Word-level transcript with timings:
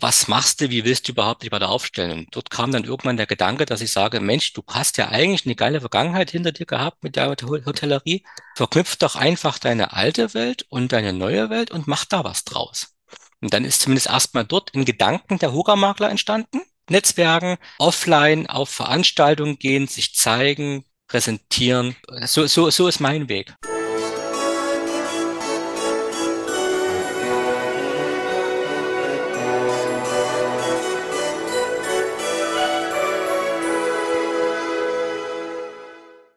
was 0.00 0.28
machst 0.28 0.60
du, 0.60 0.70
wie 0.70 0.84
willst 0.84 1.08
du 1.08 1.12
überhaupt 1.12 1.42
dich 1.42 1.52
weiter 1.52 1.68
aufstellen? 1.68 2.18
Und 2.18 2.28
dort 2.34 2.50
kam 2.50 2.72
dann 2.72 2.84
irgendwann 2.84 3.16
der 3.16 3.26
Gedanke, 3.26 3.66
dass 3.66 3.80
ich 3.80 3.92
sage, 3.92 4.20
Mensch, 4.20 4.52
du 4.52 4.62
hast 4.68 4.96
ja 4.96 5.08
eigentlich 5.08 5.46
eine 5.46 5.54
geile 5.54 5.80
Vergangenheit 5.80 6.30
hinter 6.30 6.52
dir 6.52 6.66
gehabt 6.66 7.02
mit 7.02 7.16
der 7.16 7.28
Hotellerie. 7.28 8.24
Verknüpf 8.54 8.96
doch 8.96 9.16
einfach 9.16 9.58
deine 9.58 9.92
alte 9.92 10.34
Welt 10.34 10.66
und 10.68 10.92
deine 10.92 11.12
neue 11.12 11.50
Welt 11.50 11.70
und 11.70 11.86
mach 11.86 12.04
da 12.04 12.24
was 12.24 12.44
draus. 12.44 12.94
Und 13.40 13.52
dann 13.52 13.64
ist 13.64 13.82
zumindest 13.82 14.08
erstmal 14.08 14.44
dort 14.44 14.70
in 14.70 14.84
Gedanken 14.84 15.38
der 15.38 15.52
Hoga-Makler 15.52 16.10
entstanden. 16.10 16.62
Netzwerken, 16.88 17.58
offline 17.78 18.46
auf 18.48 18.70
Veranstaltungen 18.70 19.58
gehen, 19.58 19.88
sich 19.88 20.14
zeigen, 20.14 20.84
präsentieren. 21.08 21.96
So, 22.22 22.46
so, 22.46 22.70
so 22.70 22.88
ist 22.88 23.00
mein 23.00 23.28
Weg. 23.28 23.54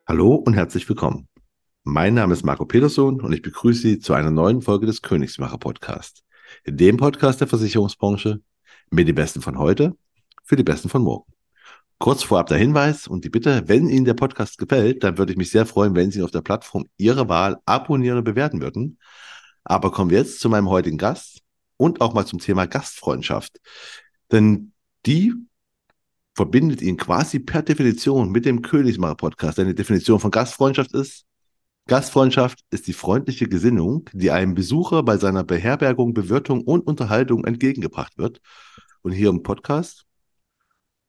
Hallo 0.09 0.33
und 0.33 0.55
herzlich 0.55 0.89
willkommen. 0.89 1.27
Mein 1.83 2.15
Name 2.15 2.33
ist 2.33 2.43
Marco 2.43 2.65
Peterson 2.65 3.21
und 3.21 3.31
ich 3.31 3.43
begrüße 3.43 3.81
Sie 3.81 3.99
zu 3.99 4.13
einer 4.15 4.31
neuen 4.31 4.63
Folge 4.63 4.87
des 4.87 5.03
Königsmacher 5.03 5.59
Podcast. 5.59 6.23
In 6.63 6.77
dem 6.77 6.97
Podcast 6.97 7.41
der 7.41 7.47
Versicherungsbranche 7.47 8.41
mit 8.89 9.07
den 9.07 9.13
Besten 9.13 9.43
von 9.43 9.59
heute 9.59 9.95
für 10.43 10.55
die 10.55 10.63
Besten 10.63 10.89
von 10.89 11.03
morgen. 11.03 11.31
Kurz 11.99 12.23
vorab 12.23 12.47
der 12.47 12.57
Hinweis 12.57 13.05
und 13.05 13.23
die 13.23 13.29
Bitte, 13.29 13.67
wenn 13.67 13.87
Ihnen 13.87 14.03
der 14.03 14.15
Podcast 14.15 14.57
gefällt, 14.57 15.03
dann 15.03 15.19
würde 15.19 15.33
ich 15.33 15.37
mich 15.37 15.51
sehr 15.51 15.67
freuen, 15.67 15.93
wenn 15.93 16.09
Sie 16.09 16.23
auf 16.23 16.31
der 16.31 16.41
Plattform 16.41 16.87
Ihrer 16.97 17.29
Wahl 17.29 17.59
abonnieren 17.67 18.17
und 18.17 18.23
bewerten 18.23 18.61
würden. 18.61 18.97
Aber 19.63 19.91
kommen 19.91 20.09
wir 20.09 20.17
jetzt 20.17 20.39
zu 20.39 20.49
meinem 20.49 20.69
heutigen 20.69 20.97
Gast 20.97 21.43
und 21.77 22.01
auch 22.01 22.15
mal 22.15 22.25
zum 22.25 22.39
Thema 22.39 22.65
Gastfreundschaft. 22.65 23.59
Denn 24.31 24.71
die 25.05 25.35
verbindet 26.39 26.81
ihn 26.81 26.95
quasi 26.95 27.39
per 27.39 27.63
Definition 27.63 28.31
mit 28.31 28.45
dem 28.45 28.61
Königsmacher-Podcast. 28.61 29.59
Eine 29.59 29.75
Definition 29.75 30.21
von 30.21 30.31
Gastfreundschaft 30.31 30.93
ist, 30.93 31.25
Gastfreundschaft 31.85 32.63
ist 32.69 32.87
die 32.87 32.93
freundliche 32.93 33.49
Gesinnung, 33.49 34.09
die 34.13 34.31
einem 34.31 34.53
Besucher 34.53 35.03
bei 35.03 35.17
seiner 35.17 35.43
Beherbergung, 35.43 36.13
Bewirtung 36.13 36.61
und 36.61 36.87
Unterhaltung 36.87 37.43
entgegengebracht 37.43 38.17
wird. 38.17 38.39
Und 39.01 39.11
hier 39.11 39.27
im 39.27 39.43
Podcast 39.43 40.05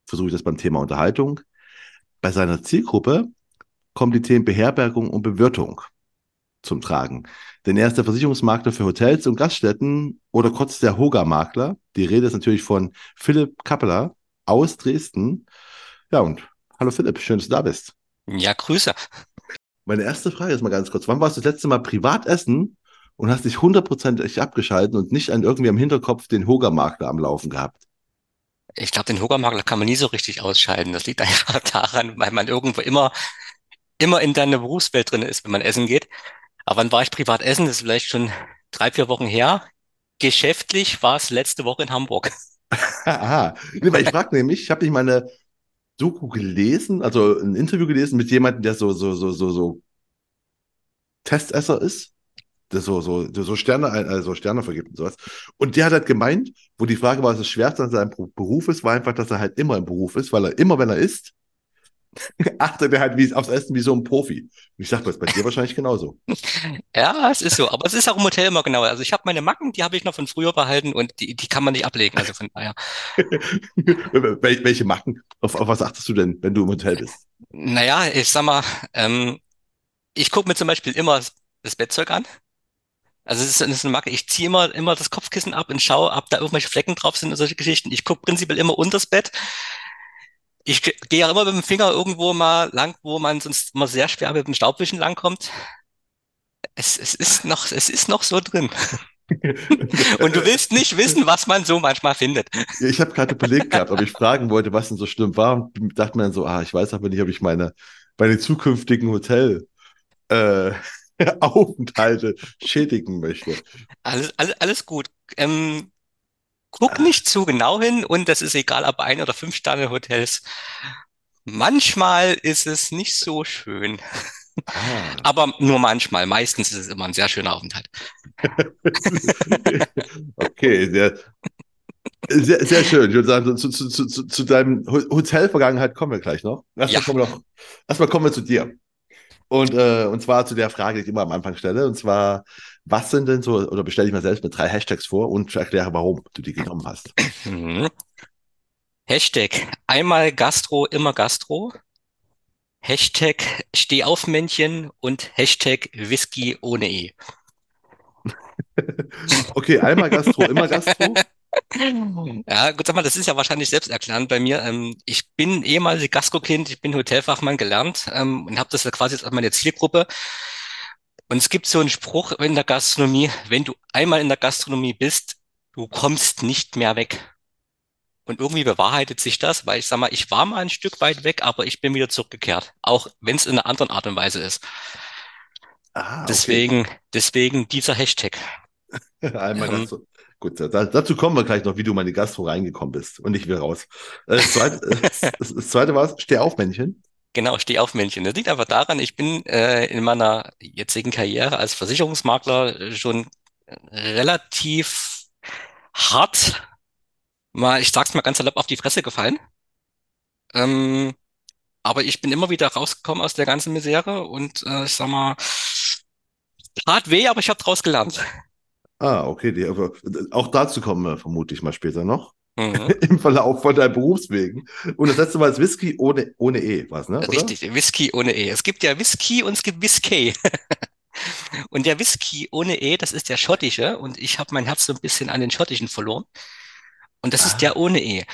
versuche 0.04 0.26
ich 0.26 0.32
das 0.32 0.42
beim 0.42 0.56
Thema 0.56 0.80
Unterhaltung. 0.80 1.38
Bei 2.20 2.32
seiner 2.32 2.64
Zielgruppe 2.64 3.28
kommen 3.94 4.10
die 4.10 4.22
Themen 4.22 4.44
Beherbergung 4.44 5.10
und 5.10 5.22
Bewirtung 5.22 5.80
zum 6.62 6.80
Tragen. 6.80 7.22
Denn 7.66 7.76
er 7.76 7.86
ist 7.86 7.98
der 7.98 8.04
Versicherungsmakler 8.04 8.72
für 8.72 8.84
Hotels 8.84 9.28
und 9.28 9.36
Gaststätten 9.36 10.20
oder 10.32 10.50
kurz 10.50 10.80
der 10.80 10.98
Hoga-Makler. 10.98 11.76
Die 11.94 12.04
Rede 12.04 12.26
ist 12.26 12.32
natürlich 12.32 12.64
von 12.64 12.90
Philipp 13.14 13.62
Kappeler 13.62 14.16
aus 14.50 14.76
Dresden. 14.76 15.46
Ja, 16.10 16.20
und 16.20 16.42
hallo 16.78 16.90
Philipp, 16.90 17.18
schön, 17.20 17.38
dass 17.38 17.48
du 17.48 17.54
da 17.54 17.62
bist. 17.62 17.94
Ja, 18.26 18.52
Grüße. 18.52 18.94
Meine 19.84 20.02
erste 20.02 20.30
Frage 20.30 20.52
ist 20.52 20.62
mal 20.62 20.68
ganz 20.68 20.90
kurz. 20.90 21.08
Wann 21.08 21.20
warst 21.20 21.36
du 21.36 21.40
das 21.40 21.52
letzte 21.52 21.68
Mal 21.68 21.80
privat 21.80 22.26
essen 22.26 22.76
und 23.16 23.30
hast 23.30 23.44
dich 23.44 23.62
hundertprozentig 23.62 24.40
abgeschalten 24.40 24.96
und 24.96 25.12
nicht 25.12 25.30
an 25.30 25.42
irgendwie 25.42 25.68
am 25.68 25.76
Hinterkopf 25.76 26.28
den 26.28 26.46
Hogermakler 26.46 27.08
am 27.08 27.18
Laufen 27.18 27.50
gehabt? 27.50 27.82
Ich 28.76 28.92
glaube, 28.92 29.06
den 29.06 29.20
Hogermakler 29.20 29.62
kann 29.62 29.78
man 29.78 29.86
nie 29.86 29.96
so 29.96 30.06
richtig 30.06 30.42
ausschalten. 30.42 30.92
Das 30.92 31.06
liegt 31.06 31.20
einfach 31.20 31.60
daran, 31.72 32.18
weil 32.18 32.30
man 32.30 32.48
irgendwo 32.48 32.80
immer, 32.80 33.12
immer 33.98 34.20
in 34.20 34.32
deiner 34.32 34.58
Berufswelt 34.58 35.10
drin 35.10 35.22
ist, 35.22 35.44
wenn 35.44 35.50
man 35.50 35.60
essen 35.60 35.86
geht. 35.86 36.08
Aber 36.64 36.78
wann 36.78 36.92
war 36.92 37.02
ich 37.02 37.10
privat 37.10 37.42
essen? 37.42 37.66
Das 37.66 37.76
ist 37.76 37.82
vielleicht 37.82 38.06
schon 38.06 38.30
drei, 38.70 38.90
vier 38.92 39.08
Wochen 39.08 39.26
her. 39.26 39.64
Geschäftlich 40.18 41.02
war 41.02 41.16
es 41.16 41.30
letzte 41.30 41.64
Woche 41.64 41.82
in 41.82 41.90
Hamburg. 41.90 42.30
Aha. 43.04 43.54
Nee, 43.72 43.92
weil 43.92 44.02
ich 44.02 44.10
frage 44.10 44.36
nämlich, 44.36 44.62
ich 44.62 44.70
habe 44.70 44.84
nicht 44.84 44.92
meine 44.92 45.28
Doku 45.98 46.28
gelesen, 46.28 47.02
also 47.02 47.38
ein 47.40 47.56
Interview 47.56 47.86
gelesen 47.86 48.16
mit 48.16 48.30
jemandem, 48.30 48.62
der 48.62 48.74
so, 48.74 48.92
so, 48.92 49.14
so, 49.14 49.32
so, 49.32 49.50
so 49.50 49.82
Testesser 51.24 51.80
ist, 51.80 52.14
der 52.72 52.80
so, 52.80 53.00
so, 53.00 53.28
so 53.32 53.56
Sterne, 53.56 53.88
also 53.90 54.34
Sterne 54.34 54.62
vergibt 54.62 54.90
und 54.90 54.96
sowas. 54.96 55.16
Und 55.58 55.76
der 55.76 55.86
hat 55.86 55.92
halt 55.92 56.06
gemeint, 56.06 56.50
wo 56.78 56.86
die 56.86 56.96
Frage 56.96 57.22
war, 57.22 57.32
was 57.32 57.38
das 57.38 57.48
Schwerste 57.48 57.84
an 57.84 57.90
seinem 57.90 58.10
Beruf 58.34 58.68
ist, 58.68 58.84
war 58.84 58.94
einfach, 58.94 59.14
dass 59.14 59.30
er 59.30 59.40
halt 59.40 59.58
immer 59.58 59.76
im 59.76 59.84
Beruf 59.84 60.16
ist, 60.16 60.32
weil 60.32 60.46
er 60.46 60.58
immer, 60.58 60.78
wenn 60.78 60.90
er 60.90 60.98
isst, 60.98 61.34
achtet 62.58 62.92
er 62.92 63.00
halt 63.00 63.16
wie, 63.16 63.32
aufs 63.32 63.48
Essen 63.48 63.74
wie 63.74 63.80
so 63.80 63.94
ein 63.94 64.02
Profi. 64.02 64.42
Und 64.42 64.50
ich 64.78 64.88
sag, 64.88 65.04
das 65.04 65.16
ist 65.16 65.20
bei 65.20 65.26
dir 65.26 65.44
wahrscheinlich 65.44 65.74
genauso. 65.74 66.18
Ja, 66.94 67.30
es 67.30 67.40
ist 67.40 67.56
so. 67.56 67.70
Aber 67.70 67.86
es 67.86 67.94
ist 67.94 68.08
auch 68.08 68.16
im 68.16 68.24
Hotel 68.24 68.46
immer 68.46 68.62
genau. 68.62 68.82
Also 68.82 69.02
ich 69.02 69.12
habe 69.12 69.22
meine 69.24 69.40
Macken, 69.40 69.72
die 69.72 69.84
habe 69.84 69.96
ich 69.96 70.04
noch 70.04 70.14
von 70.14 70.26
früher 70.26 70.52
behalten 70.52 70.92
und 70.92 71.12
die, 71.20 71.36
die 71.36 71.46
kann 71.46 71.62
man 71.62 71.72
nicht 71.72 71.86
ablegen. 71.86 72.18
Also 72.18 72.34
von 72.34 72.48
daher. 72.52 72.74
Welche 74.42 74.84
Macken? 74.84 75.22
Auf, 75.40 75.54
auf 75.54 75.68
was 75.68 75.82
achtest 75.82 76.08
du 76.08 76.12
denn, 76.12 76.38
wenn 76.42 76.52
du 76.52 76.64
im 76.64 76.68
Hotel 76.68 76.96
bist? 76.96 77.14
Naja, 77.50 78.08
ich 78.08 78.28
sag 78.28 78.42
mal, 78.42 78.62
ähm, 78.92 79.38
ich 80.14 80.30
gucke 80.30 80.48
mir 80.48 80.56
zum 80.56 80.66
Beispiel 80.66 80.92
immer 80.92 81.20
das 81.62 81.76
Bettzeug 81.76 82.10
an. 82.10 82.26
Also 83.24 83.44
es 83.44 83.60
ist, 83.60 83.60
ist 83.60 83.84
eine 83.84 83.92
Macke. 83.92 84.10
Ich 84.10 84.28
ziehe 84.28 84.46
immer, 84.46 84.74
immer 84.74 84.96
das 84.96 85.10
Kopfkissen 85.10 85.54
ab 85.54 85.70
und 85.70 85.80
schaue, 85.80 86.10
ob 86.10 86.28
da 86.30 86.38
irgendwelche 86.38 86.68
Flecken 86.68 86.96
drauf 86.96 87.16
sind 87.16 87.30
und 87.30 87.36
solche 87.36 87.54
Geschichten. 87.54 87.92
Ich 87.92 88.04
gucke 88.04 88.22
prinzipiell 88.22 88.58
immer 88.58 88.76
unters 88.76 89.06
Bett 89.06 89.30
ich 90.64 90.82
gehe 90.82 91.20
ja 91.20 91.30
immer 91.30 91.44
mit 91.44 91.54
dem 91.54 91.62
Finger 91.62 91.90
irgendwo 91.90 92.32
mal 92.32 92.70
lang, 92.72 92.94
wo 93.02 93.18
man 93.18 93.40
sonst 93.40 93.74
immer 93.74 93.86
sehr 93.86 94.08
schwer 94.08 94.32
mit 94.32 94.46
dem 94.46 94.54
Staubwischen 94.54 94.98
langkommt. 94.98 95.50
Es, 96.74 96.98
es 96.98 97.14
ist 97.14 97.44
noch, 97.44 97.70
es 97.72 97.88
ist 97.88 98.08
noch 98.08 98.22
so 98.22 98.40
drin. 98.40 98.70
Und 100.18 100.34
du 100.34 100.44
willst 100.44 100.72
nicht 100.72 100.96
wissen, 100.96 101.26
was 101.26 101.46
man 101.46 101.64
so 101.64 101.78
manchmal 101.78 102.14
findet. 102.14 102.48
Ich 102.80 103.00
habe 103.00 103.12
gerade 103.12 103.34
überlegt 103.34 103.70
gehabt, 103.70 103.90
ob 103.90 104.00
ich 104.00 104.10
fragen 104.10 104.50
wollte, 104.50 104.72
was 104.72 104.88
denn 104.88 104.96
so 104.96 105.06
schlimm 105.06 105.36
war. 105.36 105.70
Und 105.78 105.98
dachte 105.98 106.16
mir 106.16 106.24
dann 106.24 106.32
so, 106.32 106.46
ah, 106.46 106.62
ich 106.62 106.74
weiß 106.74 106.94
aber 106.94 107.08
nicht, 107.08 107.20
ob 107.20 107.28
ich 107.28 107.40
meine, 107.40 107.72
meine 108.18 108.38
zukünftigen 108.38 109.08
Hotel 109.08 109.68
äh, 110.28 110.72
Aufenthalte 111.40 112.34
schädigen 112.62 113.20
möchte. 113.20 113.56
Alles, 114.02 114.32
alles, 114.36 114.54
alles 114.60 114.86
gut. 114.86 115.06
Ähm, 115.36 115.92
Guck 116.70 116.98
nicht 116.98 117.28
zu 117.28 117.44
genau 117.46 117.80
hin 117.80 118.04
und 118.04 118.28
das 118.28 118.42
ist 118.42 118.54
egal, 118.54 118.84
ob 118.84 119.00
ein 119.00 119.20
oder 119.20 119.34
fünf 119.34 119.54
Sterne 119.54 119.90
Hotels. 119.90 120.42
Manchmal 121.44 122.34
ist 122.34 122.66
es 122.66 122.92
nicht 122.92 123.16
so 123.16 123.44
schön. 123.44 124.00
Ah. 124.66 125.16
Aber 125.22 125.54
nur 125.58 125.78
manchmal. 125.78 126.26
Meistens 126.26 126.72
ist 126.72 126.78
es 126.78 126.88
immer 126.88 127.06
ein 127.06 127.12
sehr 127.12 127.28
schöner 127.28 127.54
Aufenthalt. 127.54 127.88
okay, 130.36 130.90
sehr, 130.90 131.18
sehr, 132.28 132.66
sehr 132.66 132.84
schön. 132.84 133.08
Ich 133.08 133.14
würde 133.14 133.28
sagen, 133.28 133.56
zu, 133.56 133.68
zu, 133.68 133.88
zu, 133.88 134.06
zu 134.06 134.44
deinem 134.44 134.84
Hotelvergangenheit 134.86 135.94
kommen 135.94 136.12
wir 136.12 136.20
gleich 136.20 136.42
noch. 136.42 136.64
Erstmal, 136.76 137.00
ja. 137.00 137.04
kommen, 137.04 137.18
wir 137.18 137.26
noch, 137.26 137.40
erstmal 137.88 138.08
kommen 138.08 138.26
wir 138.26 138.32
zu 138.32 138.42
dir. 138.42 138.74
Und, 139.48 139.74
äh, 139.74 140.04
und 140.04 140.22
zwar 140.22 140.46
zu 140.46 140.54
der 140.54 140.70
Frage, 140.70 140.98
die 140.98 141.02
ich 141.02 141.08
immer 141.08 141.22
am 141.22 141.32
Anfang 141.32 141.56
stelle. 141.56 141.86
Und 141.86 141.96
zwar, 141.96 142.44
was 142.90 143.10
sind 143.10 143.26
denn 143.26 143.42
so, 143.42 143.56
oder 143.56 143.84
bestelle 143.84 144.08
ich 144.08 144.14
mir 144.14 144.20
selbst 144.20 144.42
mit 144.42 144.56
drei 144.56 144.68
Hashtags 144.68 145.06
vor 145.06 145.30
und 145.30 145.54
erkläre, 145.54 145.92
warum 145.92 146.22
du 146.34 146.42
die 146.42 146.52
genommen 146.52 146.84
hast. 146.86 147.12
Mhm. 147.44 147.88
Hashtag 149.06 149.66
einmal 149.86 150.32
Gastro, 150.32 150.86
immer 150.86 151.12
Gastro. 151.12 151.72
Hashtag 152.82 153.42
Stehaufmännchen 153.74 154.90
und 155.00 155.30
Hashtag 155.34 155.90
Whisky 155.92 156.56
ohne 156.60 156.88
E. 156.88 157.12
okay, 159.54 159.80
einmal 159.80 160.10
Gastro, 160.10 160.44
immer 160.44 160.68
Gastro. 160.68 161.14
Ja, 162.46 162.70
gut, 162.70 162.86
sag 162.86 162.94
mal, 162.94 163.02
das 163.02 163.16
ist 163.16 163.26
ja 163.26 163.36
wahrscheinlich 163.36 163.68
selbsterklärend 163.68 164.28
bei 164.28 164.40
mir. 164.40 164.62
Ähm, 164.62 164.96
ich 165.04 165.30
bin 165.34 165.62
ehemalige 165.62 166.08
Gastro-Kind, 166.08 166.70
ich 166.70 166.80
bin 166.80 166.94
Hotelfachmann 166.94 167.56
gelernt 167.56 168.06
ähm, 168.12 168.46
und 168.46 168.58
habe 168.58 168.70
das 168.70 168.84
quasi 168.92 169.16
als 169.16 169.30
meine 169.32 169.50
Zielgruppe. 169.50 170.06
Und 171.30 171.36
es 171.36 171.48
gibt 171.48 171.66
so 171.66 171.78
einen 171.78 171.88
Spruch 171.88 172.32
in 172.32 172.56
der 172.56 172.64
Gastronomie, 172.64 173.30
wenn 173.48 173.62
du 173.62 173.74
einmal 173.92 174.20
in 174.20 174.26
der 174.26 174.36
Gastronomie 174.36 174.94
bist, 174.94 175.36
du 175.74 175.86
kommst 175.86 176.42
nicht 176.42 176.74
mehr 176.74 176.96
weg. 176.96 177.20
Und 178.24 178.40
irgendwie 178.40 178.64
bewahrheitet 178.64 179.20
sich 179.20 179.38
das, 179.38 179.64
weil 179.64 179.78
ich 179.78 179.86
sag 179.86 179.98
mal, 179.98 180.12
ich 180.12 180.32
war 180.32 180.44
mal 180.44 180.56
ein 180.58 180.70
Stück 180.70 181.00
weit 181.00 181.22
weg, 181.22 181.44
aber 181.44 181.66
ich 181.66 181.80
bin 181.80 181.94
wieder 181.94 182.08
zurückgekehrt. 182.08 182.74
Auch 182.82 183.06
wenn 183.20 183.36
es 183.36 183.46
in 183.46 183.52
einer 183.52 183.66
anderen 183.66 183.90
Art 183.90 184.08
und 184.08 184.16
Weise 184.16 184.40
ist. 184.40 184.66
Ah, 185.94 186.16
okay. 186.16 186.26
Deswegen, 186.28 186.88
deswegen 187.14 187.68
dieser 187.68 187.94
Hashtag. 187.94 188.36
Einmal 189.20 189.68
ähm, 189.68 189.80
Gastro. 189.82 190.06
Gut, 190.40 190.58
dazu 190.58 191.14
kommen 191.14 191.36
wir 191.36 191.44
gleich 191.44 191.62
noch, 191.62 191.76
wie 191.76 191.84
du 191.84 191.94
mal 191.94 192.00
in 192.00 192.08
die 192.08 192.12
Gastro 192.12 192.42
reingekommen 192.44 192.90
bist 192.90 193.20
und 193.20 193.32
nicht 193.32 193.46
wieder 193.46 193.60
raus. 193.60 193.86
Äh, 194.26 194.36
das 194.36 194.52
zweite, 194.52 194.80
das, 195.38 195.54
das 195.54 195.68
zweite 195.68 195.94
war, 195.94 196.12
steh 196.18 196.38
auf, 196.38 196.56
Männchen. 196.56 197.02
Genau, 197.32 197.58
steh 197.58 197.78
auf, 197.78 197.94
Männchen. 197.94 198.24
Das 198.24 198.34
liegt 198.34 198.48
einfach 198.48 198.64
daran, 198.64 198.98
ich 198.98 199.14
bin 199.14 199.46
äh, 199.46 199.86
in 199.86 200.02
meiner 200.02 200.52
jetzigen 200.60 201.10
Karriere 201.12 201.58
als 201.58 201.74
Versicherungsmakler 201.74 202.92
schon 202.92 203.28
relativ 203.92 205.26
hart, 205.94 206.62
mal, 207.52 207.80
ich 207.80 207.92
sag's 207.92 208.14
mal 208.14 208.22
ganz 208.22 208.38
salopp, 208.38 208.56
auf 208.56 208.66
die 208.66 208.76
Fresse 208.76 209.02
gefallen. 209.02 209.38
Ähm, 210.54 211.14
aber 211.82 212.02
ich 212.02 212.20
bin 212.20 212.32
immer 212.32 212.50
wieder 212.50 212.68
rausgekommen 212.68 213.22
aus 213.24 213.34
der 213.34 213.46
ganzen 213.46 213.72
Misere 213.72 214.24
und 214.24 214.62
äh, 214.66 214.84
ich 214.84 214.94
sag 214.94 215.08
mal, 215.08 215.36
tat 216.84 217.10
weh, 217.10 217.28
aber 217.28 217.40
ich 217.40 217.48
habe 217.48 217.62
draus 217.62 217.82
gelernt. 217.82 218.20
Ah, 218.98 219.26
okay. 219.26 219.52
Die, 219.52 219.66
auch 220.30 220.48
dazu 220.48 220.80
kommen 220.80 221.02
wir 221.04 221.16
vermutlich 221.16 221.62
mal 221.62 221.72
später 221.72 222.04
noch. 222.04 222.34
Mhm. 222.60 222.90
im 223.00 223.18
Verlauf 223.18 223.62
von 223.62 223.74
deinem 223.74 223.92
Berufswegen. 223.94 224.68
Und 224.96 225.08
das 225.08 225.16
letzte 225.16 225.38
Mal 225.38 225.50
ist 225.50 225.58
Whisky 225.58 225.96
ohne, 225.98 226.34
ohne 226.38 226.60
E, 226.62 226.86
was, 226.90 227.08
ne? 227.08 227.24
Oder? 227.24 227.28
Richtig, 227.32 227.74
Whisky 227.74 228.10
ohne 228.12 228.34
E. 228.34 228.48
Es 228.50 228.62
gibt 228.62 228.82
ja 228.82 228.98
Whisky 228.98 229.42
und 229.42 229.54
es 229.54 229.62
gibt 229.62 229.82
Whisky. 229.82 230.34
Und 231.70 231.86
der 231.86 231.98
Whisky 231.98 232.48
ohne 232.52 232.80
E, 232.80 232.96
das 232.96 233.12
ist 233.12 233.28
der 233.28 233.36
schottische. 233.36 233.98
Und 233.98 234.18
ich 234.18 234.38
habe 234.38 234.54
mein 234.54 234.64
Herz 234.64 234.86
so 234.86 234.92
ein 234.92 235.00
bisschen 235.00 235.28
an 235.30 235.40
den 235.40 235.50
schottischen 235.50 235.88
verloren. 235.88 236.24
Und 237.22 237.34
das 237.34 237.46
ist 237.46 237.60
Ah, 237.60 237.62
der 237.62 237.76
ohne 237.76 238.02
E. 238.02 238.24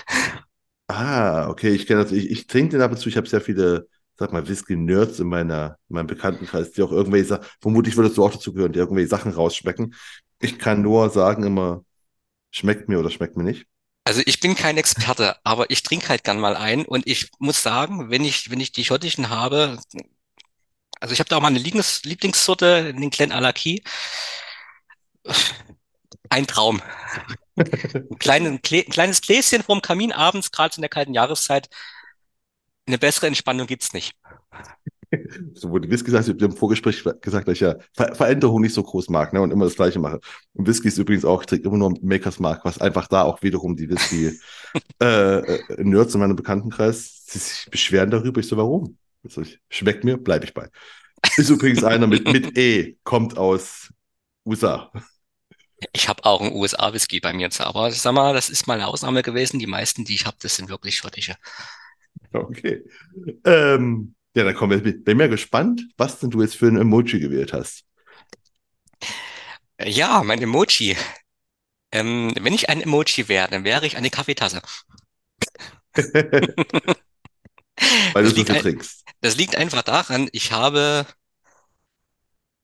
ah, 0.88 1.49
okay, 1.49 1.70
ich 1.75 1.87
kenne 1.87 2.02
das. 2.02 2.12
Ich, 2.12 2.31
ich 2.31 2.46
trinke 2.46 2.73
den 2.73 2.82
ab 2.82 2.90
und 2.93 2.99
zu. 2.99 3.08
Ich 3.08 3.17
habe 3.17 3.28
sehr 3.28 3.40
viele, 3.40 3.88
sag 4.19 4.32
mal, 4.32 4.46
Whisky-Nerds 4.49 5.20
in 5.20 5.28
meiner, 5.28 5.78
in 5.88 5.94
meinem 5.94 6.06
Bekanntenkreis, 6.06 6.73
die 6.73 6.82
auch 6.82 6.93
irgendwelche 6.93 7.26
Sachen, 7.28 7.46
vermutlich 7.61 7.96
würdest 7.96 8.17
du 8.17 8.25
auch 8.25 8.32
dazu 8.32 8.52
gehören, 8.52 8.73
die 8.73 8.78
irgendwelche 8.78 9.08
Sachen 9.08 9.32
rausschmecken. 9.32 9.94
Ich 10.40 10.58
kann 10.58 10.82
nur 10.82 11.11
sagen 11.11 11.44
immer, 11.44 11.84
schmeckt 12.50 12.88
mir 12.88 13.00
oder 13.00 13.11
schmeckt 13.11 13.37
mir 13.37 13.44
nicht. 13.44 13.67
Also 14.06 14.22
ich 14.24 14.38
bin 14.38 14.54
kein 14.54 14.76
Experte, 14.78 15.36
aber 15.42 15.68
ich 15.68 15.82
trinke 15.82 16.08
halt 16.08 16.22
gern 16.22 16.38
mal 16.38 16.54
ein. 16.54 16.84
Und 16.86 17.08
ich 17.08 17.28
muss 17.40 17.60
sagen, 17.60 18.08
wenn 18.08 18.24
ich, 18.24 18.50
wenn 18.50 18.60
ich 18.60 18.70
die 18.70 18.84
schottischen 18.84 19.30
habe, 19.30 19.80
also 21.00 21.12
ich 21.12 21.18
habe 21.18 21.28
da 21.28 21.36
auch 21.36 21.40
mal 21.40 21.48
eine 21.48 21.58
Lieblings 21.58 22.04
Lieblingssorte, 22.04 22.94
den 22.94 23.10
Glen 23.10 23.32
Allachie. 23.32 23.82
Ein 26.30 26.46
Traum. 26.46 26.80
Ein 27.56 28.18
kleines, 28.20 28.52
ein 28.52 28.62
kleines 28.62 29.20
Gläschen 29.22 29.64
vorm 29.64 29.82
Kamin 29.82 30.12
abends, 30.12 30.52
gerade 30.52 30.76
in 30.76 30.82
der 30.82 30.88
kalten 30.88 31.14
Jahreszeit. 31.14 31.68
Eine 32.86 32.98
bessere 32.98 33.26
Entspannung 33.26 33.66
gibt's 33.66 33.92
nicht. 33.92 34.14
So, 35.54 35.78
du 35.78 35.88
Whisky 35.88 36.10
sagst, 36.10 36.28
ich 36.28 36.34
habe 36.34 36.44
im 36.46 36.56
Vorgespräch 36.56 37.02
gesagt, 37.20 37.48
dass 37.48 37.54
ich 37.54 37.60
ja 37.60 37.76
Ver 37.92 38.14
Veränderung 38.14 38.60
nicht 38.60 38.74
so 38.74 38.82
groß 38.82 39.08
mag, 39.08 39.32
ne, 39.32 39.40
und 39.40 39.50
immer 39.50 39.64
das 39.64 39.76
Gleiche 39.76 39.98
mache. 39.98 40.20
Und 40.52 40.66
Whisky 40.66 40.88
ist 40.88 40.98
übrigens 40.98 41.24
auch, 41.24 41.42
ich 41.42 41.46
trinke 41.46 41.68
immer 41.68 41.78
nur 41.78 41.94
Makers 42.02 42.40
Mark, 42.40 42.64
was 42.64 42.80
einfach 42.80 43.06
da 43.08 43.22
auch 43.22 43.42
wiederum 43.42 43.76
die 43.76 43.88
Whisky, 43.88 44.38
äh, 45.02 45.38
äh, 45.38 45.74
in 45.78 45.90
meinem 45.90 46.36
Bekanntenkreis, 46.36 47.24
sich 47.26 47.70
beschweren 47.70 48.10
darüber. 48.10 48.40
Ich 48.40 48.48
so, 48.48 48.56
warum? 48.56 48.98
Also 49.24 49.42
ich, 49.42 49.60
schmeckt 49.68 50.04
mir, 50.04 50.16
bleibe 50.16 50.44
ich 50.44 50.54
bei. 50.54 50.68
Ist 51.36 51.50
übrigens 51.50 51.82
einer 51.84 52.06
mit, 52.06 52.30
mit 52.30 52.56
E, 52.56 52.96
kommt 53.04 53.36
aus 53.36 53.90
USA. 54.44 54.90
Ich 55.92 56.08
habe 56.08 56.24
auch 56.24 56.40
einen 56.40 56.54
USA-Whisky 56.54 57.20
bei 57.20 57.32
mir 57.32 57.50
aber 57.58 57.88
ich 57.88 58.00
sag 58.00 58.12
mal, 58.12 58.32
das 58.32 58.48
ist 58.48 58.66
mal 58.66 58.74
eine 58.74 58.86
Ausnahme 58.86 59.22
gewesen. 59.22 59.58
Die 59.58 59.66
meisten, 59.66 60.04
die 60.04 60.14
ich 60.14 60.26
habe, 60.26 60.36
das 60.40 60.56
sind 60.56 60.68
wirklich 60.68 60.96
schottische. 60.96 61.36
Okay. 62.32 62.82
Ähm, 63.44 64.15
ja, 64.36 64.44
dann 64.44 64.54
kommen 64.54 64.84
wir. 64.84 65.04
Bin 65.04 65.16
mir 65.18 65.28
gespannt, 65.28 65.82
was 65.96 66.20
denn 66.20 66.30
du 66.30 66.40
jetzt 66.42 66.56
für 66.56 66.68
ein 66.68 66.76
Emoji 66.76 67.18
gewählt 67.20 67.52
hast. 67.52 67.84
Äh, 69.78 69.90
Ja, 69.90 70.22
mein 70.22 70.40
Emoji. 70.42 70.96
Ähm, 71.92 72.32
wenn 72.40 72.54
ich 72.54 72.68
ein 72.70 72.80
Emoji 72.82 73.28
wäre, 73.28 73.48
dann 73.50 73.64
wäre 73.64 73.86
ich 73.86 73.96
eine 73.96 74.10
Kaffeetasse. 74.10 74.62
Weil 78.12 78.24
du 78.24 78.30
Das 78.30 78.34
so 78.34 78.44
liegt, 78.44 78.44
viel 78.44 78.56
trinkst. 78.56 79.06
das 79.20 79.36
liegt 79.36 79.56
einfach 79.56 79.82
daran, 79.82 80.28
ich 80.32 80.52
habe 80.52 81.06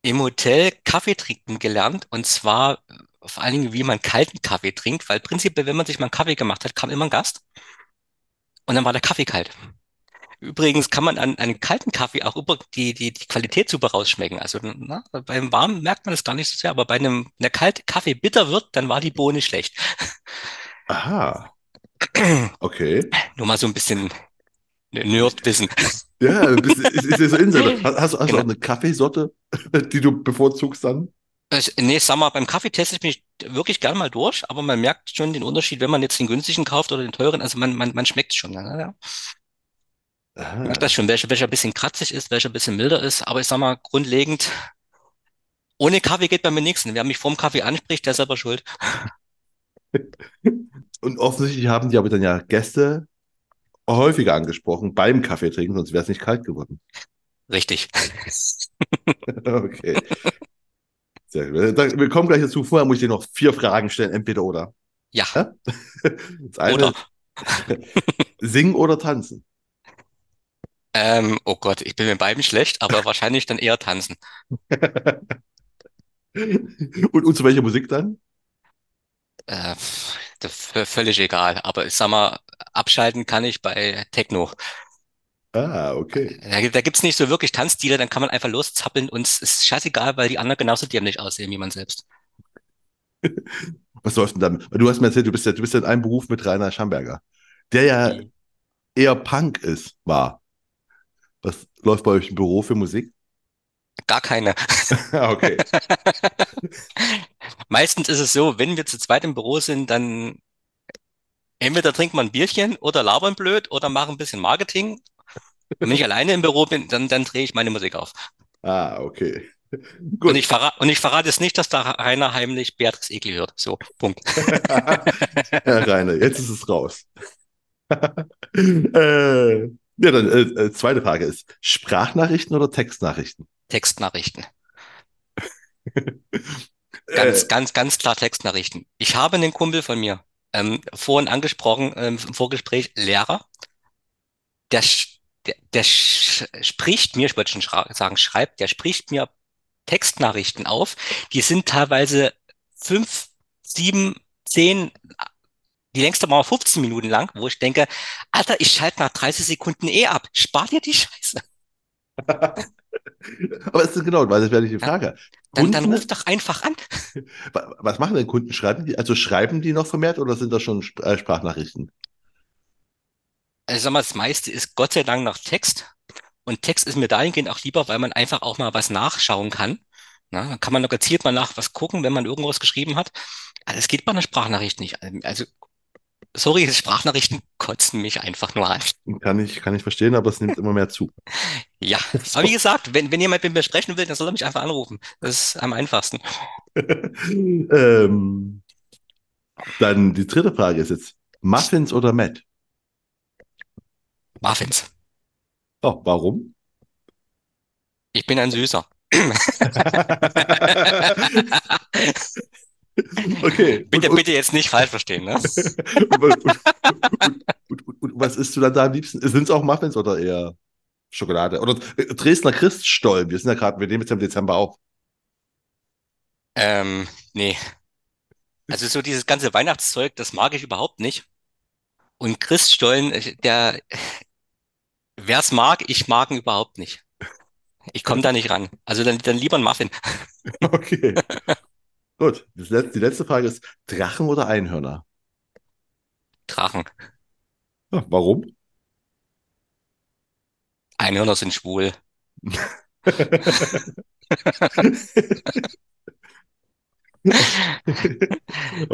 im 0.03 0.21
Hotel 0.21 0.73
Kaffee 0.85 1.15
trinken 1.17 1.59
gelernt 1.59 2.07
und 2.11 2.27
zwar 2.27 2.83
äh, 2.89 2.95
vor 3.29 3.43
allen 3.43 3.53
Dingen, 3.53 3.73
wie 3.73 3.83
man 3.85 4.01
kalten 4.03 4.43
Kaffee 4.43 4.73
trinkt, 4.73 5.09
weil 5.09 5.21
prinzipiell, 5.21 5.67
wenn 5.67 5.77
man 5.77 5.87
sich 5.87 5.99
mal 5.99 6.07
einen 6.07 6.11
Kaffee 6.11 6.35
gemacht 6.35 6.65
hat, 6.65 6.75
kam 6.75 6.91
immer 6.91 7.05
ein 7.07 7.11
Gast 7.11 7.43
und 8.67 8.75
dann 8.75 8.85
war 8.85 8.93
der 8.93 9.01
Kaffee 9.03 9.25
kalt. 9.25 9.51
Übrigens 10.43 10.91
kann 10.91 11.05
man 11.05 11.19
an 11.19 11.39
einem 11.39 11.61
kalten 11.61 11.93
Kaffee 11.93 12.25
auch 12.25 12.35
über 12.35 12.59
die, 12.75 12.95
die, 12.95 13.13
die 13.13 13.27
Qualität 13.27 13.69
super 13.69 13.93
rausschmecken. 13.93 14.41
Also 14.41 14.59
na, 14.63 15.05
beim 15.13 15.53
Warmen 15.53 15.83
merkt 15.83 16.05
man 16.05 16.13
das 16.13 16.25
gar 16.25 16.35
nicht 16.35 16.49
so 16.51 16.57
sehr, 16.57 16.71
aber 16.71 16.85
bei 16.85 16.97
einem, 16.97 17.27
wenn 17.27 17.33
der 17.45 17.51
kalte 17.51 17.83
Kaffee 17.87 18.15
bitter 18.15 18.49
wird, 18.49 18.69
dann 18.73 18.89
war 18.89 19.01
die 19.01 19.13
Bohne 19.13 19.41
schlecht. 19.41 19.77
Aha, 20.89 21.53
okay. 22.59 23.09
Nur 23.37 23.47
mal 23.47 23.57
so 23.57 23.69
ein 23.69 23.75
bisschen 23.75 24.11
Nerdwissen. 24.91 25.69
Ja, 26.21 26.47
bisschen, 26.57 26.85
ist, 26.87 27.05
ist, 27.05 27.21
ist 27.21 27.35
Insider. 27.35 27.81
Hast, 27.85 27.99
hast 27.99 28.15
du 28.15 28.19
auch 28.19 28.27
Genau. 28.27 28.41
eine 28.41 28.57
Kaffeesorte, 28.57 29.33
die 29.93 30.01
du 30.01 30.23
bevorzugst 30.23 30.83
dann? 30.85 31.09
Nee, 31.79 31.99
sag 31.99 32.17
mal, 32.17 32.31
beim 32.31 32.47
Kaffee 32.47 32.71
teste 32.71 32.97
ich 32.97 33.03
mich 33.03 33.25
wirklich 33.55 33.79
gern 33.79 33.99
mal 33.99 34.09
durch, 34.11 34.43
aber 34.49 34.63
man 34.63 34.81
merkt 34.81 35.15
schon 35.15 35.33
den 35.35 35.43
Unterschied, 35.43 35.81
wenn 35.81 35.91
man 35.91 36.01
jetzt 36.01 36.19
den 36.19 36.27
günstigen 36.27 36.65
kauft 36.65 36.93
oder 36.93 37.03
den 37.03 37.13
teuren. 37.13 37.43
Also 37.43 37.59
man, 37.59 37.75
man, 37.77 37.93
man 37.95 38.07
schmeckt 38.07 38.35
schon. 38.35 38.53
Ne? 38.53 38.77
Ja. 38.81 38.95
Man 40.35 40.63
merkt 40.65 40.83
das 40.83 40.93
schon, 40.93 41.09
welcher, 41.09 41.29
welcher 41.29 41.47
ein 41.47 41.51
bisschen 41.51 41.75
kratzig 41.75 42.15
ist, 42.15 42.31
welcher 42.31 42.49
ein 42.49 42.53
bisschen 42.53 42.77
milder 42.77 43.03
ist. 43.03 43.23
Aber 43.23 43.41
ich 43.41 43.47
sag 43.47 43.59
mal, 43.59 43.77
grundlegend, 43.83 44.51
ohne 45.79 46.01
Kaffee 46.01 46.29
geht 46.29 46.43
bei 46.43 46.51
mir 46.51 46.63
nichts. 46.63 46.87
Wer 46.87 47.05
mich 47.05 47.19
vorm 47.19 47.37
Kaffee 47.37 47.63
anspricht, 47.63 48.07
der 48.07 48.13
ist 48.13 48.17
selber 48.19 48.37
schuld. 48.37 48.65
und 51.01 51.19
offensichtlich 51.19 51.67
haben 51.67 51.91
die 51.91 51.99
aber 51.99 52.09
dann 52.09 52.23
ja 52.23 52.39
Gäste 52.39 53.07
häufiger 53.89 54.35
angesprochen 54.35 54.95
beim 54.95 55.23
Kaffee 55.23 55.51
trinken, 55.51 55.75
sonst 55.75 55.93
wäre 55.93 56.03
es 56.03 56.09
nicht 56.09 56.21
kalt 56.21 56.45
geworden. 56.45 56.81
Richtig. 57.51 57.89
Okay. 59.45 60.01
Sehr 61.27 61.51
gut. 61.51 61.99
Wir 61.99 62.09
kommen 62.09 62.29
gleich 62.29 62.43
dazu. 62.43 62.63
Vorher 62.63 62.87
muss 62.87 62.97
ich 62.97 63.01
dir 63.01 63.09
noch 63.09 63.25
vier 63.33 63.53
Fragen 63.53 63.91
stellen, 63.91 64.13
entweder 64.13 64.43
oder. 64.43 64.75
Ja, 65.11 65.27
Ja? 65.35 65.53
Das 66.41 66.59
eine, 66.59 66.75
oder? 66.75 66.95
singen 68.41 68.75
oder 68.75 68.99
tanzen? 68.99 69.45
Ähm, 70.95 71.39
oh 71.45 71.57
Gott, 71.57 71.81
ich 71.83 71.97
bin 71.97 72.07
mit 72.07 72.19
beiden 72.19 72.43
schlecht, 72.43 72.83
aber 72.83 73.05
wahrscheinlich 73.05 73.47
dann 73.47 73.59
eher 73.59 73.79
tanzen. 73.79 74.17
Und, 77.13 77.25
und 77.25 77.37
zu 77.37 77.45
welcher 77.45 77.63
Musik 77.63 77.89
dann? 77.89 78.19
Äh, 79.47 79.75
völlig 80.49 81.19
egal. 81.21 81.59
Aber 81.63 81.87
ich 81.87 81.95
sag 81.95 82.09
mal, 82.09 82.39
abschalten 82.73 83.27
kann 83.27 83.45
ich 83.45 83.63
bei 83.63 84.05
Techno. 84.13 84.51
Ah, 85.55 85.95
okay. 85.97 86.39
Da, 86.43 86.61
gibt- 86.61 86.75
da 86.75 86.81
gibt's 86.83 87.03
nicht 87.03 87.17
so 87.17 87.29
wirklich 87.31 87.53
Tanzstile, 87.53 87.97
dann 87.99 88.09
kann 88.11 88.21
man 88.21 88.29
einfach 88.31 88.49
loszappeln 88.49 89.09
und 89.09 89.27
es 89.27 89.41
ist 89.41 89.67
scheißegal, 89.67 90.17
weil 90.17 90.29
die 90.29 90.39
anderen 90.39 90.59
genauso 90.59 90.87
dämlich 90.87 91.19
aussehen 91.21 91.51
wie 91.51 91.59
man 91.59 91.71
selbst. 91.71 92.07
Was 94.03 94.17
läuft 94.17 94.35
denn 94.35 94.41
dann? 94.41 94.67
Du 94.71 94.89
hast 94.89 95.01
mir 95.01 95.09
erzählt, 95.09 95.27
du 95.27 95.33
bist 95.33 95.47
ja, 95.47 95.53
du 95.53 95.61
bist 95.61 95.75
ja 95.75 95.81
in 95.81 95.87
einem 95.87 96.03
Beruf 96.03 96.29
mit 96.29 96.45
Rainer 96.45 96.71
Schamberger, 96.73 97.23
der 97.73 97.85
ja 97.85 98.15
eher 98.97 99.17
Punk 99.17 99.61
ist, 99.65 99.97
war. 100.07 100.42
Was 101.43 101.67
läuft 101.83 102.05
bei 102.05 102.13
euch 102.13 102.29
im 102.29 102.35
Büro 102.37 102.63
für 102.63 102.75
Musik? 102.75 103.13
Gar 104.07 104.21
keine. 104.21 104.55
Ah, 105.13 105.31
okay. 105.31 105.57
Meistens 107.69 108.09
ist 108.09 108.21
es 108.21 108.33
so, 108.33 108.59
wenn 108.59 108.77
wir 108.77 108.87
zu 108.87 108.99
zweit 108.99 109.25
im 109.25 109.35
Büro 109.35 109.61
sind, 109.61 109.91
dann 109.91 110.39
entweder 111.59 111.93
trinken 111.93 112.17
wir 112.17 112.23
ein 112.23 112.31
Bierchen 112.31 112.77
oder 112.77 113.03
labern 113.03 113.35
blöd 113.35 113.71
oder 113.71 113.89
machen 113.89 114.13
ein 114.13 114.17
bisschen 114.17 114.41
Marketing. 114.41 115.01
Und 115.79 115.81
wenn 115.81 115.93
ich 115.93 116.05
alleine 116.05 116.33
im 116.35 116.43
Büro 116.43 116.67
bin, 116.67 116.89
dann, 116.89 117.09
dann 117.09 117.25
drehe 117.25 117.45
ich 117.45 117.55
meine 117.55 117.71
Musik 117.71 117.95
auf. 117.95 118.13
Ah, 118.63 118.99
okay. 119.01 119.49
Und 119.73 120.21
Gut. 120.21 120.37
ich 120.37 120.47
verrate, 120.47 120.79
und 120.81 120.89
ich 120.91 121.01
verrate 121.01 121.29
es 121.29 121.41
nicht, 121.41 121.57
dass 121.57 121.69
da 121.69 121.81
Rainer 121.83 122.35
heimlich 122.35 122.77
Beatrice 122.77 123.13
Egli 123.13 123.33
hört. 123.33 123.55
So, 123.57 123.79
Punkt. 123.99 124.21
Herr 124.37 125.89
Rainer, 125.89 126.15
jetzt 126.15 126.39
ist 126.39 126.51
es 126.51 126.69
raus. 126.69 127.07
äh, 128.55 129.69
ja, 130.03 130.11
dann 130.11 130.29
äh, 130.31 130.41
äh, 130.67 130.73
zweite 130.73 131.03
Frage 131.03 131.25
ist: 131.25 131.57
Sprachnachrichten 131.61 132.57
oder 132.57 132.71
Textnachrichten? 132.71 133.47
Textnachrichten. 133.69 134.47
Ganz, 137.15 137.45
Äh, 137.45 137.47
ganz, 137.49 137.73
ganz 137.73 137.99
klar 137.99 138.17
Textnachrichten. 138.17 138.87
Ich 138.99 139.15
habe 139.17 139.37
einen 139.37 139.53
Kumpel 139.53 139.83
von 139.83 139.99
mir, 140.01 140.25
ähm, 140.53 140.81
vorhin 140.95 141.29
angesprochen, 141.29 141.93
ähm, 141.97 142.19
im 142.27 142.35
Vorgespräch, 142.35 142.93
Lehrer, 142.97 143.47
der, 144.71 144.83
der, 145.47 145.55
der 145.75 145.85
spricht 145.85 147.17
mir, 147.17 147.27
ich 147.27 147.37
wollte 147.37 147.53
schon 147.53 147.87
sagen, 147.95 148.17
schreibt, 148.17 148.61
der 148.61 148.69
spricht 148.69 149.11
mir 149.11 149.29
Textnachrichten 149.87 150.67
auf. 150.67 150.97
Die 151.33 151.43
sind 151.43 151.67
teilweise 151.67 152.33
fünf, 152.77 153.29
sieben, 153.63 154.17
zehn, 154.45 154.91
die 155.97 156.01
längste 156.03 156.29
war 156.31 156.45
15 156.45 156.83
Minuten 156.83 157.09
lang, 157.09 157.31
wo 157.35 157.47
ich 157.49 157.59
denke, 157.59 157.87
Alter, 158.31 158.61
ich 158.61 158.73
schalte 158.73 159.01
nach 159.01 159.11
30 159.11 159.47
Sekunden 159.47 159.89
eh 159.89 160.07
ab. 160.07 160.29
Spar 160.33 160.67
dir 160.67 160.81
die 160.81 160.95
Scheiße. 160.95 161.39
aber 163.65 163.85
es 163.85 163.97
ist 163.97 164.05
genau, 164.05 164.29
weil 164.29 164.41
das 164.41 164.51
wäre 164.51 164.63
nicht 164.63 164.75
die 164.75 164.79
Frage. 164.79 165.15
Dann, 165.55 165.71
dann 165.71 165.85
Kunden, 165.85 165.93
ruf 165.93 166.07
doch 166.07 166.27
einfach 166.27 166.63
an. 166.63 166.75
wa- 167.53 167.75
was 167.79 167.99
machen 167.99 168.15
denn 168.17 168.27
Kunden? 168.27 168.53
Schreiben 168.53 168.87
die, 168.87 168.99
also 168.99 169.15
schreiben 169.15 169.63
die 169.63 169.73
noch 169.73 169.87
vermehrt 169.87 170.19
oder 170.19 170.37
sind 170.37 170.53
das 170.53 170.63
schon 170.63 170.83
äh, 171.03 171.19
Sprachnachrichten? 171.19 171.91
Also 173.67 173.85
sag 173.85 173.93
mal, 173.93 174.01
das 174.03 174.15
meiste 174.15 174.51
ist 174.51 174.75
Gott 174.75 174.93
sei 174.93 175.03
Dank 175.03 175.25
noch 175.25 175.39
Text. 175.39 175.87
Und 176.45 176.63
Text 176.63 176.87
ist 176.87 176.97
mir 176.97 177.09
dahingehend 177.09 177.49
auch 177.49 177.61
lieber, 177.63 177.87
weil 177.89 177.99
man 177.99 178.13
einfach 178.13 178.43
auch 178.43 178.59
mal 178.59 178.75
was 178.75 178.91
nachschauen 178.91 179.51
kann. 179.51 179.79
Na, 180.31 180.49
dann 180.49 180.61
kann 180.61 180.73
man 180.73 180.83
noch 180.83 180.89
gezielt 180.89 181.25
mal 181.25 181.33
nach 181.33 181.57
was 181.57 181.73
gucken, 181.73 182.03
wenn 182.03 182.13
man 182.13 182.27
irgendwas 182.27 182.61
geschrieben 182.61 182.97
hat. 182.97 183.13
Also 183.67 183.79
es 183.79 183.89
geht 183.89 184.05
bei 184.05 184.13
einer 184.13 184.23
Sprachnachricht 184.23 184.81
nicht. 184.81 185.03
Also, 185.25 185.45
sorry, 186.37 186.69
Sprachnachrichten 186.73 187.41
kotzen 187.59 188.01
mich 188.01 188.21
einfach 188.21 188.55
nur 188.55 188.69
an. 188.69 188.81
Kann 189.21 189.39
ich, 189.39 189.61
kann 189.63 189.75
ich 189.75 189.83
verstehen, 189.83 190.15
aber 190.15 190.31
es 190.31 190.41
nimmt 190.41 190.59
immer 190.59 190.73
mehr 190.73 190.89
zu. 190.89 191.11
Ja, 191.85 191.99
aber 192.35 192.45
wie 192.47 192.53
gesagt, 192.53 192.95
wenn, 192.95 193.11
wenn 193.11 193.21
jemand 193.21 193.43
mit 193.43 193.55
mir 193.55 193.63
sprechen 193.65 193.97
will, 193.97 194.07
dann 194.07 194.15
soll 194.15 194.29
er 194.29 194.31
mich 194.31 194.45
einfach 194.45 194.63
anrufen. 194.63 195.01
Das 195.19 195.31
ist 195.31 195.57
am 195.61 195.73
einfachsten. 195.73 196.21
ähm, 196.77 198.63
dann 199.81 200.15
die 200.15 200.29
dritte 200.29 200.55
Frage 200.55 200.81
ist 200.81 200.91
jetzt: 200.91 201.17
Muffins 201.41 201.93
oder 201.93 202.13
Matt? 202.13 202.45
Muffins. 204.41 204.93
Oh, 205.83 206.01
warum? 206.05 206.55
Ich 208.13 208.25
bin 208.27 208.39
ein 208.39 208.53
Süßer. 208.53 208.87
Okay. 213.43 213.85
Bitte, 213.91 214.11
und, 214.11 214.17
bitte 214.17 214.33
jetzt 214.33 214.53
nicht 214.53 214.69
falsch 214.69 214.91
verstehen, 214.91 215.25
ne? 215.25 215.35
und, 216.21 217.87
und, 218.01 218.13
was 218.15 218.37
isst 218.37 218.55
du 218.57 218.61
dann 218.61 218.75
da 218.75 218.87
am 218.87 218.93
liebsten? 218.93 219.27
Sind 219.27 219.45
es 219.45 219.51
auch 219.51 219.63
Muffins 219.63 219.97
oder 219.97 220.19
eher 220.19 220.55
Schokolade? 221.11 221.61
Oder 221.61 221.77
äh, 221.97 222.07
Dresdner 222.15 222.53
Christstollen? 222.53 223.31
Wir 223.31 223.39
sind 223.39 223.49
ja 223.49 223.55
gerade, 223.55 223.81
wir 223.81 223.87
nehmen 223.87 224.03
jetzt 224.03 224.11
im 224.11 224.19
Dezember 224.19 224.57
auf. 224.57 224.77
Ähm, 226.55 227.09
nee. 227.33 227.57
Also 228.71 228.87
so 228.87 229.03
dieses 229.03 229.27
ganze 229.27 229.53
Weihnachtszeug, 229.55 230.15
das 230.17 230.33
mag 230.33 230.55
ich 230.55 230.63
überhaupt 230.63 231.01
nicht. 231.01 231.25
Und 232.19 232.41
Christstollen, 232.41 233.13
der, 233.43 233.81
wer's 235.17 235.53
mag, 235.53 235.89
ich 235.89 236.09
mag 236.09 236.31
ihn 236.31 236.39
überhaupt 236.39 236.79
nicht. 236.79 237.05
Ich 237.93 238.05
komme 238.05 238.23
da 238.23 238.33
nicht 238.33 238.51
ran. 238.51 238.69
Also 238.85 239.03
dann, 239.03 239.19
dann 239.19 239.37
lieber 239.39 239.57
ein 239.57 239.65
Muffin. 239.65 239.91
Okay. 240.61 241.15
Gut. 242.23 242.47
Die 242.55 242.99
letzte 243.01 243.25
Frage 243.25 243.49
ist: 243.49 243.65
Drachen 243.89 244.29
oder 244.29 244.47
Einhörner? 244.47 245.05
Drachen. 246.47 246.85
Ja, 247.91 248.05
warum? 248.11 248.45
Einhörner 250.97 251.37
sind 251.37 251.53
schwul. 251.53 251.93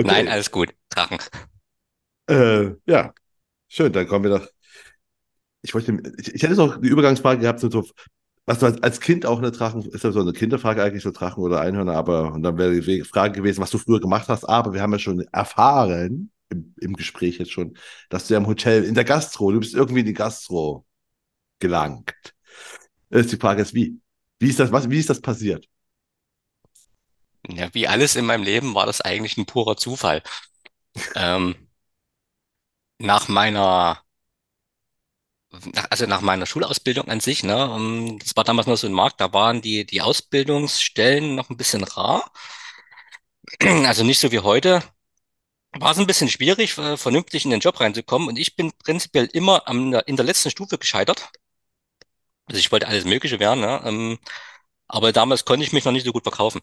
Nein, 0.03 0.29
Okay. 0.29 0.29
alles 0.29 0.51
gut. 0.51 0.75
Drachen. 0.91 1.19
Äh, 2.29 2.75
ja, 2.87 3.15
schön. 3.69 3.93
Dann 3.93 4.07
kommen 4.09 4.25
wir 4.25 4.39
doch. 4.39 4.49
Ich 5.63 5.75
wollte, 5.75 6.01
ich, 6.19 6.35
ich 6.35 6.43
hätte 6.43 6.55
noch 6.55 6.77
eine 6.77 6.87
Übergangsfrage 6.87 7.41
gehabt, 7.41 7.61
so, 7.61 7.85
was 8.49 8.61
du 8.61 8.67
als, 8.83 9.01
Kind 9.01 9.27
auch 9.27 9.39
eine 9.39 9.51
Drachen, 9.51 9.83
ist 9.83 10.05
ja 10.05 10.11
so 10.11 10.21
eine 10.21 10.33
Kinderfrage 10.33 10.83
eigentlich, 10.83 11.03
so 11.03 11.11
Drachen 11.11 11.43
oder 11.43 11.61
Einhörner, 11.61 11.95
aber, 11.95 12.33
und 12.33 12.43
dann 12.43 12.57
wäre 12.57 12.81
die 12.81 13.05
Frage 13.05 13.35
gewesen, 13.35 13.61
was 13.61 13.71
du 13.71 13.77
früher 13.77 14.01
gemacht 14.01 14.29
hast, 14.29 14.45
aber 14.45 14.73
wir 14.73 14.81
haben 14.81 14.93
ja 14.93 14.99
schon 14.99 15.21
erfahren, 15.33 16.31
im, 16.49 16.75
im 16.81 16.95
Gespräch 16.95 17.39
jetzt 17.39 17.53
schon, 17.53 17.77
dass 18.09 18.27
du 18.27 18.33
ja 18.33 18.41
im 18.41 18.47
Hotel, 18.47 18.85
in 18.85 18.95
der 18.95 19.05
Gastro, 19.05 19.53
du 19.53 19.61
bist 19.61 19.75
irgendwie 19.75 20.01
in 20.01 20.07
die 20.07 20.15
Gastro 20.15 20.87
gelangt. 21.59 22.15
Ist 23.11 23.33
die 23.33 23.37
Frage 23.37 23.61
ist, 23.61 23.75
wie? 23.75 24.01
Wie 24.39 24.49
ist 24.49 24.61
das, 24.61 24.73
was, 24.73 24.89
wie 24.89 24.99
ist 24.99 25.11
das 25.11 25.21
passiert? 25.21 25.67
Ja, 27.49 27.69
wie 27.75 27.87
alles 27.87 28.17
in 28.17 28.25
meinem 28.25 28.45
Leben 28.45 28.75
war 28.75 28.87
das 28.87 29.03
eigentlich 29.03 29.37
ein 29.37 29.45
purer 29.45 29.77
Zufall. 29.77 30.23
Ähm, 31.15 31.55
nach 32.99 33.29
meiner, 33.29 34.01
also 35.91 36.07
nach 36.07 36.21
meiner 36.21 36.47
Schulausbildung 36.47 37.09
an 37.09 37.21
sich, 37.21 37.43
ne, 37.45 37.55
ähm, 37.75 38.19
das 38.19 38.37
war 38.37 38.45
damals 38.45 38.67
noch 38.67 38.77
so 38.77 38.87
ein 38.87 38.93
Markt, 38.93 39.21
da 39.21 39.33
waren 39.33 39.63
die, 39.63 39.87
die 39.87 40.03
Ausbildungsstellen 40.03 41.35
noch 41.35 41.51
ein 41.51 41.57
bisschen 41.57 41.85
rar. 41.85 42.31
Also 43.87 44.05
nicht 44.05 44.19
so 44.21 44.33
wie 44.33 44.41
heute. 44.41 44.83
War 45.73 45.93
es 45.93 45.99
ein 45.99 46.07
bisschen 46.07 46.29
schwierig, 46.29 46.77
äh, 46.79 46.97
vernünftig 46.97 47.45
in 47.45 47.51
den 47.51 47.61
Job 47.61 47.81
reinzukommen. 47.81 48.29
Und 48.29 48.37
ich 48.39 48.57
bin 48.57 48.73
prinzipiell 48.79 49.27
immer 49.33 49.67
am, 49.69 49.95
in 50.07 50.17
der 50.17 50.25
letzten 50.27 50.51
Stufe 50.51 50.79
gescheitert. 50.79 51.31
Also 52.47 52.59
ich 52.59 52.73
wollte 52.73 52.89
alles 52.89 53.05
Mögliche 53.05 53.39
werden, 53.41 53.61
ne? 53.61 53.81
Ähm, 53.85 54.19
aber 54.89 55.13
damals 55.13 55.45
konnte 55.45 55.65
ich 55.65 55.73
mich 55.73 55.85
noch 55.85 55.93
nicht 55.93 56.07
so 56.07 56.13
gut 56.13 56.25
verkaufen. 56.25 56.61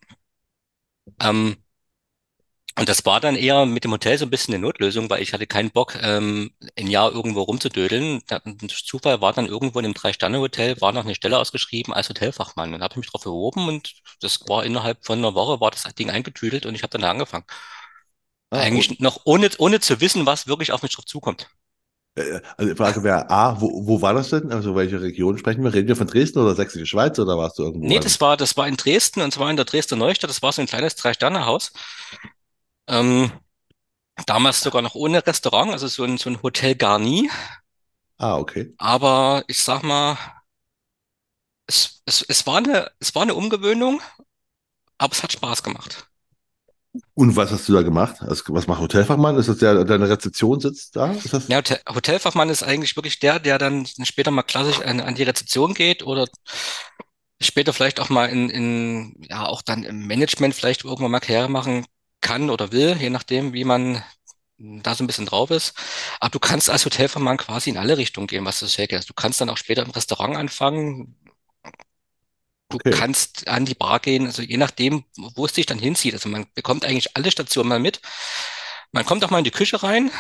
Ähm, 1.19 1.57
und 2.77 2.89
das 2.89 3.05
war 3.05 3.21
dann 3.21 3.35
eher 3.37 3.65
mit 3.65 3.85
dem 3.85 3.91
Hotel 3.91 4.17
so 4.17 4.25
ein 4.25 4.29
bisschen 4.29 4.53
eine 4.53 4.61
Notlösung, 4.61 5.09
weil 5.09 5.21
ich 5.21 5.31
hatte 5.33 5.47
keinen 5.47 5.71
Bock, 5.71 5.95
ähm, 6.01 6.51
ein 6.77 6.87
Jahr 6.87 7.11
irgendwo 7.13 7.41
rumzudödeln. 7.43 8.21
Durch 8.59 8.85
Zufall 8.85 9.21
war 9.21 9.31
dann 9.33 9.45
irgendwo 9.47 9.79
in 9.79 9.85
einem 9.85 9.93
Drei-Sterne-Hotel, 9.93 10.81
war 10.81 10.91
noch 10.91 11.05
eine 11.05 11.15
Stelle 11.15 11.39
ausgeschrieben 11.39 11.93
als 11.93 12.09
Hotelfachmann. 12.09 12.73
Und 12.73 12.81
habe 12.83 12.91
ich 12.93 12.97
mich 12.97 13.07
darauf 13.07 13.23
beworben 13.23 13.67
und 13.69 13.93
das 14.21 14.41
war 14.49 14.65
innerhalb 14.65 15.05
von 15.05 15.19
einer 15.19 15.33
Woche 15.35 15.61
war 15.61 15.71
das 15.71 15.83
Ding 15.95 16.09
eingetüdelt 16.09 16.65
und 16.65 16.75
ich 16.75 16.83
habe 16.83 16.91
dann 16.91 17.01
da 17.01 17.11
angefangen. 17.11 17.45
Ah, 18.51 18.65
Eigentlich 18.65 18.99
noch 18.99 19.21
ohne, 19.23 19.49
ohne 19.59 19.79
zu 19.79 20.01
wissen, 20.01 20.25
was 20.25 20.45
wirklich 20.47 20.71
auf 20.73 20.81
mich 20.81 20.91
drauf 20.93 21.05
zukommt. 21.05 21.47
äh, 22.15 22.41
also 22.57 22.71
die 22.71 22.77
Frage 22.77 23.03
wäre, 23.03 23.29
A, 23.29 23.59
wo, 23.61 23.85
wo 23.87 24.01
war 24.01 24.13
das 24.13 24.29
denn? 24.29 24.51
Also 24.51 24.75
welche 24.75 25.01
Region 25.01 25.37
sprechen 25.37 25.63
wir? 25.63 25.73
Reden 25.73 25.87
wir 25.87 25.95
von 25.95 26.07
Dresden 26.07 26.39
oder 26.39 26.55
Sächsische 26.55 26.85
Schweiz 26.85 27.19
oder 27.19 27.37
warst 27.37 27.57
du 27.59 27.63
irgendwo? 27.63 27.89
Nee, 27.89 27.99
das 27.99 28.19
war, 28.21 28.37
das 28.37 28.57
war 28.57 28.67
in 28.67 28.77
Dresden 28.77 29.21
und 29.21 29.31
zwar 29.33 29.49
in 29.49 29.55
der 29.57 29.65
Dresdner 29.65 29.97
Neustadt. 29.97 30.29
Das 30.29 30.41
war 30.41 30.51
so 30.51 30.61
ein 30.61 30.67
kleines 30.67 30.95
Drei-Sterne-Haus. 30.95 31.71
Ähm, 32.87 33.31
damals 34.25 34.61
sogar 34.61 34.81
noch 34.81 34.95
ohne 34.95 35.25
Restaurant, 35.25 35.71
also 35.71 35.87
so 35.87 36.03
ein, 36.03 36.17
so 36.17 36.29
ein 36.29 36.41
Hotel 36.41 36.75
Garni. 36.75 37.29
Ah, 38.17 38.37
okay. 38.37 38.73
Aber 38.77 39.43
ich 39.47 39.61
sag 39.61 39.83
mal, 39.83 40.17
es, 41.67 42.01
es, 42.05 42.21
es 42.21 42.47
war 42.47 42.57
eine, 42.57 42.91
es 42.99 43.13
war 43.15 43.23
eine 43.23 43.35
Umgewöhnung, 43.35 44.01
aber 44.97 45.13
es 45.13 45.23
hat 45.23 45.33
Spaß 45.33 45.63
gemacht. 45.63 46.07
Und 47.13 47.35
was 47.35 47.51
hast 47.51 47.67
du 47.67 47.73
da 47.73 47.81
gemacht? 47.81 48.21
Also, 48.21 48.43
was 48.53 48.67
macht 48.67 48.79
Hotelfachmann? 48.79 49.37
Ist 49.37 49.49
das 49.49 49.57
der, 49.57 49.83
deine 49.83 50.07
Rezeption 50.07 50.61
sitzt 50.61 50.95
da? 50.95 51.13
Ja, 51.47 51.57
Hotel, 51.57 51.79
Hotelfachmann 51.93 52.49
ist 52.49 52.63
eigentlich 52.63 52.95
wirklich 52.95 53.19
der, 53.19 53.39
der 53.39 53.57
dann 53.57 53.85
später 53.85 54.31
mal 54.31 54.43
klassisch 54.43 54.79
an, 54.79 55.01
an 55.01 55.15
die 55.15 55.23
Rezeption 55.23 55.73
geht 55.73 56.03
oder 56.03 56.27
später 57.41 57.73
vielleicht 57.73 57.99
auch 57.99 58.09
mal 58.09 58.27
in, 58.27 58.49
in, 58.49 59.21
ja, 59.29 59.45
auch 59.45 59.61
dann 59.61 59.83
im 59.83 60.07
Management 60.07 60.55
vielleicht 60.55 60.85
irgendwann 60.85 61.11
mal 61.11 61.19
Karriere 61.19 61.49
machen 61.49 61.85
kann 62.25 62.49
oder 62.51 62.73
will, 62.73 62.97
je 62.99 63.11
nachdem, 63.11 63.53
wie 63.53 63.65
man 63.65 64.03
da 64.59 64.95
so 64.95 65.03
ein 65.05 65.07
bisschen 65.07 65.27
drauf 65.27 65.51
ist. 65.51 65.75
Aber 66.21 66.31
du 66.31 66.39
kannst 66.39 66.69
als 66.71 66.85
Hotelfachmann 66.85 67.37
quasi 67.37 67.71
in 67.71 67.77
alle 67.77 67.97
Richtungen 67.97 68.27
gehen, 68.27 68.45
was 68.45 68.59
das 68.61 68.77
hergeht. 68.77 69.09
Du 69.09 69.13
kannst 69.15 69.41
dann 69.41 69.49
auch 69.51 69.57
später 69.57 69.83
im 69.83 69.91
Restaurant 69.91 70.37
anfangen. 70.37 71.15
Du 72.69 72.79
Okay. 72.79 72.91
kannst 72.91 73.47
an 73.47 73.65
die 73.65 73.75
Bar 73.75 73.99
gehen, 73.99 74.25
also 74.25 74.41
je 74.41 74.57
nachdem, 74.57 75.05
wo 75.35 75.45
es 75.45 75.53
dich 75.53 75.65
dann 75.67 75.79
hinzieht. 75.79 76.13
Also 76.13 76.29
man 76.29 76.47
bekommt 76.55 76.83
eigentlich 76.83 77.15
alle 77.15 77.31
Stationen 77.31 77.69
mal 77.69 77.79
mit. 77.79 78.01
Man 78.91 79.05
kommt 79.05 79.23
auch 79.23 79.29
mal 79.29 79.39
in 79.39 79.43
die 79.45 79.51
Küche 79.51 79.83
rein. 79.83 80.11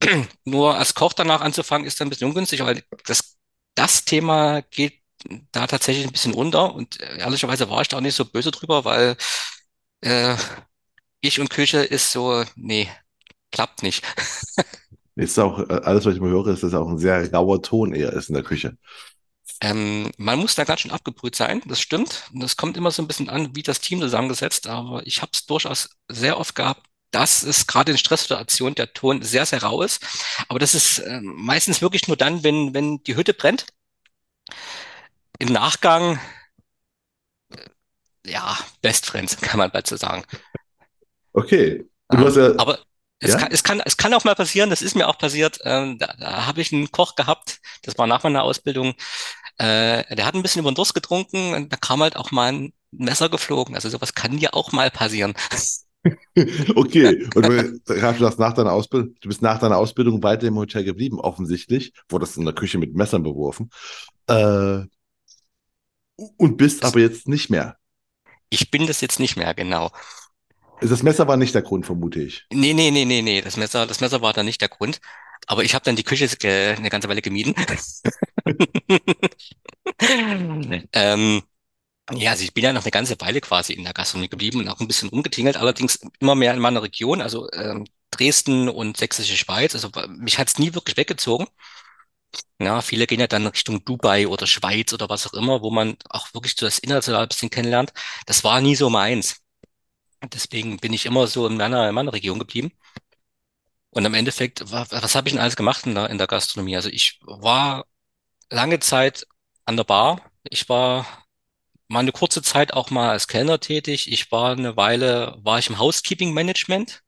Nur 0.44 0.76
als 0.76 0.94
Koch 0.94 1.12
danach 1.14 1.40
anzufangen, 1.42 1.86
ist 1.86 2.00
dann 2.00 2.08
ein 2.08 2.10
bisschen 2.10 2.28
ungünstig, 2.28 2.60
weil 2.64 2.82
das, 3.06 3.36
das 3.74 4.04
Thema 4.04 4.62
geht 4.62 5.00
da 5.52 5.66
tatsächlich 5.68 6.06
ein 6.06 6.12
bisschen 6.12 6.34
unter. 6.34 6.74
Und 6.74 7.00
ehrlicherweise 7.00 7.70
war 7.70 7.82
ich 7.82 7.88
da 7.88 7.98
auch 7.98 8.00
nicht 8.02 8.16
so 8.16 8.24
böse 8.26 8.50
drüber, 8.50 8.84
weil 8.84 9.16
äh, 10.02 10.36
ich 11.22 11.40
und 11.40 11.48
Küche 11.48 11.78
ist 11.78 12.12
so, 12.12 12.44
nee, 12.56 12.88
klappt 13.50 13.82
nicht. 13.82 14.04
Ist 15.14 15.38
auch, 15.38 15.58
äh, 15.58 15.80
alles, 15.84 16.06
was 16.06 16.14
ich 16.14 16.20
mal 16.22 16.30
höre, 16.30 16.46
ist, 16.48 16.62
dass 16.62 16.72
auch 16.72 16.88
ein 16.88 16.96
sehr 16.96 17.30
rauer 17.32 17.60
Ton 17.62 17.92
eher 17.92 18.14
ist 18.14 18.30
in 18.30 18.34
der 18.34 18.42
Küche. 18.42 18.78
Ähm, 19.60 20.10
man 20.16 20.38
muss 20.38 20.54
da 20.54 20.64
ganz 20.64 20.80
schön 20.80 20.90
abgebrüht 20.90 21.36
sein, 21.36 21.60
das 21.66 21.80
stimmt. 21.82 22.30
Und 22.32 22.40
das 22.42 22.56
kommt 22.56 22.78
immer 22.78 22.90
so 22.90 23.02
ein 23.02 23.08
bisschen 23.08 23.28
an, 23.28 23.54
wie 23.54 23.62
das 23.62 23.80
Team 23.80 24.00
zusammengesetzt, 24.00 24.66
aber 24.66 25.06
ich 25.06 25.20
habe 25.20 25.30
es 25.34 25.44
durchaus 25.44 25.90
sehr 26.08 26.38
oft 26.38 26.54
gehabt, 26.54 26.86
dass 27.10 27.42
es 27.42 27.66
gerade 27.66 27.92
in 27.92 27.98
Stresssituationen 27.98 28.74
der 28.74 28.94
Ton 28.94 29.22
sehr, 29.22 29.44
sehr 29.44 29.62
rau 29.62 29.82
ist. 29.82 30.02
Aber 30.48 30.58
das 30.58 30.74
ist 30.74 30.98
ähm, 31.00 31.34
meistens 31.36 31.82
wirklich 31.82 32.08
nur 32.08 32.16
dann, 32.16 32.42
wenn, 32.42 32.72
wenn 32.72 33.02
die 33.04 33.14
Hütte 33.14 33.34
brennt. 33.34 33.66
Im 35.38 35.52
Nachgang, 35.52 36.18
ja, 38.26 38.58
Best 38.80 39.06
Friends, 39.06 39.36
kann 39.40 39.58
man 39.58 39.70
dazu 39.72 39.96
sagen. 39.96 40.24
Okay. 41.32 41.86
Hast 42.10 42.36
Ähm, 42.36 42.42
ja, 42.42 42.58
aber 42.58 42.78
es 43.18 43.32
ja? 43.32 43.38
kann, 43.38 43.48
es 43.52 43.62
kann, 43.62 43.80
es 43.84 43.96
kann 43.96 44.14
auch 44.14 44.24
mal 44.24 44.34
passieren, 44.34 44.70
das 44.70 44.82
ist 44.82 44.96
mir 44.96 45.08
auch 45.08 45.16
passiert. 45.16 45.60
Ähm, 45.64 45.98
da 45.98 46.14
da 46.18 46.46
habe 46.46 46.60
ich 46.60 46.72
einen 46.72 46.90
Koch 46.90 47.14
gehabt, 47.14 47.60
das 47.82 47.96
war 47.96 48.06
nach 48.06 48.24
meiner 48.24 48.42
Ausbildung. 48.42 48.94
Äh, 49.58 50.14
der 50.14 50.26
hat 50.26 50.34
ein 50.34 50.42
bisschen 50.42 50.60
über 50.60 50.72
den 50.72 50.74
Durst 50.74 50.94
getrunken 50.94 51.54
und 51.54 51.72
da 51.72 51.76
kam 51.76 52.02
halt 52.02 52.16
auch 52.16 52.32
mal 52.32 52.52
ein 52.52 52.72
Messer 52.90 53.28
geflogen. 53.28 53.74
Also 53.74 53.88
sowas 53.88 54.14
kann 54.14 54.38
dir 54.38 54.54
auch 54.54 54.72
mal 54.72 54.90
passieren. 54.90 55.34
Okay. 56.74 57.28
Und 57.36 57.46
du 57.46 57.80
du 57.86 58.30
nach 58.38 58.54
deiner 58.54 58.72
Ausbildung, 58.72 59.14
du 59.20 59.28
bist 59.28 59.40
nach 59.40 59.60
deiner 59.60 59.76
Ausbildung 59.76 60.20
weiter 60.24 60.48
im 60.48 60.56
Hotel 60.56 60.82
geblieben, 60.82 61.20
offensichtlich. 61.20 61.92
Wurdest 62.08 62.36
in 62.36 62.44
der 62.44 62.54
Küche 62.54 62.78
mit 62.78 62.96
Messern 62.96 63.22
beworfen. 63.22 63.70
Äh, 64.26 64.80
und 66.16 66.56
bist 66.56 66.84
aber 66.84 66.98
jetzt 66.98 67.28
nicht 67.28 67.50
mehr. 67.50 67.76
Ich 68.50 68.70
bin 68.72 68.88
das 68.88 69.00
jetzt 69.00 69.20
nicht 69.20 69.36
mehr, 69.36 69.54
genau. 69.54 69.92
Das 70.82 71.02
Messer 71.02 71.26
war 71.28 71.36
nicht 71.38 71.54
der 71.54 71.62
Grund, 71.62 71.86
vermute 71.86 72.20
ich. 72.20 72.46
Nee, 72.52 72.74
nee, 72.74 72.90
nee, 72.90 73.04
nee, 73.06 73.22
nee. 73.22 73.40
Das 73.40 73.56
Messer, 73.56 73.86
das 73.86 74.00
Messer 74.00 74.20
war 74.20 74.32
da 74.34 74.42
nicht 74.42 74.60
der 74.60 74.68
Grund. 74.68 75.00
Aber 75.46 75.64
ich 75.64 75.74
habe 75.74 75.84
dann 75.84 75.96
die 75.96 76.04
Küche 76.04 76.28
ge- 76.36 76.74
eine 76.76 76.90
ganze 76.90 77.08
Weile 77.08 77.22
gemieden. 77.22 77.54
Ähm, 80.92 81.42
ja, 82.12 82.32
also 82.32 82.44
ich 82.44 82.54
bin 82.54 82.64
ja 82.64 82.72
noch 82.74 82.82
eine 82.84 82.90
ganze 82.92 83.20
Weile 83.20 83.40
quasi 83.42 83.74
in 83.74 83.84
der 83.84 83.94
Gastronomie 83.94 84.28
geblieben 84.30 84.60
und 84.60 84.68
auch 84.68 84.80
ein 84.80 84.88
bisschen 84.88 85.10
rumgetingelt, 85.10 85.56
allerdings 85.58 86.00
immer 86.20 86.34
mehr 86.36 86.54
in 86.54 86.60
meiner 86.60 86.82
Region, 86.82 87.22
also 87.22 87.50
ähm, 87.52 87.86
Dresden 88.10 88.68
und 88.70 88.96
Sächsische 88.98 89.36
Schweiz. 89.36 89.74
Also 89.74 89.90
äh, 89.96 90.08
mich 90.08 90.38
hat's 90.38 90.58
nie 90.58 90.74
wirklich 90.74 90.96
weggezogen. 90.98 91.46
Ja, 92.58 92.80
viele 92.80 93.06
gehen 93.06 93.20
ja 93.20 93.26
dann 93.26 93.46
Richtung 93.46 93.84
Dubai 93.84 94.26
oder 94.28 94.46
Schweiz 94.46 94.92
oder 94.94 95.08
was 95.10 95.26
auch 95.26 95.34
immer, 95.34 95.60
wo 95.62 95.70
man 95.70 95.96
auch 96.08 96.32
wirklich 96.34 96.54
so 96.56 96.64
das 96.66 96.78
Internationale 96.78 97.24
ein 97.24 97.28
bisschen 97.28 97.50
kennenlernt. 97.50 97.92
Das 98.26 98.42
war 98.44 98.60
nie 98.62 98.74
so 98.76 98.88
meins. 98.88 99.41
Deswegen 100.32 100.78
bin 100.78 100.92
ich 100.92 101.06
immer 101.06 101.26
so 101.26 101.46
in 101.46 101.56
meiner, 101.56 101.88
in 101.88 101.94
meiner 101.94 102.12
Region 102.12 102.38
geblieben. 102.38 102.72
Und 103.90 104.04
im 104.04 104.14
Endeffekt, 104.14 104.70
wa- 104.72 104.86
was 104.90 105.14
habe 105.14 105.28
ich 105.28 105.34
denn 105.34 105.40
alles 105.42 105.56
gemacht 105.56 105.86
in 105.86 105.94
der, 105.94 106.08
in 106.10 106.18
der 106.18 106.26
Gastronomie? 106.26 106.76
Also 106.76 106.88
ich 106.88 107.20
war 107.22 107.84
lange 108.50 108.80
Zeit 108.80 109.26
an 109.66 109.76
der 109.76 109.84
Bar. 109.84 110.20
Ich 110.44 110.68
war 110.68 111.06
mal 111.88 112.00
eine 112.00 112.12
kurze 112.12 112.42
Zeit 112.42 112.74
auch 112.74 112.90
mal 112.90 113.10
als 113.10 113.28
Kellner 113.28 113.60
tätig. 113.60 114.10
Ich 114.12 114.32
war 114.32 114.52
eine 114.52 114.76
Weile, 114.76 115.36
war 115.42 115.58
ich 115.58 115.68
im 115.70 115.78
Housekeeping 115.78 116.34
Management, 116.34 117.02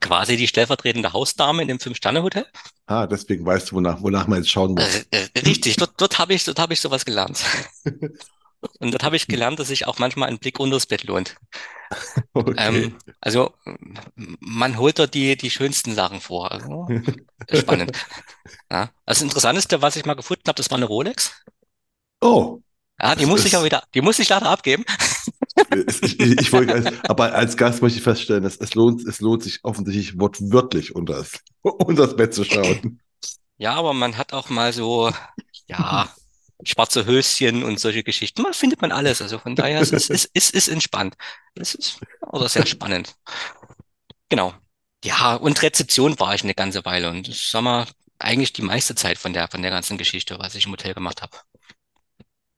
quasi 0.00 0.36
die 0.36 0.46
stellvertretende 0.48 1.12
Hausdame 1.12 1.62
in 1.62 1.68
dem 1.68 1.80
Fünf-Sterne-Hotel. 1.80 2.46
Ah, 2.86 3.06
deswegen 3.06 3.44
weißt 3.46 3.70
du, 3.70 3.76
wonach, 3.76 4.02
wonach 4.02 4.26
man 4.26 4.38
jetzt 4.38 4.50
schauen 4.50 4.74
muss. 4.74 5.06
Äh, 5.10 5.28
äh, 5.34 5.38
richtig, 5.40 5.76
dort, 5.76 6.00
dort 6.00 6.18
habe 6.18 6.34
ich, 6.34 6.44
dort 6.44 6.58
habe 6.58 6.72
ich 6.72 6.80
sowas 6.80 7.04
gelernt. 7.04 7.42
Und 8.78 8.92
dort 8.92 9.02
habe 9.02 9.16
ich 9.16 9.26
gelernt, 9.26 9.58
dass 9.58 9.68
sich 9.68 9.86
auch 9.86 9.98
manchmal 9.98 10.28
ein 10.28 10.38
Blick 10.38 10.60
unter 10.60 10.76
das 10.76 10.86
Bett 10.86 11.04
lohnt. 11.04 11.36
Okay. 12.34 12.54
Ähm, 12.56 12.96
also 13.20 13.54
man 14.40 14.78
holt 14.78 14.98
dort 14.98 15.14
die, 15.14 15.36
die 15.36 15.50
schönsten 15.50 15.94
Sachen 15.94 16.20
vor. 16.20 16.50
Also, 16.50 16.88
spannend. 17.52 17.92
Ja. 18.70 18.90
Das 19.04 19.20
Interessanteste, 19.20 19.82
was 19.82 19.96
ich 19.96 20.06
mal 20.06 20.14
gefunden 20.14 20.44
habe, 20.46 20.56
das 20.56 20.70
war 20.70 20.78
eine 20.78 20.86
Rolex. 20.86 21.32
Oh, 22.20 22.60
Ja, 23.00 23.14
die 23.14 23.26
musste 23.26 23.48
ich 23.48 23.54
ist, 23.54 23.64
wieder, 23.64 23.82
die 23.94 24.00
musste 24.00 24.22
ich 24.22 24.28
leider 24.30 24.48
abgeben. 24.48 24.84
ich, 25.86 26.18
ich, 26.20 26.52
wollte, 26.52 26.92
aber 27.08 27.34
als 27.34 27.56
Gast 27.56 27.82
möchte 27.82 27.98
ich 27.98 28.04
feststellen, 28.04 28.42
dass 28.42 28.56
es 28.56 28.74
lohnt, 28.74 29.06
es 29.06 29.20
lohnt 29.20 29.42
sich 29.42 29.60
offensichtlich 29.62 30.18
wortwörtlich 30.18 30.94
unter 30.94 31.14
das, 31.14 31.40
unter 31.62 32.06
das 32.06 32.16
Bett 32.16 32.34
zu 32.34 32.44
schauen. 32.44 33.00
Ja, 33.58 33.74
aber 33.74 33.92
man 33.92 34.16
hat 34.16 34.32
auch 34.32 34.48
mal 34.48 34.72
so, 34.72 35.12
ja, 35.66 36.08
schwarze 36.64 37.06
Höschen 37.06 37.64
und 37.64 37.80
solche 37.80 38.02
Geschichten. 38.02 38.42
Man 38.42 38.54
findet 38.54 38.80
man 38.80 38.92
alles. 38.92 39.22
Also 39.22 39.38
von 39.38 39.56
daher 39.56 39.80
ist 39.80 39.92
es 39.92 40.08
ist, 40.10 40.54
ist 40.54 40.68
entspannt. 40.68 41.14
Es 41.54 41.74
ist 41.74 42.00
oder 42.20 42.48
sehr 42.48 42.66
spannend. 42.66 43.14
Genau. 44.28 44.54
Ja, 45.04 45.34
und 45.34 45.60
Rezeption 45.62 46.18
war 46.20 46.34
ich 46.34 46.44
eine 46.44 46.54
ganze 46.54 46.84
Weile 46.84 47.10
und 47.10 47.28
das 47.28 47.50
sag 47.50 47.62
mal, 47.62 47.86
eigentlich 48.18 48.52
die 48.52 48.62
meiste 48.62 48.94
Zeit 48.94 49.18
von 49.18 49.32
der, 49.32 49.48
von 49.48 49.62
der 49.62 49.70
ganzen 49.70 49.98
Geschichte, 49.98 50.38
was 50.38 50.54
ich 50.54 50.66
im 50.66 50.72
Hotel 50.72 50.94
gemacht 50.94 51.22
habe. 51.22 51.36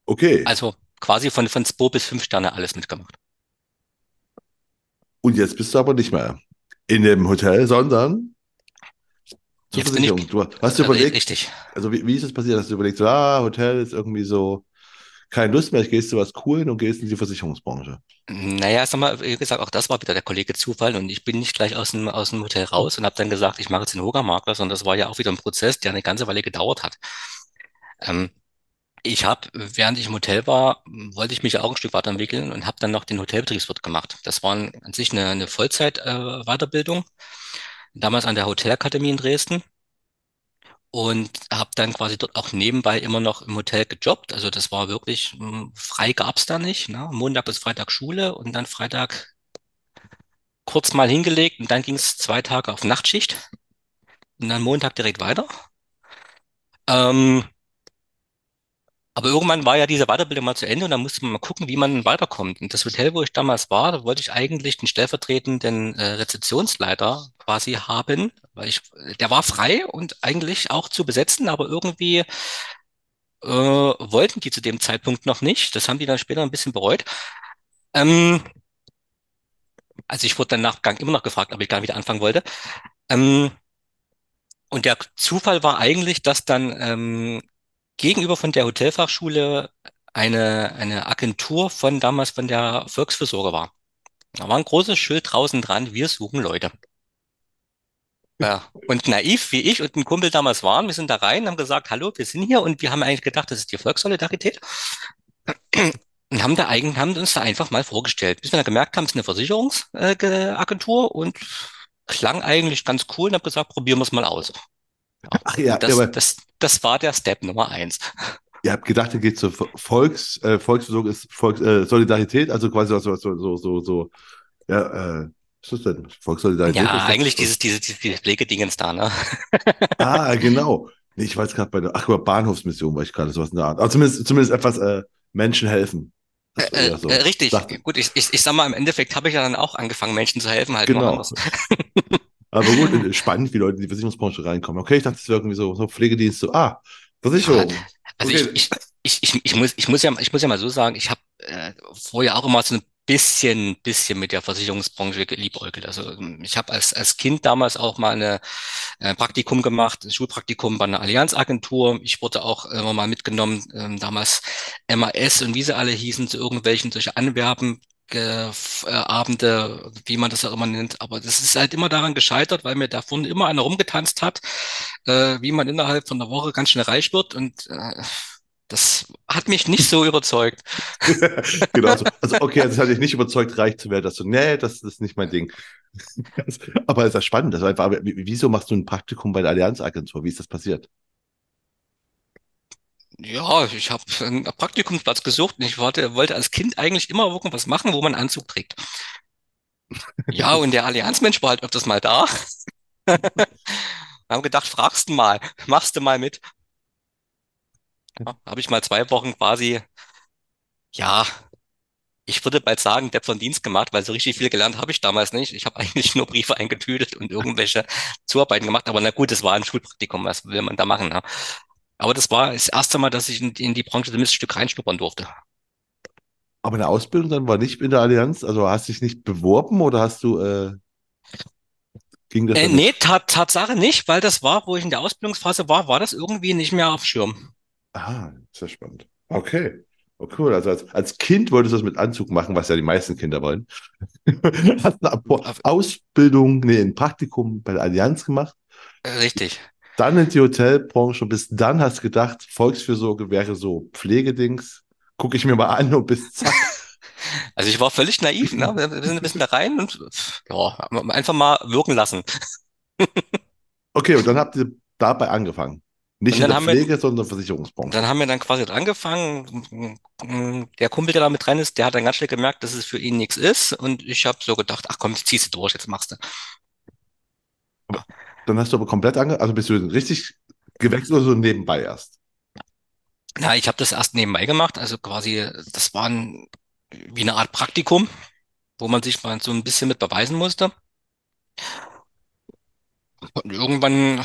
Okay. 0.07 0.43
Also 0.45 0.75
quasi 1.01 1.31
von, 1.31 1.49
von 1.49 1.65
2 1.65 1.89
bis 1.89 2.05
5 2.05 2.23
Sterne 2.23 2.53
alles 2.53 2.77
mitgemacht. 2.77 3.15
Und 5.23 5.37
jetzt 5.37 5.57
bist 5.57 5.73
du 5.75 5.79
aber 5.79 5.95
nicht 5.95 6.13
mehr 6.13 6.39
in 6.87 7.03
dem 7.03 7.27
Hotel, 7.27 7.67
sondern 7.67 8.34
zur 9.75 9.83
Jetzt 9.83 9.95
bin 9.95 10.05
ich, 10.05 10.11
Versicherung. 10.11 10.49
Du 10.51 10.63
hast 10.63 10.79
dir 10.79 10.83
äh, 10.83 10.87
überlegt, 10.87 11.15
richtig. 11.15 11.51
also 11.75 11.93
wie, 11.93 12.07
wie 12.07 12.17
ist 12.17 12.23
es 12.23 12.33
passiert? 12.33 12.59
Hast 12.59 12.71
du 12.71 12.75
überlegt, 12.75 12.99
so, 12.99 13.07
ah, 13.07 13.41
Hotel 13.41 13.81
ist 13.81 13.93
irgendwie 13.93 14.25
so 14.25 14.65
keine 15.31 15.53
Lust 15.53 15.73
mehr, 15.73 15.83
ich 15.83 15.91
gehst 15.91 16.11
zu 16.11 16.17
was 16.17 16.33
Coolen 16.33 16.71
und 16.71 16.79
gehst 16.79 17.03
in 17.03 17.09
die 17.09 17.17
Versicherungsbranche. 17.17 17.99
Naja, 18.29 18.87
sag 18.87 19.01
mal, 19.01 19.21
wie 19.21 19.37
gesagt, 19.37 19.61
auch 19.61 19.71
das 19.71 19.91
war 19.91 20.01
wieder 20.01 20.15
der 20.15 20.23
Kollege 20.23 20.55
Zufall 20.55 20.95
und 20.95 21.11
ich 21.11 21.25
bin 21.25 21.41
nicht 21.41 21.55
gleich 21.55 21.75
aus 21.75 21.91
dem, 21.91 22.09
aus 22.09 22.31
dem 22.31 22.43
Hotel 22.43 22.65
raus 22.65 22.99
und 22.99 23.05
habe 23.05 23.17
dann 23.17 23.31
gesagt, 23.31 23.59
ich 23.59 23.69
mache 23.69 23.83
jetzt 23.83 23.95
den 23.95 24.01
Yoga-Makler, 24.01 24.55
sondern 24.55 24.71
das 24.71 24.85
war 24.85 24.95
ja 24.95 25.09
auch 25.09 25.19
wieder 25.19 25.33
ein 25.33 25.37
Prozess, 25.37 25.81
der 25.81 25.91
eine 25.91 26.03
ganze 26.03 26.29
Weile 26.29 26.43
gedauert 26.43 26.85
hat. 26.85 26.99
Ähm, 28.01 28.31
ich 29.03 29.25
habe, 29.25 29.49
während 29.53 29.99
ich 29.99 30.07
im 30.07 30.15
Hotel 30.15 30.47
war, 30.47 30.83
wollte 30.87 31.35
ich 31.35 31.43
mich 31.43 31.59
auch 31.59 31.71
ein 31.71 31.77
Stück 31.77 31.93
weiterentwickeln 31.93 32.53
und 32.53 32.65
habe 32.67 32.79
dann 32.81 32.93
noch 32.93 33.05
den 33.05 33.19
Hotelbetriebswirt 33.21 33.83
gemacht. 33.83 34.19
Das 34.25 34.43
war 34.43 34.53
an 34.53 34.73
sich 34.95 35.13
eine, 35.13 35.29
eine 35.29 35.49
Vollzeit-Weiterbildung, 35.49 37.05
damals 37.95 38.25
an 38.27 38.35
der 38.35 38.47
Hotelakademie 38.47 39.11
in 39.11 39.17
Dresden. 39.17 39.63
Und 40.91 41.31
habe 41.53 41.71
dann 41.75 41.93
quasi 41.93 42.17
dort 42.17 42.37
auch 42.37 42.53
nebenbei 42.53 42.99
immer 43.01 43.19
noch 43.21 43.43
im 43.43 43.57
Hotel 43.57 43.85
gejobbt. 43.85 44.33
Also 44.33 44.49
das 44.51 44.71
war 44.71 44.89
wirklich, 44.89 45.35
mh, 45.39 45.71
frei 45.75 46.13
gab's 46.13 46.47
da 46.47 46.59
nicht. 46.59 46.89
Ne? 46.89 47.09
Montag 47.13 47.47
bis 47.47 47.59
Freitag 47.59 47.91
Schule 47.91 48.35
und 48.37 48.53
dann 48.53 48.67
Freitag 48.67 49.35
kurz 50.67 50.93
mal 50.95 51.09
hingelegt 51.09 51.61
und 51.61 51.71
dann 51.71 51.83
ging's 51.83 52.17
zwei 52.19 52.43
Tage 52.43 52.73
auf 52.73 52.85
Nachtschicht 52.85 53.51
und 54.41 54.49
dann 54.49 54.63
Montag 54.63 54.95
direkt 54.97 55.21
weiter. 55.21 55.47
Ähm, 56.89 57.45
aber 59.15 59.29
irgendwann 59.29 59.65
war 59.65 59.77
ja 59.77 59.87
diese 59.87 60.07
Weiterbildung 60.07 60.45
mal 60.45 60.57
zu 60.57 60.67
Ende 60.67 60.85
und 60.87 60.91
dann 60.91 61.01
musste 61.01 61.23
man 61.23 61.33
mal 61.33 61.39
gucken, 61.39 61.69
wie 61.69 61.77
man 61.77 62.05
weiterkommt. 62.05 62.61
Und 62.61 62.75
das 62.75 62.85
Hotel, 62.85 63.15
wo 63.15 63.23
ich 63.23 63.33
damals 63.33 63.71
war, 63.71 63.93
da 63.93 64.05
wollte 64.05 64.21
ich 64.23 64.33
eigentlich 64.33 64.77
den 64.77 64.89
stellvertretenden 64.89 65.95
äh, 65.95 66.05
Rezeptionsleiter 66.15 67.29
quasi 67.39 67.75
haben, 67.75 68.33
weil 68.55 68.69
ich, 68.69 68.81
der 69.21 69.31
war 69.31 69.43
frei 69.45 69.87
und 69.87 70.17
eigentlich 70.23 70.71
auch 70.73 70.89
zu 70.89 71.05
besetzen, 71.07 71.49
aber 71.49 71.67
irgendwie 71.69 72.25
äh, 73.43 73.47
wollten 73.49 74.41
die 74.41 74.51
zu 74.51 74.61
dem 74.61 74.81
Zeitpunkt 74.81 75.27
noch 75.27 75.43
nicht. 75.43 75.77
Das 75.77 75.89
haben 75.89 75.99
die 75.99 76.07
dann 76.07 76.19
später 76.19 76.43
ein 76.43 76.51
bisschen 76.51 76.73
bereut. 76.73 77.05
Ähm, 77.95 78.43
also 80.09 80.27
ich 80.27 80.39
wurde 80.39 80.49
dann 80.49 80.63
nachgang 80.63 80.97
immer 80.99 81.13
noch 81.13 81.23
gefragt, 81.23 81.53
ob 81.53 81.61
ich 81.61 81.69
gar 81.69 81.79
nicht 81.79 81.89
wieder 81.89 81.97
anfangen 81.97 82.21
wollte. 82.21 82.43
Ähm, 83.09 83.51
und 84.69 84.85
der 84.87 84.99
Zufall 85.17 85.63
war 85.63 85.79
eigentlich, 85.79 86.23
dass 86.23 86.45
dann 86.45 86.75
ähm, 86.81 87.43
gegenüber 87.97 88.37
von 88.37 88.53
der 88.53 88.65
Hotelfachschule 88.65 89.71
eine, 90.13 90.75
eine 90.77 91.07
Agentur 91.07 91.71
von 91.71 92.01
damals 92.01 92.31
von 92.31 92.49
der 92.49 92.87
Volksfürsorge 92.89 93.53
war. 93.53 93.73
Da 94.33 94.49
war 94.49 94.57
ein 94.57 94.65
großes 94.65 94.99
Schild 94.99 95.33
draußen 95.33 95.63
dran, 95.63 95.93
wir 95.95 96.09
suchen 96.09 96.41
Leute. 96.41 96.73
Ja. 98.41 98.65
Und 98.89 99.07
naiv 99.07 99.53
wie 99.53 99.61
ich 99.61 99.81
und 99.81 99.95
ein 99.97 100.05
Kumpel 100.05 100.31
damals 100.31 100.63
waren, 100.63 100.87
wir 100.87 100.95
sind 100.95 101.09
da 101.09 101.17
rein, 101.17 101.47
haben 101.47 101.57
gesagt, 101.57 101.91
hallo, 101.91 102.13
wir 102.17 102.27
sind 102.27 102.43
hier 102.43 102.63
und 102.63 102.83
wir 102.83 102.91
haben 102.91 103.03
eigentlich 103.03 103.23
gedacht, 103.23 103.51
das 103.51 103.59
ist 103.59 103.73
die 103.73 103.79
Volkssolidarität 103.79 104.61
und 106.35 106.43
haben 106.43 106.57
da 106.57 106.67
eigentlich, 106.69 106.97
haben 106.97 107.17
uns 107.17 107.35
da 107.35 107.43
einfach 107.43 107.71
mal 107.71 107.85
vorgestellt, 107.85 108.41
bis 108.41 108.53
wir 108.53 108.57
dann 108.57 108.65
gemerkt 108.65 108.97
haben, 108.97 109.05
es 109.05 109.13
ist 109.13 109.17
eine 109.17 109.25
Versicherungsagentur 109.25 111.15
und 111.15 111.39
klang 112.07 112.43
eigentlich 112.43 112.85
ganz 112.85 113.07
cool 113.17 113.31
und 113.31 113.35
haben 113.35 113.43
gesagt, 113.43 113.71
probieren 113.71 113.99
wir 113.99 114.03
es 114.03 114.13
mal 114.13 114.25
aus. 114.25 114.53
Ach 115.31 115.59
ja, 115.59 115.65
Und 115.65 115.67
ja, 115.67 115.79
das, 115.79 115.93
aber 115.93 116.07
das, 116.07 116.37
das 116.59 116.83
war 116.83 116.99
der 116.99 117.13
Step 117.13 117.43
Nummer 117.43 117.71
eins. 117.71 117.99
ihr 118.63 118.73
habt 118.73 118.85
gedacht, 118.85 119.15
ihr 119.15 119.21
geht 119.21 119.39
zur 119.39 119.53
Volks, 119.53 120.43
äh, 120.43 120.59
Volksversorgung 120.59 121.11
ist 121.11 121.27
Volks, 121.31 121.61
äh, 121.61 121.85
Solidarität, 121.85 122.51
also 122.51 122.71
quasi 122.71 122.99
so, 122.99 123.17
so, 123.17 123.37
so, 123.37 123.57
so, 123.57 123.81
so 123.81 124.11
ja, 124.69 125.23
äh, 125.23 125.29
was 125.63 125.73
ist 125.73 125.87
das 125.87 125.95
denn? 125.95 126.07
Volkssolidarität 126.21 126.83
Ja, 126.83 127.07
eigentlich 127.07 127.37
dieses, 127.37 127.59
dieses, 127.59 127.81
dieses 127.81 128.21
Pflegedingens 128.21 128.77
da, 128.77 128.93
ne? 128.93 129.11
ah, 129.99 130.35
genau. 130.41 130.89
Nee, 131.17 131.25
ich 131.25 131.37
jetzt 131.37 131.55
gerade 131.55 131.71
bei 131.71 131.81
der, 131.81 131.93
ach, 131.95 132.09
mal, 132.09 132.19
Bahnhofsmission 132.19 132.95
war 132.95 133.03
ich 133.03 133.13
gerade, 133.13 133.31
sowas 133.31 133.51
in 133.51 133.57
der 133.57 133.67
Art. 133.67 133.79
Aber 133.79 133.89
zumindest, 133.89 134.27
zumindest 134.27 134.53
etwas, 134.53 134.79
äh, 134.79 135.03
Menschen 135.33 135.69
helfen. 135.69 136.13
Das 136.55 136.71
Äh, 136.73 136.97
so. 136.97 137.09
äh, 137.09 137.23
richtig. 137.23 137.51
Dachte, 137.51 137.79
Gut, 137.79 137.97
ich, 137.97 138.11
ich, 138.15 138.33
ich 138.33 138.43
sag 138.43 138.53
mal, 138.55 138.67
im 138.67 138.75
Endeffekt 138.75 139.17
habe 139.17 139.29
ich 139.29 139.35
ja 139.35 139.43
dann 139.43 139.57
auch 139.57 139.75
angefangen, 139.75 140.15
Menschen 140.15 140.41
zu 140.41 140.51
helfen, 140.51 140.77
halt 140.77 140.87
genau. 140.87 141.23
Aber 142.55 142.73
gut, 142.75 142.93
äh, 142.93 143.13
spannend, 143.13 143.53
wie 143.53 143.59
Leute 143.59 143.77
in 143.77 143.83
die 143.83 143.89
Versicherungsbranche 143.89 144.45
reinkommen. 144.45 144.81
Okay, 144.83 144.97
ich 144.99 145.03
dachte, 145.03 145.19
es 145.21 145.29
wäre 145.29 145.41
irgendwie 145.41 145.57
so, 145.57 145.75
so 145.75 145.89
Pflegedienst, 145.89 146.41
so, 146.41 146.53
ah, 146.53 146.81
Versicherung. 147.23 147.87
Also 148.19 148.33
Okay. 148.33 148.49
ich, 148.55 148.55
ich, 148.55 148.71
ich, 149.03 149.23
ich, 149.23 149.41
ich 149.45 149.57
muss, 149.57 149.75
ich 149.77 149.89
muss 149.89 150.03
ja, 150.03 150.13
ich 150.21 150.33
muss 150.33 150.43
ja 150.43 150.49
mal 150.49 150.59
so 150.59 150.69
sagen, 150.69 150.97
ich 150.97 151.11
habe 151.11 151.21
äh, 151.39 151.73
vorher 151.95 152.37
auch 152.37 152.45
immer 152.45 152.63
so 152.63 152.77
ein 152.77 152.83
bisschen, 153.07 153.77
bisschen 153.83 154.19
mit 154.19 154.33
der 154.33 154.41
Versicherungsbranche 154.41 155.27
geliebäugelt. 155.27 155.87
Also 155.87 156.11
ähm, 156.13 156.41
ich 156.45 156.57
habe 156.57 156.73
als, 156.73 156.93
als 156.95 157.17
Kind 157.17 157.45
damals 157.45 157.77
auch 157.77 157.99
mal 157.99 158.13
eine 158.13 158.41
äh, 159.01 159.15
Praktikum 159.15 159.63
gemacht, 159.63 160.05
ein 160.05 160.11
Schulpraktikum 160.13 160.79
bei 160.79 160.85
einer 160.87 161.01
Allianzagentur. 161.01 162.01
Ich 162.03 162.23
wurde 162.23 162.43
auch 162.45 162.67
immer 162.67 162.93
mal 162.95 163.09
mitgenommen, 163.09 163.65
ähm, 163.75 163.99
damals 163.99 164.43
MAS 164.89 165.43
und 165.43 165.55
wie 165.55 165.63
sie 165.63 165.77
alle 165.77 165.93
hießen, 165.93 166.29
zu 166.29 166.39
irgendwelchen 166.39 166.93
solche 166.93 167.17
Anwerben. 167.17 167.81
Äh, 168.13 168.51
Abende, 168.87 169.91
wie 170.07 170.17
man 170.19 170.31
das 170.31 170.45
auch 170.45 170.53
immer 170.53 170.67
nennt, 170.67 171.01
aber 171.01 171.21
das 171.21 171.41
ist 171.41 171.57
halt 171.57 171.75
immer 171.75 171.89
daran 171.89 172.15
gescheitert, 172.15 172.63
weil 172.65 172.75
mir 172.75 172.89
davon 172.89 173.25
immer 173.25 173.47
einer 173.47 173.63
rumgetanzt 173.63 174.23
hat, 174.23 174.41
äh, 175.07 175.39
wie 175.41 175.53
man 175.53 175.69
innerhalb 175.69 176.07
von 176.09 176.21
einer 176.21 176.31
Woche 176.31 176.53
ganz 176.53 176.71
schnell 176.71 176.85
reich 176.85 177.13
wird 177.13 177.35
und 177.35 177.67
äh, 177.71 178.03
das 178.69 179.07
hat 179.29 179.49
mich 179.49 179.69
nicht 179.69 179.89
so 179.89 180.05
überzeugt. 180.05 180.63
genau. 181.73 181.89
Also, 181.89 182.05
also 182.21 182.37
okay, 182.41 182.63
also 182.63 182.71
das 182.77 182.79
hat 182.79 182.89
dich 182.89 182.99
nicht 182.99 183.15
überzeugt, 183.15 183.57
reich 183.59 183.77
zu 183.79 183.91
werden. 183.91 184.05
Dass 184.05 184.15
du, 184.17 184.29
nee, 184.29 184.57
das, 184.57 184.81
das 184.81 184.95
ist 184.95 185.01
nicht 185.01 185.17
mein 185.17 185.31
Ding. 185.31 185.53
Aber 186.87 187.03
es 187.03 187.09
ist 187.09 187.15
ja 187.15 187.23
spannend. 187.23 187.55
Also 187.55 187.67
einfach, 187.67 187.91
wie- 188.03 188.15
wieso 188.27 188.49
machst 188.49 188.71
du 188.71 188.75
ein 188.75 188.85
Praktikum 188.87 189.33
bei 189.33 189.43
der 189.43 189.51
Allianzagentur? 189.51 190.25
Wie 190.25 190.29
ist 190.29 190.39
das 190.41 190.49
passiert? 190.49 190.89
Ja, 193.25 193.65
ich 193.65 193.91
habe 193.91 194.05
einen 194.21 194.45
Praktikumsplatz 194.45 195.23
gesucht 195.23 195.57
und 195.59 195.65
ich 195.65 195.79
wollte, 195.79 196.15
wollte 196.15 196.35
als 196.35 196.51
Kind 196.51 196.79
eigentlich 196.79 197.09
immer 197.11 197.27
irgendwas 197.27 197.67
machen, 197.67 197.93
wo 197.93 198.03
man 198.03 198.15
Anzug 198.15 198.47
trägt. 198.49 198.75
Ja, 200.31 200.55
und 200.55 200.73
der 200.73 200.85
Allianzmensch 200.85 201.43
war 201.43 201.51
halt 201.51 201.63
öfters 201.63 201.87
mal 201.87 202.01
da. 202.01 202.27
Haben 204.29 204.43
gedacht, 204.43 204.67
fragst 204.67 205.09
du 205.09 205.15
mal, 205.15 205.41
machst 205.67 205.97
du 205.97 206.01
mal 206.01 206.19
mit. 206.19 206.41
Ja, 208.19 208.39
habe 208.47 208.61
ich 208.61 208.71
mal 208.71 208.83
zwei 208.83 209.09
Wochen 209.11 209.37
quasi, 209.37 209.81
ja, 210.93 211.27
ich 212.27 212.45
würde 212.45 212.61
bald 212.61 212.81
sagen, 212.81 213.11
Depp 213.11 213.27
von 213.27 213.39
Dienst 213.39 213.63
gemacht, 213.63 213.93
weil 213.93 214.05
so 214.05 214.13
richtig 214.13 214.39
viel 214.39 214.49
gelernt 214.51 214.79
habe 214.79 214.93
ich 214.93 215.01
damals 215.01 215.33
nicht. 215.33 215.53
Ich 215.53 215.67
habe 215.67 215.77
eigentlich 215.81 216.15
nur 216.15 216.27
Briefe 216.27 216.57
eingetütet 216.57 217.17
und 217.17 217.31
irgendwelche 217.31 217.87
Zuarbeiten 218.27 218.67
gemacht. 218.67 218.89
Aber 218.89 219.01
na 219.01 219.11
gut, 219.11 219.33
es 219.33 219.43
war 219.43 219.55
ein 219.55 219.65
Schulpraktikum, 219.65 220.25
was 220.25 220.45
will 220.47 220.63
man 220.63 220.77
da 220.77 220.87
machen? 220.87 221.09
Ne? 221.11 221.23
Aber 222.05 222.13
das 222.13 222.31
war 222.31 222.53
das 222.53 222.69
erste 222.69 222.99
Mal, 222.99 223.09
dass 223.09 223.31
ich 223.31 223.41
in, 223.41 223.53
in 223.53 223.73
die 223.73 223.83
Branche 223.83 224.11
zumindest 224.11 224.35
ein 224.35 224.37
Stück 224.37 224.57
reinschnuppern 224.57 224.99
durfte. 224.99 225.27
Aber 226.61 226.75
eine 226.77 226.87
Ausbildung 226.87 227.31
dann 227.31 227.49
war 227.49 227.57
nicht 227.57 227.81
in 227.81 227.91
der 227.91 228.01
Allianz? 228.01 228.45
Also 228.45 228.69
hast 228.69 228.87
du 228.87 228.93
dich 228.93 229.01
nicht 229.01 229.25
beworben 229.25 229.81
oder 229.81 230.01
hast 230.01 230.23
du, 230.23 230.39
äh, 230.39 230.73
Ging 232.29 232.47
das 232.47 232.59
Äh, 232.59 232.69
nee? 232.69 232.93
Tat, 232.93 233.31
Tatsache 233.31 233.75
nicht, 233.75 234.07
weil 234.07 234.21
das 234.21 234.43
war, 234.43 234.67
wo 234.67 234.77
ich 234.77 234.85
in 234.85 234.91
der 234.91 235.01
Ausbildungsphase 235.01 235.67
war, 235.71 235.89
war 235.89 235.99
das 235.99 236.13
irgendwie 236.13 236.53
nicht 236.53 236.73
mehr 236.73 236.91
auf 236.91 237.07
Schirm. 237.07 237.55
Ah, 237.95 238.33
sehr 238.53 238.69
spannend. 238.69 239.09
Okay. 239.31 239.85
Oh, 240.19 240.29
cool. 240.37 240.53
Also 240.53 240.69
als, 240.69 240.87
als 240.91 241.17
Kind 241.17 241.53
wolltest 241.53 241.73
du 241.73 241.79
das 241.79 241.85
mit 241.85 241.97
Anzug 241.97 242.31
machen, 242.31 242.55
was 242.55 242.69
ja 242.69 242.77
die 242.77 242.83
meisten 242.83 243.17
Kinder 243.17 243.41
wollen. 243.41 243.67
Hast 244.83 245.03
eine 245.03 245.23
Ausbildung, 245.63 246.61
nee, 246.61 246.83
ein 246.83 246.95
Praktikum 246.95 247.63
bei 247.63 247.73
der 247.73 247.81
Allianz 247.81 248.27
gemacht, 248.27 248.55
Richtig. 249.07 249.61
Dann 249.97 250.17
in 250.19 250.29
die 250.29 250.41
Hotelbranche. 250.41 251.27
Bis 251.27 251.49
dann 251.49 251.81
hast 251.81 251.99
du 251.99 252.03
gedacht, 252.03 252.47
Volksfürsorge 252.51 253.31
wäre 253.31 253.55
so 253.55 253.89
Pflegedings. 253.93 254.83
Gucke 255.17 255.37
ich 255.37 255.45
mir 255.45 255.55
mal 255.57 255.67
an 255.69 255.95
und 255.95 256.07
bis 256.07 256.33
zack. 256.35 256.53
Also 257.55 257.71
ich 257.71 257.81
war 257.81 257.91
völlig 257.91 258.21
naiv, 258.21 258.53
ne? 258.53 258.73
Wir 258.77 258.89
sind 259.03 259.17
ein 259.17 259.23
bisschen 259.23 259.39
da 259.41 259.47
rein 259.47 259.79
und 259.79 259.99
ja, 260.49 260.77
einfach 261.09 261.33
mal 261.33 261.59
wirken 261.65 261.95
lassen. 261.95 262.23
Okay, 263.93 264.17
und 264.17 264.27
dann 264.27 264.37
habt 264.37 264.57
ihr 264.57 264.67
dabei 264.99 265.29
angefangen. 265.29 265.83
Nicht 266.21 266.35
Und 266.37 266.37
in 266.37 266.41
dann 266.43 266.51
der 266.51 266.57
haben 266.57 266.67
wir- 266.67 266.75
Pflege, 266.75 266.99
sondern 266.99 267.27
Versicherungsbranche. 267.27 267.91
Dann 267.91 268.07
haben 268.07 268.19
wir 268.19 268.27
dann 268.27 268.39
quasi 268.39 268.65
angefangen. 268.65 269.99
Der 270.79 270.89
Kumpel, 270.89 271.13
der 271.13 271.23
da 271.23 271.29
mit 271.29 271.45
dran 271.45 271.59
ist, 271.59 271.77
der 271.79 271.87
hat 271.87 271.95
dann 271.95 272.05
ganz 272.05 272.17
schnell 272.17 272.29
gemerkt, 272.29 272.63
dass 272.63 272.75
es 272.75 272.85
für 272.85 272.99
ihn 272.99 273.17
nichts 273.17 273.37
ist. 273.37 273.73
Und 273.73 274.03
ich 274.03 274.27
habe 274.27 274.39
so 274.41 274.55
gedacht, 274.57 274.87
ach 274.89 274.99
komm, 274.99 275.13
jetzt 275.13 275.27
ziehst 275.27 275.47
du 275.55 275.59
durch, 275.61 275.75
jetzt 275.75 275.89
machst 275.89 276.13
du. 276.13 276.17
Dann 278.47 278.59
hast 278.59 278.73
du 278.73 278.77
aber 278.77 278.87
komplett 278.87 279.17
ange, 279.17 279.41
also 279.41 279.55
bist 279.55 279.69
du 279.69 279.75
richtig 279.77 280.35
gewechselt 280.79 281.13
oder 281.13 281.25
so 281.25 281.35
nebenbei 281.35 281.83
erst? 281.83 282.19
Na, 283.39 283.57
ich 283.57 283.67
habe 283.69 283.77
das 283.79 283.93
erst 283.93 284.15
nebenbei 284.15 284.47
gemacht. 284.47 284.79
Also 284.79 284.99
quasi, 284.99 285.49
das 285.73 285.93
war 285.95 286.09
ein, 286.09 286.47
wie 286.91 287.23
eine 287.23 287.35
Art 287.35 287.53
Praktikum, 287.53 288.09
wo 288.79 288.89
man 288.89 289.03
sich 289.03 289.23
mal 289.23 289.41
so 289.43 289.53
ein 289.53 289.65
bisschen 289.65 289.89
mit 289.89 289.99
beweisen 289.99 290.37
musste. 290.37 290.73
Und 293.33 293.53
irgendwann, 293.53 294.25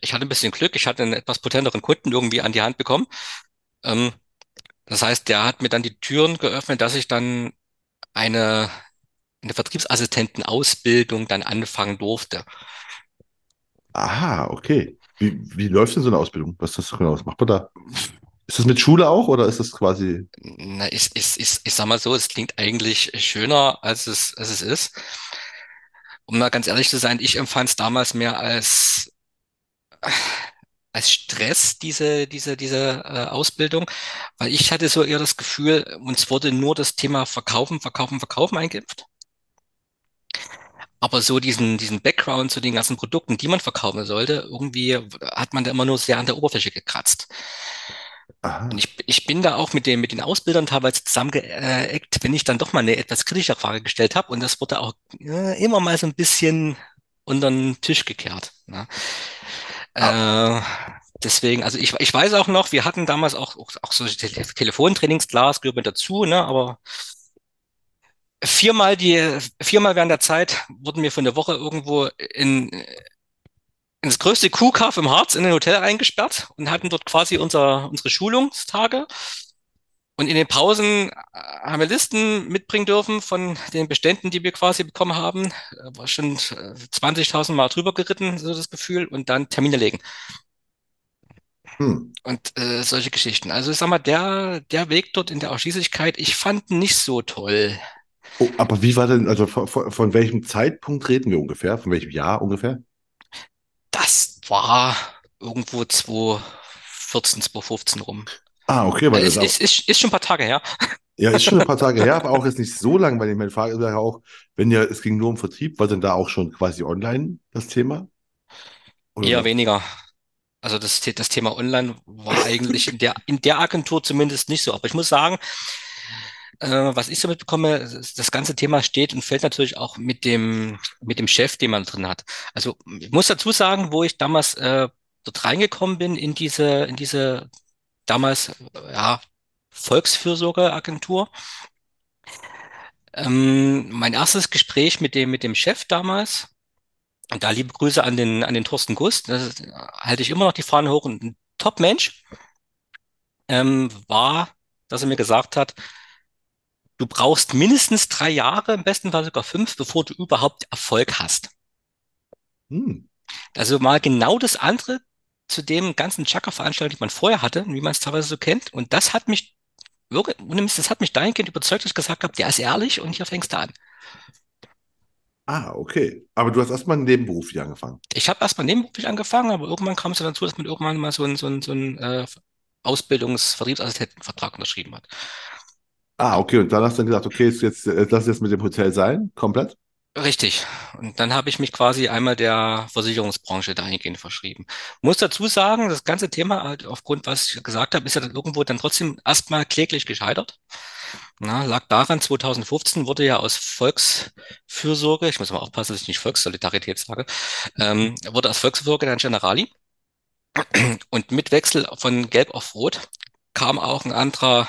ich 0.00 0.12
hatte 0.12 0.26
ein 0.26 0.28
bisschen 0.28 0.52
Glück, 0.52 0.76
ich 0.76 0.86
hatte 0.86 1.02
einen 1.02 1.14
etwas 1.14 1.38
potenteren 1.38 1.80
Kunden 1.82 2.12
irgendwie 2.12 2.40
an 2.42 2.52
die 2.52 2.62
Hand 2.62 2.76
bekommen. 2.76 3.06
Ähm, 3.84 4.12
das 4.86 5.02
heißt, 5.02 5.28
der 5.28 5.44
hat 5.44 5.62
mir 5.62 5.70
dann 5.70 5.82
die 5.82 5.98
Türen 6.00 6.38
geöffnet, 6.38 6.80
dass 6.80 6.94
ich 6.96 7.08
dann 7.08 7.52
eine, 8.14 8.70
eine 9.42 9.54
Vertriebsassistentenausbildung 9.54 11.28
dann 11.28 11.42
anfangen 11.42 11.98
durfte. 11.98 12.44
Aha, 13.94 14.48
okay. 14.50 14.98
Wie, 15.18 15.40
wie 15.56 15.68
läuft 15.68 15.94
denn 15.96 16.02
so 16.02 16.08
eine 16.08 16.18
Ausbildung? 16.18 16.56
Was 16.58 16.70
ist 16.70 16.92
das 16.92 16.98
genau? 16.98 17.12
Was 17.12 17.24
macht 17.24 17.40
man 17.40 17.46
da? 17.46 17.70
Ist 18.46 18.58
das 18.58 18.66
mit 18.66 18.78
Schule 18.80 19.08
auch 19.08 19.28
oder 19.28 19.46
ist 19.46 19.60
das 19.60 19.70
quasi? 19.72 20.28
Na, 20.42 20.92
ich, 20.92 21.10
ich, 21.14 21.40
ich, 21.40 21.60
ich 21.64 21.74
sag 21.74 21.86
mal 21.86 21.98
so, 21.98 22.14
es 22.14 22.28
klingt 22.28 22.58
eigentlich 22.58 23.12
schöner, 23.24 23.78
als 23.82 24.06
es, 24.06 24.34
als 24.36 24.50
es 24.50 24.62
ist. 24.62 25.00
Um 26.26 26.38
mal 26.38 26.50
ganz 26.50 26.66
ehrlich 26.66 26.88
zu 26.88 26.98
sein, 26.98 27.18
ich 27.20 27.36
empfand 27.36 27.70
es 27.70 27.76
damals 27.76 28.14
mehr 28.14 28.38
als, 28.38 29.12
als 30.92 31.10
Stress, 31.10 31.78
diese, 31.78 32.26
diese, 32.26 32.56
diese 32.56 33.02
äh, 33.04 33.26
Ausbildung, 33.26 33.86
weil 34.38 34.52
ich 34.52 34.72
hatte 34.72 34.88
so 34.88 35.02
eher 35.04 35.18
das 35.18 35.36
Gefühl, 35.36 35.84
uns 36.00 36.30
wurde 36.30 36.52
nur 36.52 36.74
das 36.74 36.96
Thema 36.96 37.26
Verkaufen, 37.26 37.80
Verkaufen, 37.80 38.18
Verkaufen 38.18 38.58
eingeimpft. 38.58 39.06
Aber 41.04 41.20
so 41.20 41.38
diesen, 41.38 41.76
diesen 41.76 42.00
Background 42.00 42.50
zu 42.50 42.62
den 42.62 42.72
ganzen 42.72 42.96
Produkten, 42.96 43.36
die 43.36 43.46
man 43.46 43.60
verkaufen 43.60 44.06
sollte, 44.06 44.48
irgendwie 44.50 44.96
hat 45.34 45.52
man 45.52 45.62
da 45.62 45.70
immer 45.70 45.84
nur 45.84 45.98
sehr 45.98 46.16
an 46.16 46.24
der 46.24 46.38
Oberfläche 46.38 46.70
gekratzt. 46.70 47.28
Aha. 48.40 48.70
Und 48.70 48.78
ich, 48.78 48.96
ich 49.04 49.26
bin 49.26 49.42
da 49.42 49.56
auch 49.56 49.74
mit 49.74 49.84
den, 49.84 50.00
mit 50.00 50.12
den 50.12 50.22
Ausbildern 50.22 50.64
teilweise 50.64 51.04
zusammengeeckt, 51.04 52.20
wenn 52.22 52.32
ich 52.32 52.44
dann 52.44 52.56
doch 52.56 52.72
mal 52.72 52.80
eine 52.80 52.96
etwas 52.96 53.26
kritischere 53.26 53.60
Frage 53.60 53.82
gestellt 53.82 54.16
habe. 54.16 54.32
Und 54.32 54.40
das 54.40 54.62
wurde 54.62 54.80
auch 54.80 54.94
äh, 55.20 55.62
immer 55.62 55.78
mal 55.78 55.98
so 55.98 56.06
ein 56.06 56.14
bisschen 56.14 56.74
unter 57.24 57.50
den 57.50 57.78
Tisch 57.82 58.06
gekehrt. 58.06 58.52
Ne? 58.66 58.88
Äh, 59.92 60.58
deswegen, 61.22 61.64
also 61.64 61.76
ich, 61.76 61.92
ich 61.98 62.14
weiß 62.14 62.32
auch 62.32 62.46
noch, 62.46 62.72
wir 62.72 62.86
hatten 62.86 63.04
damals 63.04 63.34
auch, 63.34 63.58
auch, 63.58 63.72
auch 63.82 63.92
so 63.92 64.06
Te 64.06 64.30
Telefontrainings, 64.30 65.28
klar, 65.28 65.50
es 65.50 65.60
gehört 65.60 65.76
mit 65.76 65.86
dazu, 65.86 66.24
ne? 66.24 66.42
aber 66.42 66.78
viermal 68.44 68.96
die, 68.96 69.38
viermal 69.60 69.96
während 69.96 70.10
der 70.10 70.20
Zeit 70.20 70.64
wurden 70.68 71.02
wir 71.02 71.12
von 71.12 71.24
der 71.24 71.36
Woche 71.36 71.52
irgendwo 71.54 72.06
in, 72.34 72.70
ins 74.02 74.18
größte 74.18 74.50
Kuhkaff 74.50 74.96
im 74.96 75.10
Harz 75.10 75.34
in 75.34 75.44
ein 75.46 75.52
Hotel 75.52 75.76
eingesperrt 75.76 76.48
und 76.56 76.70
hatten 76.70 76.90
dort 76.90 77.06
quasi 77.06 77.38
unser, 77.38 77.88
unsere 77.90 78.10
Schulungstage. 78.10 79.06
Und 80.16 80.28
in 80.28 80.36
den 80.36 80.46
Pausen 80.46 81.10
äh, 81.10 81.12
haben 81.32 81.80
wir 81.80 81.88
Listen 81.88 82.48
mitbringen 82.48 82.86
dürfen 82.86 83.20
von 83.20 83.58
den 83.72 83.88
Beständen, 83.88 84.30
die 84.30 84.44
wir 84.44 84.52
quasi 84.52 84.84
bekommen 84.84 85.16
haben. 85.16 85.46
Äh, 85.46 85.96
War 85.96 86.06
schon 86.06 86.36
äh, 86.36 86.74
20.000 86.92 87.52
Mal 87.52 87.68
drüber 87.68 87.92
geritten, 87.94 88.38
so 88.38 88.54
das 88.54 88.70
Gefühl, 88.70 89.06
und 89.06 89.28
dann 89.28 89.48
Termine 89.48 89.76
legen. 89.76 89.98
Hm. 91.78 92.12
Und 92.22 92.56
äh, 92.58 92.82
solche 92.82 93.10
Geschichten. 93.10 93.50
Also 93.50 93.70
ich 93.72 93.78
sag 93.78 93.88
mal, 93.88 93.98
der, 93.98 94.60
der 94.60 94.88
Weg 94.90 95.12
dort 95.12 95.30
in 95.30 95.40
der 95.40 95.50
Ausschließlichkeit, 95.50 96.18
ich 96.18 96.36
fand 96.36 96.70
nicht 96.70 96.96
so 96.96 97.22
toll. 97.22 97.78
Oh, 98.38 98.48
aber 98.58 98.82
wie 98.82 98.96
war 98.96 99.06
denn, 99.06 99.28
also 99.28 99.46
von, 99.46 99.68
von, 99.68 99.90
von 99.90 100.14
welchem 100.14 100.42
Zeitpunkt 100.42 101.08
reden 101.08 101.30
wir 101.30 101.38
ungefähr? 101.38 101.78
Von 101.78 101.92
welchem 101.92 102.10
Jahr 102.10 102.42
ungefähr? 102.42 102.78
Das 103.90 104.40
war 104.48 104.96
irgendwo 105.40 105.84
2014, 105.84 107.42
2015 107.42 108.02
rum. 108.02 108.24
Ah, 108.66 108.86
okay, 108.86 109.10
weil 109.12 109.24
das 109.24 109.38
auch, 109.38 109.42
ist, 109.42 109.60
ist, 109.60 109.88
ist 109.88 110.00
schon 110.00 110.08
ein 110.08 110.12
paar 110.12 110.20
Tage 110.20 110.44
her. 110.44 110.62
ja, 111.16 111.30
ist 111.30 111.44
schon 111.44 111.60
ein 111.60 111.66
paar 111.66 111.78
Tage 111.78 112.02
her, 112.02 112.16
aber 112.24 112.30
auch 112.30 112.44
jetzt 112.44 112.58
nicht 112.58 112.76
so 112.76 112.98
lang, 112.98 113.20
weil 113.20 113.30
ich 113.30 113.36
meine 113.36 113.50
Frage 113.50 113.74
ist 113.74 113.80
ja 113.80 113.96
auch, 113.96 114.20
wenn 114.56 114.70
ja, 114.70 114.82
es 114.82 115.02
ging 115.02 115.16
nur 115.16 115.28
um 115.28 115.36
Vertrieb, 115.36 115.78
war 115.78 115.86
denn 115.86 116.00
da 116.00 116.14
auch 116.14 116.28
schon 116.28 116.52
quasi 116.52 116.82
online 116.82 117.38
das 117.52 117.68
Thema? 117.68 118.08
Oder 119.14 119.28
Eher 119.28 119.44
weniger. 119.44 119.82
Also 120.60 120.78
das, 120.78 121.00
das 121.00 121.28
Thema 121.28 121.56
Online 121.56 121.94
war 122.06 122.46
eigentlich 122.46 122.88
in 122.88 122.96
der, 122.96 123.14
in 123.26 123.40
der 123.42 123.58
Agentur 123.58 124.02
zumindest 124.02 124.48
nicht 124.48 124.62
so. 124.62 124.72
Aber 124.72 124.86
ich 124.86 124.94
muss 124.94 125.10
sagen, 125.10 125.36
äh, 126.60 126.96
was 126.96 127.08
ich 127.08 127.18
so 127.18 127.28
mitbekomme, 127.28 127.80
das, 127.80 128.30
ganze 128.30 128.54
Thema 128.54 128.82
steht 128.82 129.14
und 129.14 129.22
fällt 129.22 129.42
natürlich 129.42 129.76
auch 129.76 129.96
mit 129.96 130.24
dem, 130.24 130.78
mit 131.00 131.18
dem 131.18 131.28
Chef, 131.28 131.56
den 131.56 131.70
man 131.70 131.84
drin 131.84 132.06
hat. 132.06 132.24
Also 132.54 132.76
ich 133.00 133.10
muss 133.10 133.26
dazu 133.26 133.52
sagen, 133.52 133.92
wo 133.92 134.04
ich 134.04 134.18
damals 134.18 134.54
äh, 134.54 134.88
dort 135.24 135.44
reingekommen 135.44 135.98
bin 135.98 136.16
in 136.16 136.34
diese, 136.34 136.84
in 136.84 136.96
diese 136.96 137.50
damals 138.06 138.52
ja, 138.74 139.20
Volksfürsorgeagentur. 139.70 141.28
Ähm, 143.12 143.90
mein 143.90 144.14
erstes 144.14 144.50
Gespräch 144.50 145.00
mit 145.00 145.14
dem, 145.14 145.30
mit 145.30 145.42
dem 145.42 145.54
Chef 145.54 145.84
damals, 145.84 146.48
und 147.30 147.42
da 147.42 147.50
liebe 147.50 147.72
Grüße 147.72 148.02
an 148.02 148.16
den, 148.16 148.44
an 148.44 148.54
den 148.54 148.64
Thorsten 148.64 148.94
Gust, 148.94 149.28
das 149.28 149.54
halte 150.00 150.22
ich 150.22 150.30
immer 150.30 150.44
noch 150.44 150.52
die 150.52 150.62
Fahne 150.62 150.90
hoch 150.90 151.04
und 151.04 151.22
ein 151.22 151.36
Top-Mensch, 151.58 152.24
ähm, 153.48 153.90
war, 154.08 154.50
dass 154.88 155.02
er 155.02 155.08
mir 155.08 155.16
gesagt 155.16 155.56
hat, 155.56 155.74
du 156.98 157.06
brauchst 157.06 157.54
mindestens 157.54 158.08
drei 158.08 158.30
Jahre, 158.30 158.74
im 158.74 158.84
besten 158.84 159.12
Fall 159.12 159.24
sogar 159.24 159.42
fünf, 159.42 159.76
bevor 159.76 160.04
du 160.04 160.14
überhaupt 160.14 160.66
Erfolg 160.70 161.18
hast. 161.18 161.50
Hm. 162.70 163.08
Also 163.56 163.78
mal 163.78 164.00
genau 164.00 164.38
das 164.38 164.56
andere 164.56 165.00
zu 165.48 165.62
dem 165.62 165.96
ganzen 165.96 166.24
Chakra-Veranstaltung, 166.24 166.96
die 166.96 167.00
man 167.00 167.10
vorher 167.10 167.42
hatte, 167.42 167.64
wie 167.66 167.80
man 167.80 167.92
es 167.92 168.00
teilweise 168.00 168.28
so 168.28 168.36
kennt. 168.36 168.72
Und 168.72 168.92
das 168.92 169.12
hat 169.12 169.28
mich 169.28 169.56
wirklich, 170.10 170.36
das 170.74 170.90
hat 170.90 171.00
mich 171.00 171.12
dahingehend 171.12 171.48
überzeugt, 171.48 171.84
dass 171.84 171.90
ich 171.90 171.94
gesagt 171.94 172.22
habe, 172.24 172.34
der 172.34 172.48
ist 172.48 172.58
ehrlich 172.58 173.00
und 173.00 173.12
hier 173.12 173.26
fängst 173.26 173.52
du 173.52 173.58
an. 173.58 173.72
Ah, 175.46 175.72
okay. 175.74 176.26
Aber 176.34 176.50
du 176.50 176.60
hast 176.60 176.70
erstmal 176.70 176.96
einen 176.96 177.04
Nebenberuf 177.04 177.50
hier 177.50 177.62
angefangen. 177.62 178.00
Ich 178.14 178.28
habe 178.30 178.40
erstmal 178.40 178.64
nebenberuflich 178.64 179.06
angefangen, 179.06 179.50
aber 179.50 179.66
irgendwann 179.66 179.96
kam 179.96 180.12
es 180.12 180.18
dann 180.18 180.28
dazu, 180.28 180.46
dass 180.46 180.56
man 180.56 180.66
irgendwann 180.66 180.96
mal 180.96 181.12
so 181.12 181.24
einen 181.24 181.36
so 181.36 181.46
einen, 181.46 181.60
so 181.60 181.72
einen 181.72 181.98
äh, 181.98 182.26
Ausbildungs-Vertriebsassistentenvertrag 182.82 184.54
unterschrieben 184.54 184.94
hat. 184.94 185.06
Ah, 186.16 186.38
okay. 186.38 186.58
Und 186.58 186.72
dann 186.72 186.82
hast 186.84 186.94
du 186.94 186.98
dann 186.98 187.06
gesagt, 187.06 187.26
okay, 187.26 187.46
jetzt, 187.46 187.62
jetzt, 187.62 187.86
äh, 187.86 188.06
lass 188.10 188.26
jetzt 188.26 188.42
mit 188.42 188.52
dem 188.52 188.62
Hotel 188.62 188.92
sein, 188.92 189.32
komplett. 189.34 189.76
Richtig. 190.16 190.64
Und 190.98 191.18
dann 191.18 191.32
habe 191.34 191.48
ich 191.48 191.58
mich 191.58 191.72
quasi 191.72 192.08
einmal 192.08 192.36
der 192.36 192.86
Versicherungsbranche 192.92 193.74
dahingehend 193.74 194.16
verschrieben. 194.18 194.64
Muss 195.02 195.16
dazu 195.16 195.48
sagen, 195.48 195.88
das 195.88 196.04
ganze 196.04 196.30
Thema 196.30 196.62
halt 196.62 196.86
aufgrund, 196.86 197.26
was 197.26 197.52
ich 197.52 197.62
gesagt 197.64 197.96
habe, 197.96 198.06
ist 198.06 198.14
ja 198.14 198.20
dann 198.20 198.30
irgendwo 198.30 198.62
dann 198.62 198.78
trotzdem 198.78 199.18
erstmal 199.24 199.64
kläglich 199.66 200.06
gescheitert. 200.06 200.60
Na, 201.40 201.64
lag 201.64 201.86
daran, 201.88 202.20
2015 202.20 203.06
wurde 203.06 203.24
ja 203.24 203.38
aus 203.38 203.56
Volksfürsorge, 203.56 205.28
ich 205.28 205.40
muss 205.40 205.50
mal 205.52 205.58
aufpassen, 205.58 205.94
dass 205.94 206.02
ich 206.02 206.08
nicht 206.08 206.20
Volkssolidarität 206.20 206.98
sage, 206.98 207.26
ähm, 207.78 208.14
wurde 208.32 208.50
aus 208.50 208.58
Volksfürsorge 208.58 209.06
dann 209.06 209.18
Generali. 209.18 209.70
Und 211.10 211.30
mit 211.32 211.52
Wechsel 211.52 211.86
von 211.98 212.30
Gelb 212.30 212.50
auf 212.54 212.74
Rot 212.74 213.08
kam 213.54 213.78
auch 213.78 214.04
ein 214.04 214.12
anderer 214.12 214.68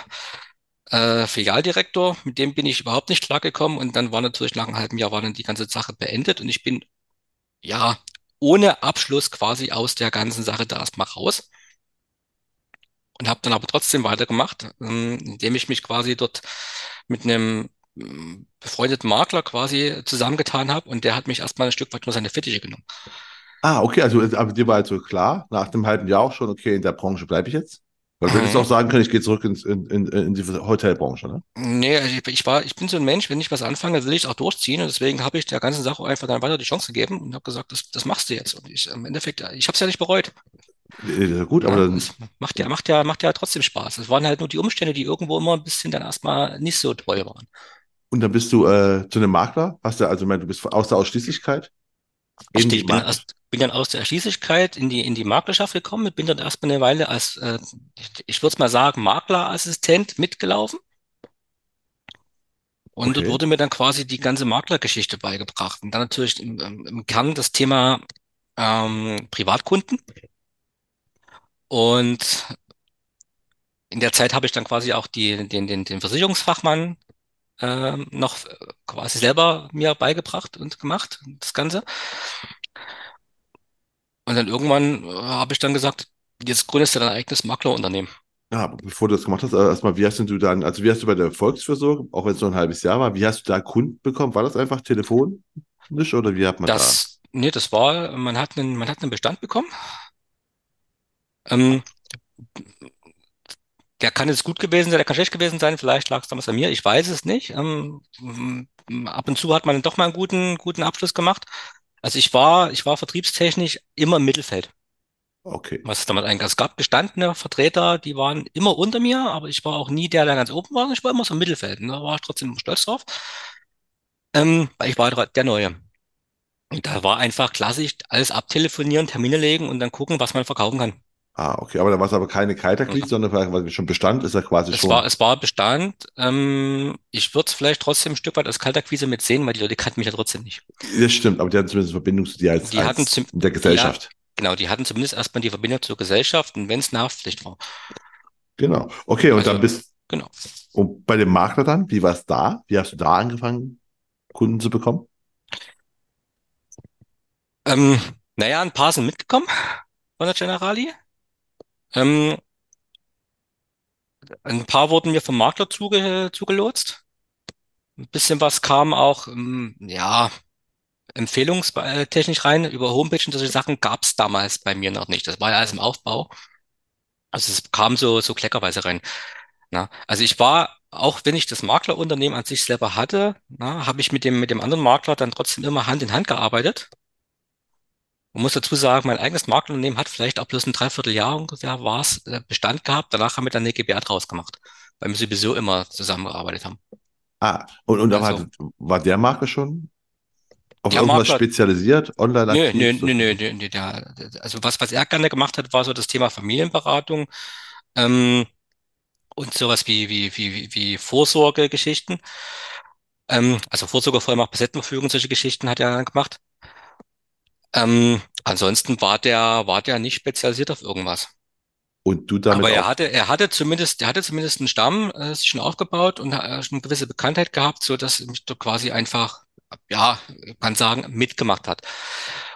äh, 0.91 1.28
Filialdirektor, 1.28 2.17
mit 2.24 2.38
dem 2.38 2.54
bin 2.54 2.65
ich 2.65 2.82
überhaupt 2.82 3.10
nicht 3.10 3.24
klargekommen. 3.24 3.78
Und 3.78 3.95
dann 3.95 4.12
war 4.12 4.21
natürlich 4.21 4.56
nach 4.56 4.67
einem 4.67 4.78
halben 4.78 4.98
Jahr 4.98 5.12
war 5.12 5.21
dann 5.21 5.34
die 5.34 5.43
ganze 5.43 5.65
Sache 5.67 5.93
beendet. 5.93 6.41
Und 6.41 6.50
ich 6.50 6.63
bin 6.63 6.86
ja 7.62 7.98
ohne 8.39 8.84
Abschluss 8.84 9.32
quasi 9.32 9.71
aus 9.71 9.95
der 9.95 10.12
ganzen 10.12 10.43
Sache 10.43 10.65
da 10.65 10.80
erstmal 10.80 11.08
raus. 11.08 11.50
Und 13.19 13.30
habe 13.30 13.39
dann 13.43 13.54
aber 13.54 13.67
trotzdem 13.67 14.04
weitergemacht, 14.04 14.74
ähm, 14.82 15.17
indem 15.19 15.56
ich 15.56 15.69
mich 15.69 15.84
quasi 15.84 16.17
dort 16.17 16.41
mit 17.08 17.24
einem 17.24 17.69
ähm, 17.98 18.48
befreundeten 18.60 19.10
Makler 19.10 19.41
quasi 19.41 20.02
zusammengetan 20.06 20.71
habe. 20.71 20.89
Und 20.89 21.04
der 21.06 21.15
hat 21.15 21.28
mich 21.28 21.39
erstmal 21.39 21.69
ein 21.69 21.71
Stück 21.71 21.93
weit 21.93 22.06
nur 22.06 22.13
seine 22.13 22.30
Fittiche 22.30 22.60
genommen. 22.60 22.84
Ah, 23.62 23.82
okay, 23.82 24.02
also 24.02 24.21
aber 24.21 24.54
dir 24.54 24.67
war 24.67 24.76
also 24.76 25.00
klar, 25.00 25.48
nach 25.50 25.69
dem 25.69 25.88
halben 25.88 26.08
Jahr 26.08 26.21
auch 26.21 26.34
schon, 26.34 26.50
okay, 26.50 26.76
in 26.76 26.82
der 26.84 26.91
Branche 26.91 27.26
bleibe 27.26 27.48
ich 27.48 27.54
jetzt? 27.56 27.85
Weil 28.19 28.32
du 28.32 28.38
hättest 28.39 28.56
auch 28.56 28.65
Mhm. 28.65 28.67
sagen 28.67 28.89
können, 28.89 29.04
ich 29.04 29.10
gehe 29.10 29.21
zurück 29.21 29.43
ins, 29.45 29.65
in, 29.65 29.86
in, 29.88 30.08
in 30.08 30.34
die 30.34 30.43
Hotelbranche, 30.43 31.28
ne? 31.28 31.43
Nee, 31.58 31.95
also 31.97 32.10
ich, 32.17 32.28
ich 32.28 32.45
war, 32.45 32.65
ich 32.65 32.75
bin 32.75 32.89
so 32.89 32.97
ein 32.97 33.06
Mensch, 33.06 33.30
wenn 33.30 33.39
ich 33.39 33.49
was 33.49 33.62
anfange, 33.62 34.04
will 34.04 34.12
ich 34.13 34.23
es 34.23 34.30
auch 34.30 34.34
durchziehen 34.34 34.82
und 34.82 34.88
deswegen 34.88 35.23
habe 35.23 35.38
ich 35.38 35.45
der 35.45 35.62
ganzen 35.62 35.84
Sache 35.84 36.04
einfach 36.04 36.28
dann 36.28 36.41
weiter 36.41 36.58
die 36.58 36.65
Chance 36.65 36.88
gegeben 36.91 37.21
und 37.21 37.34
habe 37.34 37.43
gesagt, 37.43 37.71
das, 37.71 37.89
das 37.91 38.04
machst 38.04 38.30
du 38.30 38.34
jetzt. 38.36 38.56
Und 38.56 38.69
ich, 38.69 38.88
im 38.88 39.06
Endeffekt, 39.06 39.39
ich 39.54 39.67
habe 39.69 39.73
es 39.75 39.80
ja 39.80 39.88
nicht 39.88 39.97
bereut. 39.99 40.34
Äh, 41.04 41.45
gut, 41.45 41.65
aber 41.65 41.78
Ne? 41.78 41.88
dann, 41.88 42.01
macht 42.39 42.60
ja, 42.60 42.67
macht 42.69 42.89
ja, 42.89 43.04
macht 43.04 43.23
ja 43.23 43.34
trotzdem 43.34 43.62
Spaß. 43.62 43.97
Es 43.97 44.10
waren 44.10 44.25
halt 44.28 44.39
nur 44.39 44.49
die 44.49 44.58
Umstände, 44.58 44.93
die 44.93 45.04
irgendwo 45.04 45.38
immer 45.38 45.54
ein 45.54 45.63
bisschen 45.63 45.91
dann 45.91 46.01
erstmal 46.04 46.60
nicht 46.60 46.78
so 46.80 46.93
toll 46.93 47.25
waren. 47.25 47.47
und 48.10 48.19
dann 48.21 48.32
bist 48.32 48.51
du 48.54 48.65
äh, 48.67 49.08
zu 49.10 49.19
einem 49.19 49.32
Makler, 49.32 49.80
hast 49.84 49.99
du, 49.99 50.08
also, 50.08 50.23
ich 50.25 50.28
meine, 50.28 50.41
du 50.41 50.47
bist 50.47 50.65
aus 50.65 50.88
der 50.89 50.97
Ausschließlichkeit 50.97 51.71
ich 52.54 52.86
bin 52.86 52.98
erst, 53.00 53.36
bin 53.50 53.60
dann 53.60 53.71
aus 53.71 53.89
der 53.89 54.02
Erschließlichkeit 54.02 54.78
in 54.78 54.89
die, 54.89 55.02
in 55.06 55.15
die 55.15 55.24
Maklerschaft 55.24 55.74
gekommen, 55.74 56.13
bin 56.13 56.26
dann 56.28 56.39
erstmal 56.39 56.71
eine 56.71 56.82
Weile 56.82 57.10
als, 57.10 57.38
äh, 57.38 57.60
ich, 57.98 58.12
ich 58.28 58.41
würde 58.41 58.54
es 58.54 58.60
mal 58.60 58.69
sagen, 58.69 59.02
Maklerassistent 59.04 60.19
mitgelaufen. 60.19 60.80
Und 62.93 63.17
dort 63.17 63.28
Okay. 63.28 63.28
wurde 63.28 63.45
mir 63.48 63.58
dann 63.58 63.69
quasi 63.69 64.08
die 64.08 64.19
ganze 64.19 64.45
Maklergeschichte 64.45 65.17
beigebracht. 65.17 65.82
Und 65.84 65.91
dann 65.91 66.02
natürlich 66.02 66.39
im, 66.41 66.60
im 66.60 66.86
im 66.88 67.06
Kern 67.06 67.34
das 67.36 67.52
Thema 67.52 68.02
ähm, 68.58 69.28
Privatkunden. 69.32 70.00
Und 71.67 72.48
in 73.89 74.00
der 74.00 74.12
Zeit 74.12 74.34
habe 74.34 74.45
ich 74.45 74.52
dann 74.52 74.63
quasi 74.63 74.93
auch 74.93 75.08
die, 75.08 75.48
den, 75.48 75.67
den, 75.67 75.86
den 75.86 76.02
Versicherungsfachmann 76.02 76.98
ähm, 77.61 78.07
noch 78.11 78.45
äh, 78.45 78.55
quasi 78.85 79.19
selber 79.19 79.69
mir 79.71 79.95
beigebracht 79.95 80.57
und 80.57 80.79
gemacht, 80.79 81.21
das 81.39 81.53
Ganze. 81.53 81.83
Und 84.25 84.35
dann 84.35 84.47
irgendwann 84.47 85.03
äh, 85.03 85.11
habe 85.11 85.53
ich 85.53 85.59
dann 85.59 85.73
gesagt, 85.73 86.07
jetzt 86.45 86.67
gründest 86.67 86.95
du 86.95 86.99
dein 86.99 87.09
eigenes 87.09 87.43
Maklerunternehmen. 87.43 88.09
Ja, 88.51 88.67
bevor 88.67 89.07
du 89.07 89.15
das 89.15 89.25
gemacht 89.25 89.43
hast, 89.43 89.53
äh, 89.53 89.57
erstmal, 89.57 89.97
wie 89.97 90.05
hast 90.05 90.19
denn 90.19 90.27
du 90.27 90.37
dann, 90.37 90.63
also 90.63 90.83
wie 90.83 90.91
hast 90.91 91.01
du 91.01 91.07
bei 91.07 91.15
der 91.15 91.31
Volksfürsorge, 91.31 92.07
auch 92.11 92.25
wenn 92.25 92.33
es 92.33 92.41
nur 92.41 92.51
ein 92.51 92.55
halbes 92.55 92.83
Jahr 92.83 92.99
war, 92.99 93.13
wie 93.15 93.25
hast 93.25 93.47
du 93.47 93.51
da 93.51 93.59
Kunden 93.59 93.99
bekommen? 94.01 94.35
War 94.35 94.43
das 94.43 94.55
einfach 94.55 94.81
telefonisch 94.81 96.13
oder 96.13 96.35
wie 96.35 96.45
hat 96.45 96.59
man 96.59 96.67
da? 96.67 96.73
Das, 96.73 97.19
nee, 97.31 97.51
das 97.51 97.71
war, 97.71 98.11
man 98.11 98.37
hat 98.37 98.57
einen, 98.57 98.75
man 98.75 98.87
hat 98.87 99.01
einen 99.01 99.09
Bestand 99.09 99.41
bekommen. 99.41 99.67
Ähm, 101.47 101.83
der 104.01 104.12
kann 104.12 104.27
jetzt 104.27 104.43
gut 104.43 104.60
gewesen 104.60 104.89
sein, 104.89 104.97
der 104.97 105.05
kann 105.05 105.15
schlecht 105.15 105.31
gewesen 105.31 105.60
sein, 105.60 105.77
vielleicht 105.77 106.10
lag 106.10 106.23
es 106.23 106.27
damals 106.27 106.49
an 106.49 106.55
mir, 106.55 106.69
ich 106.69 106.84
weiß 106.84 107.08
es 107.08 107.25
nicht. 107.25 107.51
Ähm, 107.51 108.01
ab 109.05 109.27
und 109.27 109.38
zu 109.38 109.53
hat 109.53 109.65
man 109.65 109.81
doch 109.81 109.97
mal 109.97 110.05
einen 110.05 110.13
guten, 110.13 110.58
guten 110.58 110.84
Abschluss 110.84 111.13
gemacht. 111.13 111.45
Also 112.01 112.19
ich 112.19 112.34
war, 112.34 112.71
ich 112.71 112.86
war 112.86 112.97
vertriebstechnisch 112.97 113.79
immer 113.95 114.17
im 114.17 114.25
Mittelfeld. 114.25 114.69
Okay. 115.43 115.79
Was 115.84 115.99
es 115.99 116.05
damals 116.08 116.27
eigentlich, 116.27 116.47
es 116.47 116.58
gab 116.58 116.75
gestandene 116.75 117.36
Vertreter, 117.36 117.99
die 117.99 118.15
waren 118.15 118.45
immer 118.53 118.77
unter 118.77 118.99
mir, 118.99 119.19
aber 119.19 119.47
ich 119.47 119.63
war 119.63 119.75
auch 119.75 119.89
nie 119.89 120.10
der, 120.10 120.25
der 120.25 120.36
ganz 120.36 120.49
oben 120.51 120.73
war, 120.75 120.91
ich 120.91 121.03
war 121.03 121.12
immer 121.12 121.23
so 121.23 121.36
im 121.36 121.39
Mittelfeld. 121.39 121.79
Und 121.79 121.89
da 121.89 122.01
war 122.01 122.15
ich 122.15 122.21
trotzdem 122.21 122.58
stolz 122.60 122.86
drauf. 122.86 123.05
Ähm, 124.34 124.69
weil 124.77 124.89
ich 124.89 124.97
war 124.97 125.12
der 125.27 125.43
Neue. 125.43 125.75
Und 126.71 126.86
da 126.86 127.03
war 127.03 127.17
einfach 127.17 127.53
klassisch 127.53 127.95
alles 128.10 128.31
abtelefonieren, 128.31 129.08
Termine 129.08 129.38
legen 129.38 129.69
und 129.69 129.79
dann 129.79 129.91
gucken, 129.91 130.19
was 130.19 130.34
man 130.34 130.45
verkaufen 130.45 130.79
kann. 130.79 131.04
Ah, 131.38 131.56
okay, 131.60 131.80
aber 131.80 131.91
da 131.91 132.00
war 132.00 132.06
es 132.08 132.13
aber 132.13 132.28
keine 132.28 132.56
Kaltakquise, 132.56 133.10
sondern 133.10 133.32
weil 133.34 133.69
schon 133.69 133.86
Bestand 133.86 134.24
ist 134.24 134.36
ja 134.36 134.41
quasi 134.41 134.71
Es 134.71 134.88
war, 134.88 135.00
schon. 135.00 135.06
es 135.06 135.19
war 135.19 135.38
Bestand. 135.39 136.08
Ähm, 136.17 136.98
ich 137.12 137.34
würde 137.36 137.48
es 137.50 137.54
vielleicht 137.54 137.82
trotzdem 137.82 138.13
ein 138.13 138.15
Stück 138.15 138.38
weit 138.38 138.48
als 138.48 138.60
Kaltakquise 138.60 139.06
mitsehen, 139.08 139.45
weil 139.45 139.54
die 139.54 139.60
Leute 139.60 139.76
kannten 139.76 140.00
mich 140.00 140.06
ja 140.08 140.13
trotzdem 140.13 140.43
nicht. 140.43 140.63
Das 141.00 141.12
stimmt, 141.13 141.39
aber 141.39 141.50
die 141.50 141.58
hatten 141.58 141.67
zumindest 141.67 141.93
Verbindung 141.93 142.26
zu 142.26 142.38
dir 142.38 142.52
als, 142.54 142.69
Die 142.69 142.84
hatten 142.84 143.02
als 143.02 143.12
zum, 143.12 143.26
in 143.32 143.39
der 143.39 143.52
ja, 143.52 143.54
Gesellschaft. 143.54 144.10
genau, 144.36 144.56
die 144.56 144.69
hatten 144.69 144.86
zumindest 144.86 145.13
erstmal 145.13 145.41
die 145.41 145.50
Verbindung 145.50 145.82
zur 145.82 145.98
Gesellschaft 145.98 146.56
und 146.56 146.69
wenn 146.69 146.80
es 146.80 146.93
eine 146.93 147.04
Haftpflicht 147.04 147.45
war. 147.45 147.58
Genau. 148.58 148.89
Okay, 149.06 149.32
und 149.32 149.45
dann 149.45 149.58
Also, 149.58 149.62
bist 149.62 149.93
genau. 150.08 150.30
und 150.74 151.06
bei 151.06 151.17
dem 151.17 151.30
Makler 151.30 151.63
dann, 151.63 151.89
wie 151.91 152.02
war 152.04 152.13
es 152.13 152.26
da? 152.26 152.63
Wie 152.67 152.78
hast 152.80 152.93
du 152.93 152.98
da 152.98 153.15
angefangen, 153.17 153.80
Kunden 154.34 154.60
zu 154.60 154.69
bekommen? 154.69 155.08
Ähm, 157.65 158.00
naja, 158.36 158.62
ein 158.62 158.71
paar 158.71 158.91
sind 158.91 159.06
mitgekommen 159.06 159.48
von 160.17 160.28
der 160.28 160.34
Generali. 160.34 160.91
Ähm, 161.95 162.38
ein 164.43 164.65
paar 164.65 164.89
wurden 164.89 165.12
mir 165.12 165.21
vom 165.21 165.38
Makler 165.38 165.69
zuge, 165.69 166.29
zugelotst. 166.34 167.03
Ein 167.97 168.08
bisschen 168.10 168.41
was 168.41 168.62
kam 168.62 168.93
auch, 168.93 169.27
ähm, 169.27 169.75
ja, 169.79 170.31
empfehlungstechnisch 171.15 172.45
rein. 172.45 172.65
Über 172.65 172.91
Homepage 172.91 173.23
und 173.27 173.34
solche 173.34 173.51
Sachen 173.51 173.79
gab 173.81 174.03
es 174.03 174.15
damals 174.15 174.60
bei 174.60 174.75
mir 174.75 174.91
noch 174.91 175.10
nicht. 175.10 175.27
Das 175.27 175.39
war 175.41 175.51
ja 175.51 175.58
alles 175.60 175.73
im 175.73 175.79
Aufbau. 175.79 176.29
Also 177.31 177.51
es 177.51 177.71
kam 177.71 177.97
so, 177.97 178.21
so 178.21 178.34
kleckerweise 178.34 178.86
rein. 178.86 179.01
Na, 179.71 179.89
also 180.08 180.23
ich 180.23 180.39
war, 180.39 180.77
auch 180.91 181.21
wenn 181.25 181.36
ich 181.36 181.47
das 181.47 181.63
Maklerunternehmen 181.63 182.38
an 182.38 182.45
sich 182.45 182.65
selber 182.65 182.95
hatte, 182.95 183.36
habe 183.60 184.01
ich 184.01 184.12
mit 184.12 184.23
dem, 184.23 184.39
mit 184.39 184.51
dem 184.51 184.62
anderen 184.62 184.84
Makler 184.84 185.15
dann 185.15 185.31
trotzdem 185.31 185.63
immer 185.65 185.88
Hand 185.88 186.03
in 186.03 186.13
Hand 186.13 186.27
gearbeitet. 186.27 186.89
Man 188.36 188.43
muss 188.43 188.54
dazu 188.54 188.76
sagen, 188.76 189.08
mein 189.08 189.17
eigenes 189.17 189.48
Maklerunternehmen 189.48 189.98
hat 189.98 190.10
vielleicht 190.10 190.39
auch 190.39 190.45
bloß 190.45 190.67
ein 190.67 190.74
Dreivierteljahr 190.74 191.36
ungefähr 191.38 191.82
war 191.84 192.02
es, 192.02 192.19
äh, 192.28 192.41
Bestand 192.48 192.84
gehabt. 192.84 193.13
Danach 193.13 193.38
haben 193.38 193.45
wir 193.45 193.50
dann 193.52 193.63
eine 193.63 193.74
GbR 193.74 194.02
draus 194.02 194.28
gemacht, 194.28 194.60
weil 195.00 195.10
wir 195.10 195.15
sowieso 195.17 195.56
immer 195.56 195.89
zusammengearbeitet 195.89 196.65
haben. 196.65 196.80
Ah, 197.39 197.65
und, 197.86 198.00
und 198.00 198.12
Also 198.12 198.24
hat, 198.24 198.48
war 198.78 199.00
der 199.02 199.17
Makler 199.17 199.48
schon 199.48 199.89
auf 200.84 200.93
der 200.93 201.02
irgendwas 201.02 201.28
Makler, 201.28 201.30
spezialisiert, 201.30 202.17
online 202.19 202.52
nö, 202.52 202.71
aktiv? 202.71 202.74
nö, 202.74 202.93
So? 202.93 203.08
nö, 203.08 203.13
nö, 203.13 203.34
nö, 203.36 203.54
nö, 203.54 203.69
der, 203.69 204.13
also 204.41 204.60
was, 204.63 204.80
was 204.82 204.91
er 204.91 205.06
gerne 205.06 205.30
gemacht 205.30 205.58
hat, 205.58 205.74
war 205.74 205.84
so 205.84 205.93
das 205.93 206.08
Thema 206.08 206.30
Familienberatung, 206.30 207.28
ähm, 207.95 208.45
und 209.36 209.54
sowas 209.54 209.88
wie, 209.88 210.10
wie, 210.10 210.36
wie, 210.38 210.54
wie 210.56 210.76
wie 210.76 210.98
Vorsorgegeschichten. 211.00 212.19
Ähm, 213.30 213.60
also 213.69 213.86
Vorsorgevollmacht, 213.88 214.50
Besettenverfügung, 214.52 215.10
solche 215.10 215.28
Geschichten 215.30 215.69
hat 215.69 215.80
er 215.80 215.91
dann 215.95 216.06
gemacht. 216.06 216.39
Ähm, 217.75 218.21
ansonsten 218.43 218.99
war 219.01 219.19
der, 219.19 219.67
war 219.67 219.81
der 219.81 219.99
nicht 219.99 220.15
spezialisiert 220.15 220.71
auf 220.71 220.81
irgendwas. 220.81 221.27
Und 222.03 222.29
du 222.29 222.38
damit 222.38 222.59
Aber 222.59 222.69
er 222.69 222.88
hatte, 222.88 223.11
er 223.11 223.27
hatte 223.27 223.49
zumindest, 223.49 224.01
er 224.01 224.07
hatte 224.07 224.21
zumindest 224.23 224.59
einen 224.61 224.67
Stamm, 224.67 225.11
äh, 225.11 225.33
sich 225.33 225.47
schon 225.47 225.59
aufgebaut 225.59 226.19
und 226.19 226.33
äh, 226.33 226.61
schon 226.63 226.77
eine 226.77 226.81
gewisse 226.81 227.07
Bekanntheit 227.07 227.51
gehabt, 227.51 227.83
so 227.83 227.97
dass 227.97 228.19
er 228.19 228.27
mich 228.27 228.45
da 228.45 228.53
quasi 228.53 228.91
einfach, 228.91 229.43
ja, 229.89 230.19
kann 230.59 230.75
sagen, 230.75 231.05
mitgemacht 231.09 231.67
hat. 231.67 231.81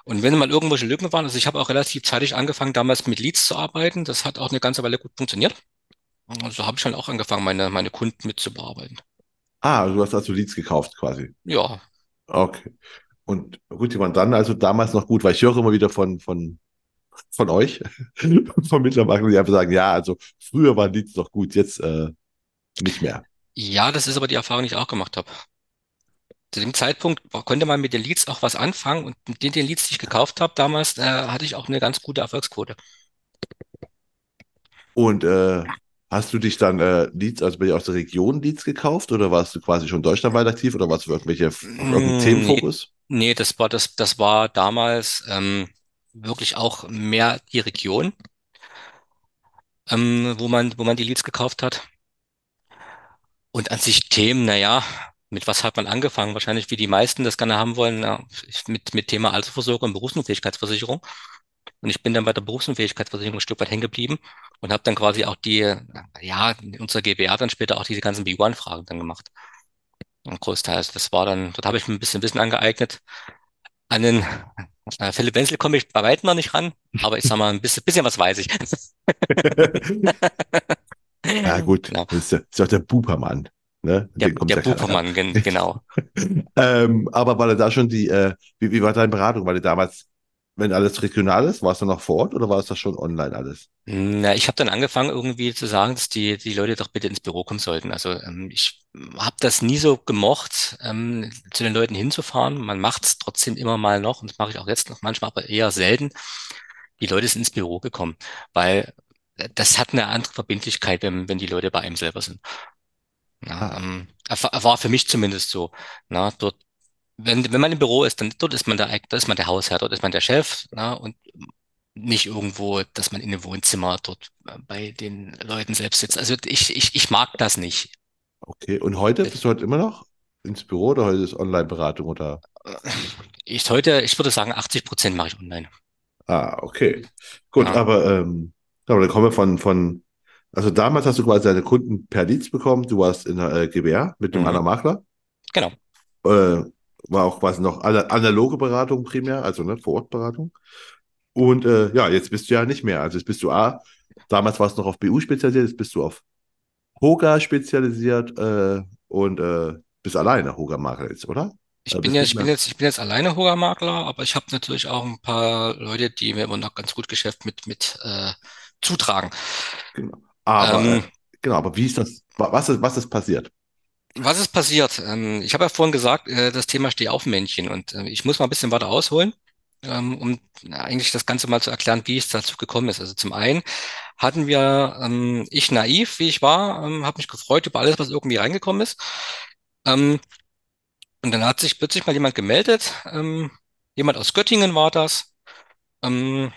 Und 0.05 0.23
wenn 0.23 0.37
mal 0.37 0.49
irgendwelche 0.49 0.85
Lücken 0.85 1.11
waren, 1.11 1.25
also 1.25 1.37
ich 1.37 1.47
habe 1.47 1.59
auch 1.59 1.69
relativ 1.69 2.03
zeitig 2.03 2.35
angefangen, 2.35 2.73
damals 2.73 3.07
mit 3.07 3.19
Leads 3.19 3.45
zu 3.45 3.55
arbeiten. 3.55 4.05
Das 4.05 4.25
hat 4.25 4.39
auch 4.39 4.49
eine 4.51 4.59
ganze 4.59 4.83
Weile 4.83 4.99
gut 4.99 5.11
funktioniert. 5.17 5.55
Also 6.43 6.65
habe 6.65 6.77
ich 6.77 6.83
dann 6.83 6.95
auch 6.95 7.09
angefangen, 7.09 7.43
meine, 7.43 7.69
meine 7.69 7.89
Kunden 7.89 8.27
mitzubearbeiten. 8.27 8.99
Ah, 9.61 9.87
du 9.87 10.01
hast 10.01 10.13
also 10.13 10.33
Leads 10.33 10.55
gekauft 10.55 10.95
quasi. 10.97 11.33
Ja, 11.43 11.81
Okay. 12.27 12.71
Und 13.29 13.59
gut, 13.69 13.93
die 13.93 13.99
waren 13.99 14.13
dann 14.13 14.33
also 14.33 14.53
damals 14.55 14.93
noch 14.93 15.05
gut, 15.07 15.23
weil 15.23 15.33
ich 15.33 15.41
höre 15.43 15.55
immer 15.57 15.71
wieder 15.71 15.89
von, 15.89 16.19
von, 16.19 16.59
von 17.31 17.49
euch, 17.49 17.81
von 18.69 18.81
Mittlermaklern, 18.83 19.31
die 19.31 19.37
einfach 19.37 19.53
sagen, 19.53 19.71
ja, 19.71 19.93
also 19.93 20.17
früher 20.39 20.75
waren 20.77 20.93
Leads 20.93 21.15
noch 21.15 21.31
gut, 21.31 21.55
jetzt 21.55 21.79
äh, 21.81 22.09
nicht 22.79 23.01
mehr. 23.01 23.25
ja, 23.55 23.91
das 23.91 24.07
ist 24.07 24.17
aber 24.17 24.27
die 24.27 24.35
Erfahrung, 24.35 24.63
die 24.63 24.67
ich 24.67 24.75
auch 24.75 24.87
gemacht 24.87 25.17
habe. 25.17 25.29
Zu 26.51 26.59
dem 26.59 26.73
Zeitpunkt 26.75 27.21
konnte 27.45 27.65
man 27.65 27.81
mit 27.81 27.93
den 27.93 28.03
Leads 28.03 28.27
auch 28.27 28.41
was 28.43 28.55
anfangen 28.55 29.05
und 29.05 29.15
mit 29.27 29.41
den, 29.43 29.51
den 29.51 29.65
Leads, 29.65 29.87
die 29.87 29.93
ich 29.95 29.99
gekauft 29.99 30.41
habe 30.41 30.53
damals, 30.55 30.97
äh, 30.99 31.01
hatte 31.03 31.45
ich 31.45 31.55
auch 31.55 31.67
eine 31.67 31.79
ganz 31.79 32.01
gute 32.01 32.21
Erfolgsquote. 32.21 32.75
Und 34.93 35.23
äh, 35.23 35.65
hast 36.09 36.33
du 36.33 36.39
dich 36.39 36.57
dann 36.57 36.79
äh, 36.79 37.05
Leads, 37.13 37.41
also 37.41 37.59
bei 37.59 37.65
dir 37.65 37.75
aus 37.75 37.85
der 37.85 37.95
Region 37.95 38.41
Leads 38.41 38.63
gekauft 38.65 39.11
oder 39.11 39.31
warst 39.31 39.55
du 39.55 39.61
quasi 39.61 39.87
schon 39.87 40.03
deutschlandweit 40.03 40.47
aktiv 40.47 40.75
oder 40.75 40.89
warst 40.89 41.07
du 41.07 41.11
irgendwelche, 41.11 41.53
Mm, 41.61 42.45
Nee, 42.45 42.63
Themenfokus? 42.63 42.93
Nee, 43.09 43.33
das 43.33 43.59
war 43.59 43.69
das, 43.69 43.95
das 43.95 44.17
war 44.19 44.49
damals 44.49 45.23
ähm, 45.27 45.69
wirklich 46.13 46.55
auch 46.57 46.87
mehr 46.89 47.39
die 47.51 47.59
Region, 47.59 48.13
ähm, 49.89 50.35
wo 50.39 50.47
man, 50.47 50.77
wo 50.77 50.83
man 50.85 50.95
die 50.97 51.03
Leads 51.03 51.23
gekauft 51.25 51.63
hat. 51.63 51.87
Und 53.51 53.71
an 53.71 53.79
sich 53.79 54.09
Themen, 54.09 54.45
naja, 54.45 54.83
mit 55.29 55.47
was 55.47 55.63
hat 55.63 55.75
man 55.77 55.87
angefangen? 55.87 56.33
Wahrscheinlich 56.33 56.69
wie 56.71 56.75
die 56.75 56.87
meisten 56.87 57.23
das 57.23 57.37
gerne 57.37 57.57
haben 57.57 57.75
wollen, 57.75 58.03
ich- 58.47 58.67
mit, 58.67 58.93
mit 58.93 59.07
Thema 59.07 59.33
Altersvorsorge 59.33 59.85
und 59.85 59.93
Berufsunfähigkeitsversicherung. 59.93 61.01
Und 61.81 61.89
ich 61.89 62.03
bin 62.03 62.13
dann 62.13 62.25
bei 62.25 62.33
der 62.33 62.41
Berufsunfähigkeitsversicherung 62.41 63.37
ein 63.39 63.41
Stück 63.41 63.59
weit 63.61 63.71
hängen 63.71 63.81
geblieben 63.81 64.19
und 64.61 64.71
habe 64.73 64.83
dann 64.83 64.95
quasi 64.95 65.25
auch 65.25 65.35
die, 65.37 65.75
ja, 66.21 66.51
in 66.61 66.79
unserer 66.81 67.01
GbR 67.03 67.37
dann 67.37 67.49
später 67.51 67.77
auch 67.79 67.85
diese 67.85 68.01
ganzen 68.01 68.25
B1-Fragen 68.25 68.85
dann 68.85 68.99
gemacht. 68.99 69.29
Großteils. 70.39 70.91
Das 70.91 71.11
war 71.11 71.25
dann, 71.25 71.53
dort 71.53 71.65
habe 71.65 71.77
ich 71.77 71.87
mir 71.87 71.95
ein 71.95 71.99
bisschen 71.99 72.21
Wissen 72.21 72.39
angeeignet. 72.39 72.99
An 73.89 74.03
den 74.03 74.25
äh, 74.99 75.11
Philipp 75.11 75.35
Wenzel 75.35 75.57
komme 75.57 75.77
ich 75.77 75.89
bei 75.89 76.03
weitem 76.03 76.27
noch 76.27 76.35
nicht 76.35 76.53
ran, 76.53 76.73
aber 77.01 77.17
ich 77.17 77.25
sag 77.25 77.37
mal, 77.37 77.51
ein 77.53 77.61
bisschen, 77.61 77.83
bisschen 77.83 78.05
was 78.05 78.19
weiß 78.19 78.39
ich. 78.39 78.49
Ja, 81.25 81.59
gut, 81.61 81.87
Genau. 81.87 82.05
das 82.05 82.17
ist, 82.19 82.31
ja- 82.31 82.37
ist 82.39 82.59
ja 82.59 82.65
auch 82.65 82.69
der 82.69 82.79
Bupermann. 82.79 83.49
Ne? 83.81 84.09
Der, 84.15 84.29
der 84.29 84.61
keiner. 84.61 84.61
Bupermann, 84.75 85.13
gen, 85.13 85.33
genau. 85.33 85.81
Ähm, 86.55 87.09
aber 87.11 87.37
war 87.39 87.55
da 87.55 87.71
schon 87.71 87.87
die, 87.89 88.07
äh, 88.07 88.33
wie, 88.59 88.71
wie 88.71 88.81
war 88.81 88.93
deine 88.93 89.07
Beratung? 89.09 89.45
War 89.45 89.53
die 89.53 89.61
damals, 89.61 90.07
wenn 90.59 90.73
alles 90.73 91.01
regional 91.03 91.45
ist, 91.47 91.61
warst 91.63 91.81
du 91.81 91.85
noch 91.85 92.01
vor 92.01 92.17
Ort 92.17 92.33
oder 92.35 92.49
war 92.49 92.59
es 92.59 92.67
das 92.67 92.79
schon 92.79 92.97
online 92.97 93.35
alles? 93.35 93.69
Na, 93.91 94.35
ich 94.35 94.47
habe 94.47 94.55
dann 94.55 94.69
angefangen 94.69 95.09
irgendwie 95.09 95.53
zu 95.55 95.65
sagen, 95.65 95.95
dass 95.95 96.09
die, 96.09 96.37
die 96.37 96.53
Leute 96.53 96.75
doch 96.75 96.89
bitte 96.89 97.07
ins 97.07 97.19
Büro 97.21 97.43
kommen 97.43 97.59
sollten. 97.59 97.91
Also 97.91 98.11
ähm, 98.11 98.49
ich 98.51 98.85
habe 99.17 99.35
das 99.39 99.63
nie 99.63 99.77
so 99.79 99.97
gemocht, 99.97 100.77
ähm, 100.83 101.31
zu 101.51 101.63
den 101.63 101.73
Leuten 101.73 101.95
hinzufahren. 101.95 102.57
Man 102.59 102.79
macht 102.79 103.03
es 103.05 103.17
trotzdem 103.17 103.57
immer 103.57 103.77
mal 103.79 103.99
noch 103.99 104.21
und 104.21 104.29
das 104.29 104.37
mache 104.37 104.51
ich 104.51 104.59
auch 104.59 104.67
jetzt 104.67 104.89
noch 104.91 105.01
manchmal, 105.01 105.29
aber 105.31 105.49
eher 105.49 105.71
selten. 105.71 106.11
Die 107.01 107.07
Leute 107.07 107.27
sind 107.27 107.41
ins 107.41 107.51
Büro 107.51 107.79
gekommen, 107.79 108.17
weil 108.53 108.93
äh, 109.37 109.49
das 109.55 109.79
hat 109.79 109.93
eine 109.93 110.07
andere 110.07 110.33
Verbindlichkeit, 110.33 111.03
wenn, 111.03 111.29
wenn 111.29 111.39
die 111.39 111.47
Leute 111.47 111.71
bei 111.71 111.81
einem 111.81 111.95
selber 111.97 112.21
sind. 112.21 112.39
Ja, 113.45 113.71
Ah, 113.71 113.77
ähm, 113.77 114.07
war 114.29 114.63
war 114.63 114.77
für 114.77 114.89
mich 114.89 115.07
zumindest 115.07 115.49
so. 115.49 115.71
Na, 116.09 116.31
dort, 116.31 116.57
wenn, 117.21 117.51
wenn 117.51 117.61
man 117.61 117.71
im 117.71 117.79
Büro 117.79 118.05
ist, 118.05 118.21
dann 118.21 118.33
dort 118.37 118.53
ist 118.53 118.67
man 118.67 118.77
der, 118.77 118.87
dort 118.87 119.13
ist 119.13 119.27
man 119.27 119.35
der 119.35 119.47
Hausherr, 119.47 119.77
dort 119.77 119.91
ist 119.91 120.03
man 120.03 120.11
der 120.11 120.21
Chef, 120.21 120.65
na, 120.71 120.93
und 120.93 121.15
nicht 121.93 122.27
irgendwo, 122.27 122.81
dass 122.93 123.11
man 123.11 123.21
in 123.21 123.29
einem 123.29 123.43
Wohnzimmer 123.43 123.97
dort 124.01 124.29
äh, 124.47 124.57
bei 124.67 124.91
den 124.91 125.37
Leuten 125.43 125.73
selbst 125.73 125.99
sitzt. 125.99 126.17
Also 126.17 126.35
ich, 126.45 126.75
ich, 126.75 126.95
ich 126.95 127.09
mag 127.09 127.29
das 127.37 127.57
nicht. 127.57 127.91
okay. 128.39 128.79
Und 128.79 128.97
heute, 128.97 129.23
bist 129.23 129.43
du 129.43 129.49
heute 129.49 129.65
immer 129.65 129.77
noch 129.77 130.05
ins 130.43 130.63
Büro 130.63 130.89
oder 130.89 131.05
heute 131.05 131.23
ist 131.23 131.35
Online-Beratung 131.35 132.07
oder? 132.07 132.39
Ich 133.43 133.69
heute, 133.69 134.01
ich 134.01 134.17
würde 134.17 134.31
sagen, 134.31 134.53
80 134.53 134.85
Prozent 134.85 135.17
mache 135.17 135.29
ich 135.29 135.39
online. 135.39 135.67
Ah, 136.27 136.57
okay. 136.61 137.05
Gut, 137.51 137.67
Ja, 137.67 137.73
aber, 137.73 138.05
ähm, 138.05 138.53
aber 138.85 139.01
dann 139.01 139.09
kommen 139.09 139.25
wir 139.25 139.31
von, 139.33 139.57
von, 139.57 140.03
also 140.53 140.69
damals 140.69 141.05
hast 141.05 141.19
du 141.19 141.25
quasi 141.25 141.43
deine 141.43 141.63
Kunden 141.63 142.07
per 142.07 142.23
Leads 142.23 142.49
bekommen. 142.49 142.83
Du 142.83 142.99
warst 142.99 143.27
in 143.27 143.37
der 143.37 143.51
äh, 143.53 143.67
GbR 143.67 144.15
mit 144.19 144.33
einem 144.33 144.43
mhm, 144.43 144.47
anderen 144.47 144.65
Makler. 144.65 145.03
genau. 145.51 145.71
Äh, 146.23 146.63
war 147.07 147.25
auch 147.25 147.39
quasi 147.39 147.61
noch 147.61 147.81
ana- 147.83 148.07
analoge 148.07 148.57
Beratung 148.57 149.03
primär, 149.03 149.43
also 149.43 149.63
ne, 149.63 149.77
Vor-Ort-Beratung. 149.77 150.51
Und 151.33 151.65
äh, 151.65 151.93
ja, 151.95 152.09
jetzt 152.09 152.31
bist 152.31 152.49
du 152.49 152.55
ja 152.55 152.65
nicht 152.65 152.83
mehr. 152.83 153.01
Also 153.01 153.17
jetzt 153.17 153.25
bist 153.27 153.43
du 153.43 153.51
A, 153.51 153.81
damals 154.29 154.59
warst 154.59 154.77
du 154.77 154.81
noch 154.81 154.87
auf 154.89 154.99
BU 154.99 155.19
spezialisiert, 155.19 155.67
jetzt 155.69 155.77
bist 155.77 155.95
du 155.95 156.03
auf 156.03 156.21
Hoga 157.01 157.39
spezialisiert 157.39 158.37
äh, 158.39 158.83
und 159.09 159.39
äh, 159.39 159.75
bist 160.03 160.17
alleine 160.17 160.57
Hoga-Makler 160.57 161.09
jetzt, 161.11 161.27
oder? 161.29 161.53
Ich 161.83 161.99
Äh, 161.99 162.01
bin 162.01 162.13
ja, 162.13 162.21
ich 162.21 162.37
bin 162.37 162.47
jetzt, 162.47 162.67
ich 162.67 162.77
bin 162.77 162.85
jetzt 162.85 162.99
alleine 162.99 163.35
Hoga-Makler, 163.35 163.91
aber 164.05 164.23
ich 164.23 164.35
habe 164.35 164.45
natürlich 164.51 164.87
auch 164.87 165.05
ein 165.05 165.19
paar 165.21 165.75
Leute, 165.75 166.09
die 166.11 166.33
mir 166.33 166.43
immer 166.43 166.57
noch 166.57 166.75
ganz 166.75 166.93
gut 166.93 167.07
Geschäft 167.07 167.45
mit, 167.45 167.65
mit 167.67 167.97
äh, 168.03 168.31
zutragen. 168.81 169.31
Genau. 169.93 170.17
Aber 170.45 170.85
Ähm, 170.85 171.03
äh, 171.05 171.09
genau, 171.41 171.55
aber 171.57 171.75
wie 171.75 171.85
ist 171.85 171.97
das? 171.97 172.23
wa- 172.37 172.51
Was 172.51 172.69
ist, 172.69 172.81
was 172.81 172.97
ist 172.97 173.09
passiert? 173.09 173.51
Was 174.15 174.39
ist 174.39 174.49
passiert? 174.49 174.99
Ähm, 174.99 175.41
ich 175.41 175.53
habe 175.53 175.65
ja 175.65 175.69
vorhin 175.69 175.91
gesagt, 175.91 176.27
äh, 176.27 176.51
das 176.51 176.67
Thema 176.67 176.91
Stehaufmännchen 176.91 177.69
und 177.69 177.93
äh, 177.93 178.07
ich 178.09 178.25
muss 178.25 178.39
mal 178.39 178.45
ein 178.45 178.49
bisschen 178.49 178.71
weiter 178.71 178.87
ausholen, 178.87 179.33
ähm, 179.83 180.17
um 180.17 180.39
eigentlich 180.71 181.11
das 181.11 181.25
Ganze 181.25 181.47
mal 181.47 181.61
zu 181.61 181.71
erklären, 181.71 182.03
wie 182.05 182.17
es 182.17 182.29
dazu 182.29 182.57
gekommen 182.57 182.89
ist. 182.89 182.99
Also 182.99 183.13
zum 183.13 183.33
einen 183.33 183.63
hatten 184.17 184.47
wir, 184.47 184.97
ähm, 185.01 185.47
ich 185.51 185.71
naiv, 185.71 186.19
wie 186.19 186.29
ich 186.29 186.41
war, 186.41 186.83
ähm, 186.85 187.05
habe 187.05 187.17
mich 187.19 187.27
gefreut 187.27 187.67
über 187.67 187.79
alles, 187.79 187.99
was 187.99 188.09
irgendwie 188.09 188.37
reingekommen 188.37 188.81
ist. 188.81 188.99
Ähm, 189.85 190.19
und 191.23 191.31
dann 191.31 191.43
hat 191.45 191.59
sich 191.59 191.79
plötzlich 191.79 192.05
mal 192.05 192.13
jemand 192.13 192.35
gemeldet, 192.35 192.93
ähm, 193.05 193.51
jemand 193.95 194.17
aus 194.17 194.33
Göttingen 194.33 194.75
war 194.75 194.91
das, 194.91 195.33
ähm, 196.03 196.53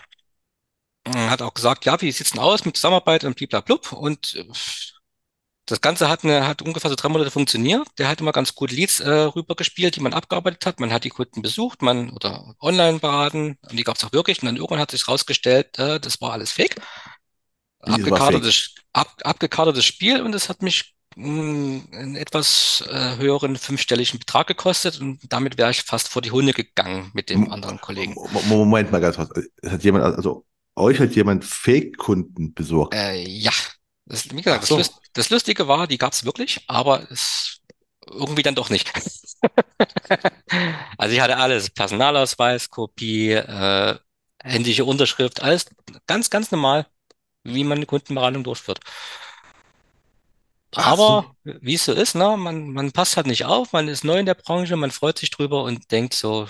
hat 1.07 1.43
auch 1.43 1.55
gesagt, 1.55 1.85
ja, 1.85 2.01
wie 2.01 2.13
sieht's 2.13 2.31
denn 2.31 2.41
aus 2.41 2.65
mit 2.65 2.77
Zusammenarbeit 2.77 3.25
und 3.25 3.37
bliblablub 3.37 3.93
und 3.93 4.35
äh, 4.37 4.45
Das 5.73 5.81
Ganze 5.81 6.09
hat, 6.09 6.23
eine, 6.23 6.47
hat 6.47 6.63
ungefähr 6.63 6.91
so 6.91 6.97
drei 6.97 7.09
Monate 7.09 7.31
funktioniert. 7.31 7.89
Der 7.99 8.09
hat 8.09 8.21
immer 8.21 8.33
ganz 8.33 8.55
gut 8.55 8.71
Leads 8.71 9.01
äh, 9.01 9.11
rübergespielt, 9.11 9.97
die 9.97 10.01
man 10.01 10.13
abgearbeitet 10.13 10.67
hat. 10.67 10.81
Man 10.81 10.93
hat 10.93 11.05
die 11.05 11.09
Kunden 11.09 11.41
besucht, 11.41 11.83
man 11.83 12.11
oder 12.11 12.55
online 12.61 12.99
beraten. 12.99 13.57
Und 13.69 13.79
die 13.79 13.83
gab 13.83 13.97
es 13.97 14.05
auch 14.05 14.13
wirklich. 14.13 14.43
Und 14.43 14.47
dann 14.47 14.57
irgendwann 14.57 14.81
hat 14.81 14.91
sich 14.91 15.09
rausgestellt, 15.09 15.79
äh, 15.79 15.99
das 15.99 16.21
war 16.21 16.33
alles 16.33 16.53
Fake. 16.53 16.77
Abgekartetes, 17.81 18.75
ab, 18.93 19.13
abgekartetes 19.25 19.85
Spiel 19.85 20.21
und 20.23 20.35
es 20.35 20.49
hat 20.49 20.63
mich 20.63 20.95
mh, 21.17 21.83
einen 21.93 22.17
etwas 22.17 22.85
äh, 22.89 23.17
höheren 23.17 23.57
fünfstelligen 23.57 24.21
Betrag 24.21 24.47
gekostet 24.47 25.01
und 25.01 25.21
damit 25.29 25.59
wäre 25.59 25.73
ich 25.73 25.83
fast 25.83 26.09
vor 26.09 26.23
die 26.23 26.31
Hunde 26.31 26.53
gegangen 26.53 27.11
mit 27.13 27.29
dem 27.29 27.47
M- 27.47 27.53
anderen 27.53 27.81
Kollegen. 27.81 28.15
Moment 28.49 28.93
mal 28.93 29.01
ganz 29.01 29.17
kurz. 29.17 29.31
Hat 29.67 29.83
jemand, 29.83 30.05
also 30.05 30.45
euch 30.77 31.01
hat 31.01 31.15
jemand 31.17 31.45
Fake-Kunden 31.45 32.55
besorgt? 32.55 32.95
Äh, 32.95 33.23
ja, 33.27 33.53
das, 34.07 34.31
wie 34.31 34.43
gesagt, 34.43 34.63
das, 34.63 34.69
so. 34.69 34.77
Lust, 34.77 34.95
das 35.13 35.31
Lustige 35.31 35.69
war, 35.69 35.87
die 35.87 35.99
gab 35.99 36.13
es 36.13 36.25
wirklich, 36.25 36.65
aber 36.67 37.11
es 37.11 37.61
irgendwie 38.07 38.43
dann 38.43 38.55
doch 38.55 38.71
nicht. 38.71 38.93
Also 40.99 41.15
ich 41.15 41.21
hatte 41.21 41.37
alles, 41.37 41.71
Personalausweis, 41.71 42.71
Kopie, 42.71 43.33
äh, 43.33 43.99
händische 44.43 44.85
Unterschrift, 44.85 45.43
alles 45.43 45.67
ganz, 46.07 46.31
ganz 46.31 46.51
normal, 46.51 46.87
wie 47.45 47.65
man 47.65 47.79
eine 47.79 47.87
Kundenberatung 47.87 48.45
durchführt. 48.45 48.81
Ach 50.75 50.97
so. 50.97 51.25
Aber 51.25 51.37
wie 51.45 51.75
es 51.75 51.85
so 51.85 51.93
ist, 51.93 52.15
ne, 52.15 52.37
man, 52.37 52.71
man 52.71 52.93
passt 52.93 53.17
halt 53.17 53.27
nicht 53.27 53.45
auf, 53.45 53.73
man 53.73 53.89
ist 53.89 54.05
neu 54.05 54.19
in 54.19 54.27
der 54.27 54.35
Branche, 54.35 54.77
man 54.77 54.91
freut 54.91 55.19
sich 55.19 55.31
drüber 55.31 55.65
und 55.65 55.91
denkt 55.91 56.15
so, 56.15 56.49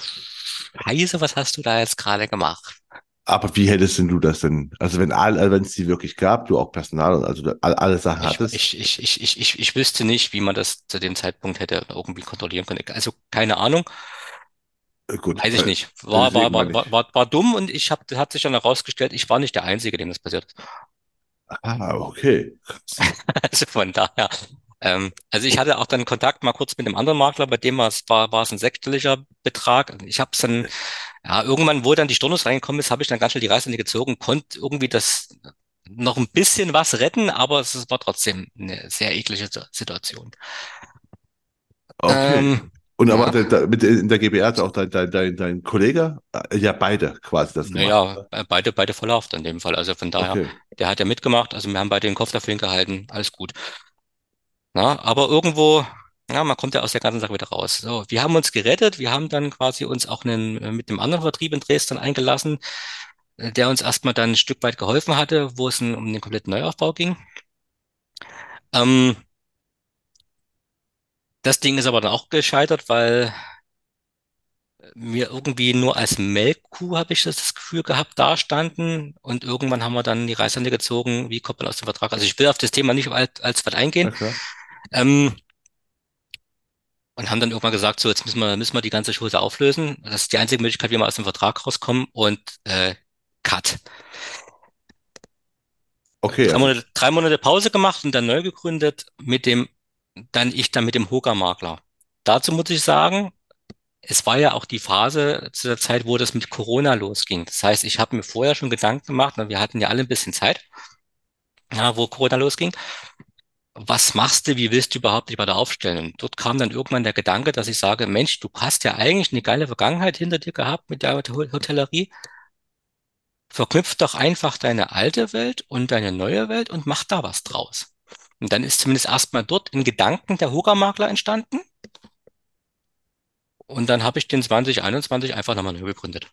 Scheiße, 0.84 1.20
was 1.20 1.36
hast 1.36 1.56
du 1.56 1.62
da 1.62 1.80
jetzt 1.80 1.96
gerade 1.96 2.28
gemacht? 2.28 2.76
Aber 3.24 3.54
wie 3.56 3.68
hättest 3.68 3.98
denn 3.98 4.08
du 4.08 4.18
das 4.18 4.40
denn? 4.40 4.72
Also 4.80 4.98
wenn 4.98 5.12
all, 5.12 5.38
also 5.38 5.50
wenn 5.52 5.62
es 5.62 5.72
die 5.74 5.86
wirklich 5.86 6.16
gab, 6.16 6.46
du 6.46 6.58
auch 6.58 6.72
Personal 6.72 7.14
und 7.14 7.24
also 7.24 7.54
all, 7.60 7.74
alle 7.74 7.98
Sachen 7.98 8.24
Ich, 8.24 8.28
hattest, 8.28 8.54
ich, 8.54 8.78
ich, 8.78 8.98
ich, 9.00 9.20
ich, 9.20 9.36
ich, 9.40 9.58
ich 9.58 9.74
wüsste 9.76 10.04
nicht, 10.04 10.32
wie 10.32 10.40
man 10.40 10.54
das 10.54 10.86
zu 10.86 10.98
dem 11.00 11.16
Zeitpunkt 11.16 11.60
hätte 11.60 11.84
irgendwie 11.88 12.22
kontrollieren 12.22 12.64
können. 12.66 12.80
Also 12.88 13.12
keine 13.30 13.56
Ahnung. 13.58 13.84
äh, 15.08 15.16
gut, 15.18 15.42
Weiß 15.42 15.52
ich 15.54 15.64
weil, 15.64 15.66
nicht. 15.66 15.90
War, 16.02 16.32
war, 16.34 16.52
war, 16.54 16.72
war, 16.72 16.90
war, 16.90 17.08
war 17.14 17.26
dumm 17.26 17.54
und 17.54 17.68
ich 17.70 17.90
hab, 17.90 18.10
hat 18.12 18.32
sich 18.32 18.42
dann 18.42 18.52
herausgestellt, 18.52 19.12
ich 19.12 19.28
war 19.28 19.38
nicht 19.38 19.54
der 19.54 19.64
Einzige, 19.64 19.96
dem 19.98 20.08
das 20.08 20.18
passiert 20.18 20.44
ist. 20.46 20.54
Ah, 21.62 21.94
okay. 21.96 22.52
Also 23.42 23.66
von 23.66 23.92
daher. 23.92 24.28
Ähm, 24.80 25.12
also 25.30 25.46
ich 25.46 25.58
hatte 25.58 25.78
auch 25.78 25.86
dann 25.86 26.04
Kontakt 26.04 26.42
mal 26.42 26.52
kurz 26.52 26.76
mit 26.76 26.86
dem 26.86 26.96
anderen 26.96 27.18
Makler, 27.18 27.46
bei 27.46 27.56
dem 27.56 27.78
war 27.78 27.88
es, 27.88 28.04
war, 28.08 28.32
war 28.32 28.42
es 28.42 28.52
ein 28.52 28.58
sechsstelliger 28.58 29.24
Betrag. 29.42 29.96
Ich 30.04 30.20
habe 30.20 30.30
es 30.32 30.40
dann, 30.40 30.66
ja, 31.24 31.42
irgendwann, 31.42 31.84
wo 31.84 31.94
dann 31.94 32.08
die 32.08 32.14
Stornos 32.14 32.46
reingekommen 32.46 32.80
ist, 32.80 32.90
habe 32.90 33.02
ich 33.02 33.08
dann 33.08 33.18
ganz 33.18 33.32
schnell 33.32 33.40
die 33.42 33.46
Reißleine 33.48 33.76
gezogen, 33.76 34.18
konnte 34.18 34.58
irgendwie 34.58 34.88
das 34.88 35.28
noch 35.88 36.16
ein 36.16 36.28
bisschen 36.28 36.72
was 36.72 36.98
retten, 37.00 37.30
aber 37.30 37.60
es 37.60 37.88
war 37.90 37.98
trotzdem 38.00 38.48
eine 38.58 38.88
sehr 38.90 39.14
eklige 39.16 39.48
Situation. 39.72 40.32
Okay. 42.02 42.44
Ähm, 42.44 42.70
Und 42.96 43.10
aber 43.10 43.30
ja, 43.30 43.44
da, 43.44 43.66
mit 43.66 43.82
in 43.82 44.08
der 44.08 44.18
GbR 44.18 44.46
hat 44.48 44.60
auch 44.60 44.70
dein, 44.72 44.90
dein, 44.90 45.10
dein, 45.10 45.36
dein 45.36 45.62
Kollege, 45.62 46.18
äh, 46.32 46.56
ja 46.58 46.72
beide 46.72 47.14
quasi 47.22 47.54
das 47.54 47.72
gemacht. 47.72 48.00
naja, 48.00 48.02
oder? 48.04 48.28
be- 48.30 48.44
beide, 48.48 48.72
beide 48.72 48.92
vollhaft 48.94 49.32
in 49.34 49.44
dem 49.44 49.60
Fall. 49.60 49.74
Also 49.76 49.94
von 49.94 50.10
daher, 50.10 50.38
Okay. 50.38 50.48
der 50.78 50.88
hat 50.88 50.98
ja 51.00 51.06
mitgemacht. 51.06 51.54
Also 51.54 51.68
wir 51.70 51.78
haben 51.78 51.88
beide 51.88 52.06
den 52.08 52.14
Kopf 52.14 52.32
dafür 52.32 52.52
hingehalten. 52.52 53.06
Alles 53.10 53.32
gut. 53.32 53.52
Na, 54.74 54.98
aber 55.02 55.28
irgendwo, 55.28 55.86
ja, 56.34 56.44
man 56.44 56.56
kommt 56.56 56.74
ja 56.74 56.82
aus 56.82 56.92
der 56.92 57.00
ganzen 57.00 57.20
Sache 57.20 57.34
wieder 57.34 57.48
raus. 57.48 57.78
So, 57.78 58.04
wir 58.08 58.22
haben 58.22 58.36
uns 58.36 58.52
gerettet. 58.52 58.98
Wir 58.98 59.10
haben 59.10 59.28
dann 59.28 59.50
quasi 59.50 59.84
uns 59.84 60.06
auch 60.06 60.24
einen, 60.24 60.58
äh, 60.62 60.72
mit 60.72 60.88
dem 60.88 61.00
anderen 61.00 61.22
Vertrieb 61.22 61.52
in 61.52 61.60
Dresden 61.60 61.98
eingelassen, 61.98 62.58
äh, 63.38 63.52
der 63.52 63.68
uns 63.68 63.82
erstmal 63.82 64.14
dann 64.14 64.30
ein 64.32 64.36
Stück 64.36 64.62
weit 64.62 64.78
geholfen 64.78 65.16
hatte, 65.16 65.56
wo 65.58 65.68
es 65.68 65.80
um 65.80 66.12
den 66.12 66.20
kompletten 66.20 66.50
Neuaufbau 66.52 66.92
ging. 66.92 67.16
Ähm, 68.72 69.16
das 71.42 71.60
Ding 71.60 71.78
ist 71.78 71.86
aber 71.86 72.00
dann 72.00 72.12
auch 72.12 72.28
gescheitert, 72.28 72.88
weil 72.88 73.34
wir 74.94 75.30
irgendwie 75.30 75.74
nur 75.74 75.96
als 75.96 76.18
Melkkuh, 76.18 76.96
habe 76.96 77.12
ich 77.12 77.22
das, 77.22 77.36
das 77.36 77.54
Gefühl 77.54 77.82
gehabt, 77.82 78.18
dastanden. 78.18 79.14
Und 79.22 79.44
irgendwann 79.44 79.82
haben 79.82 79.94
wir 79.94 80.02
dann 80.02 80.26
die 80.26 80.32
Reißleine 80.32 80.70
gezogen, 80.70 81.30
wie 81.30 81.40
kommt 81.40 81.60
man 81.60 81.68
aus 81.68 81.76
dem 81.76 81.86
Vertrag. 81.86 82.12
Also 82.12 82.24
ich 82.24 82.38
will 82.38 82.48
auf 82.48 82.58
das 82.58 82.70
Thema 82.70 82.94
nicht 82.94 83.08
als, 83.08 83.40
als 83.40 83.64
weit 83.66 83.74
eingehen. 83.74 84.12
Klar. 84.12 84.34
Ähm, 84.92 85.36
und 87.14 87.30
haben 87.30 87.40
dann 87.40 87.50
irgendwann 87.50 87.72
gesagt, 87.72 88.00
so, 88.00 88.08
jetzt 88.08 88.24
müssen 88.24 88.40
wir, 88.40 88.56
müssen 88.56 88.74
wir 88.74 88.80
die 88.80 88.90
ganze 88.90 89.12
Chose 89.12 89.38
auflösen. 89.38 89.98
Das 90.04 90.22
ist 90.22 90.32
die 90.32 90.38
einzige 90.38 90.62
Möglichkeit, 90.62 90.90
wie 90.90 90.98
wir 90.98 91.06
aus 91.06 91.16
dem 91.16 91.24
Vertrag 91.24 91.66
rauskommen. 91.66 92.06
Und 92.12 92.40
äh, 92.64 92.94
Cut. 93.42 93.78
Okay, 96.20 96.46
Drei 96.46 96.54
also 96.54 96.58
Monate, 96.60 96.86
drei 96.94 97.10
Monate 97.10 97.38
Pause 97.38 97.70
gemacht 97.70 98.04
und 98.04 98.14
dann 98.14 98.26
neu 98.26 98.42
gegründet 98.42 99.06
mit 99.20 99.44
dem, 99.44 99.68
dann 100.30 100.52
ich 100.54 100.70
dann 100.70 100.84
mit 100.84 100.94
dem 100.94 101.10
Hoga-Makler. 101.10 101.80
Dazu 102.24 102.52
muss 102.52 102.70
ich 102.70 102.82
sagen, 102.82 103.32
es 104.00 104.24
war 104.26 104.38
ja 104.38 104.52
auch 104.52 104.64
die 104.64 104.78
Phase 104.78 105.50
zu 105.52 105.68
der 105.68 105.78
Zeit, 105.78 106.06
wo 106.06 106.18
das 106.18 106.34
mit 106.34 106.50
Corona 106.50 106.94
losging. 106.94 107.44
Das 107.44 107.62
heißt, 107.62 107.84
ich 107.84 107.98
habe 107.98 108.16
mir 108.16 108.22
vorher 108.22 108.54
schon 108.54 108.70
Gedanken 108.70 109.06
gemacht, 109.06 109.38
und 109.38 109.48
wir 109.48 109.60
hatten 109.60 109.80
ja 109.80 109.88
alle 109.88 110.02
ein 110.02 110.08
bisschen 110.08 110.32
Zeit, 110.32 110.60
ja, 111.72 111.96
wo 111.96 112.06
Corona 112.06 112.36
losging. 112.36 112.72
Was 113.74 114.14
machst 114.14 114.48
du, 114.48 114.56
wie 114.56 114.70
willst 114.70 114.94
du 114.94 114.98
überhaupt 114.98 115.28
dich 115.28 115.36
weiter 115.38 115.56
aufstellen? 115.56 115.98
Und 116.06 116.22
dort 116.22 116.36
kam 116.38 116.56
dann 116.58 116.70
irgendwann 116.70 117.04
der 117.04 117.12
Gedanke, 117.12 117.52
dass 117.52 117.68
ich 117.68 117.78
sage, 117.78 118.06
Mensch, 118.06 118.40
du 118.40 118.48
hast 118.54 118.84
ja 118.84 118.94
eigentlich 118.94 119.32
eine 119.32 119.42
geile 119.42 119.66
Vergangenheit 119.66 120.16
hinter 120.16 120.38
dir 120.38 120.52
gehabt 120.52 120.88
mit 120.90 121.02
der 121.02 121.14
Hot- 121.16 121.28
Hotellerie. 121.30 122.10
Verknüpf 123.50 123.94
doch 123.94 124.16
einfach 124.16 124.58
deine 124.58 124.90
alte 124.90 125.32
Welt 125.32 125.64
und 125.68 125.92
deine 125.92 126.10
neue 126.10 126.48
Welt 126.48 126.70
und 126.70 126.86
mach 126.86 127.04
da 127.04 127.22
was 127.22 127.44
draus. 127.44 127.94
Und 128.40 128.52
dann 128.52 128.64
ist 128.64 128.80
zumindest 128.80 129.06
erstmal 129.06 129.44
dort 129.44 129.68
in 129.68 129.84
Gedanken 129.84 130.38
der 130.38 130.50
Hoga-Makler 130.50 131.08
entstanden. 131.08 131.60
Und 133.66 133.88
dann 133.88 134.04
habe 134.04 134.20
ich 134.20 134.28
den 134.28 134.40
2021 134.40 135.34
einfach 135.34 135.56
nochmal 135.56 135.72
neu 135.72 135.80
gegründet. 135.86 136.30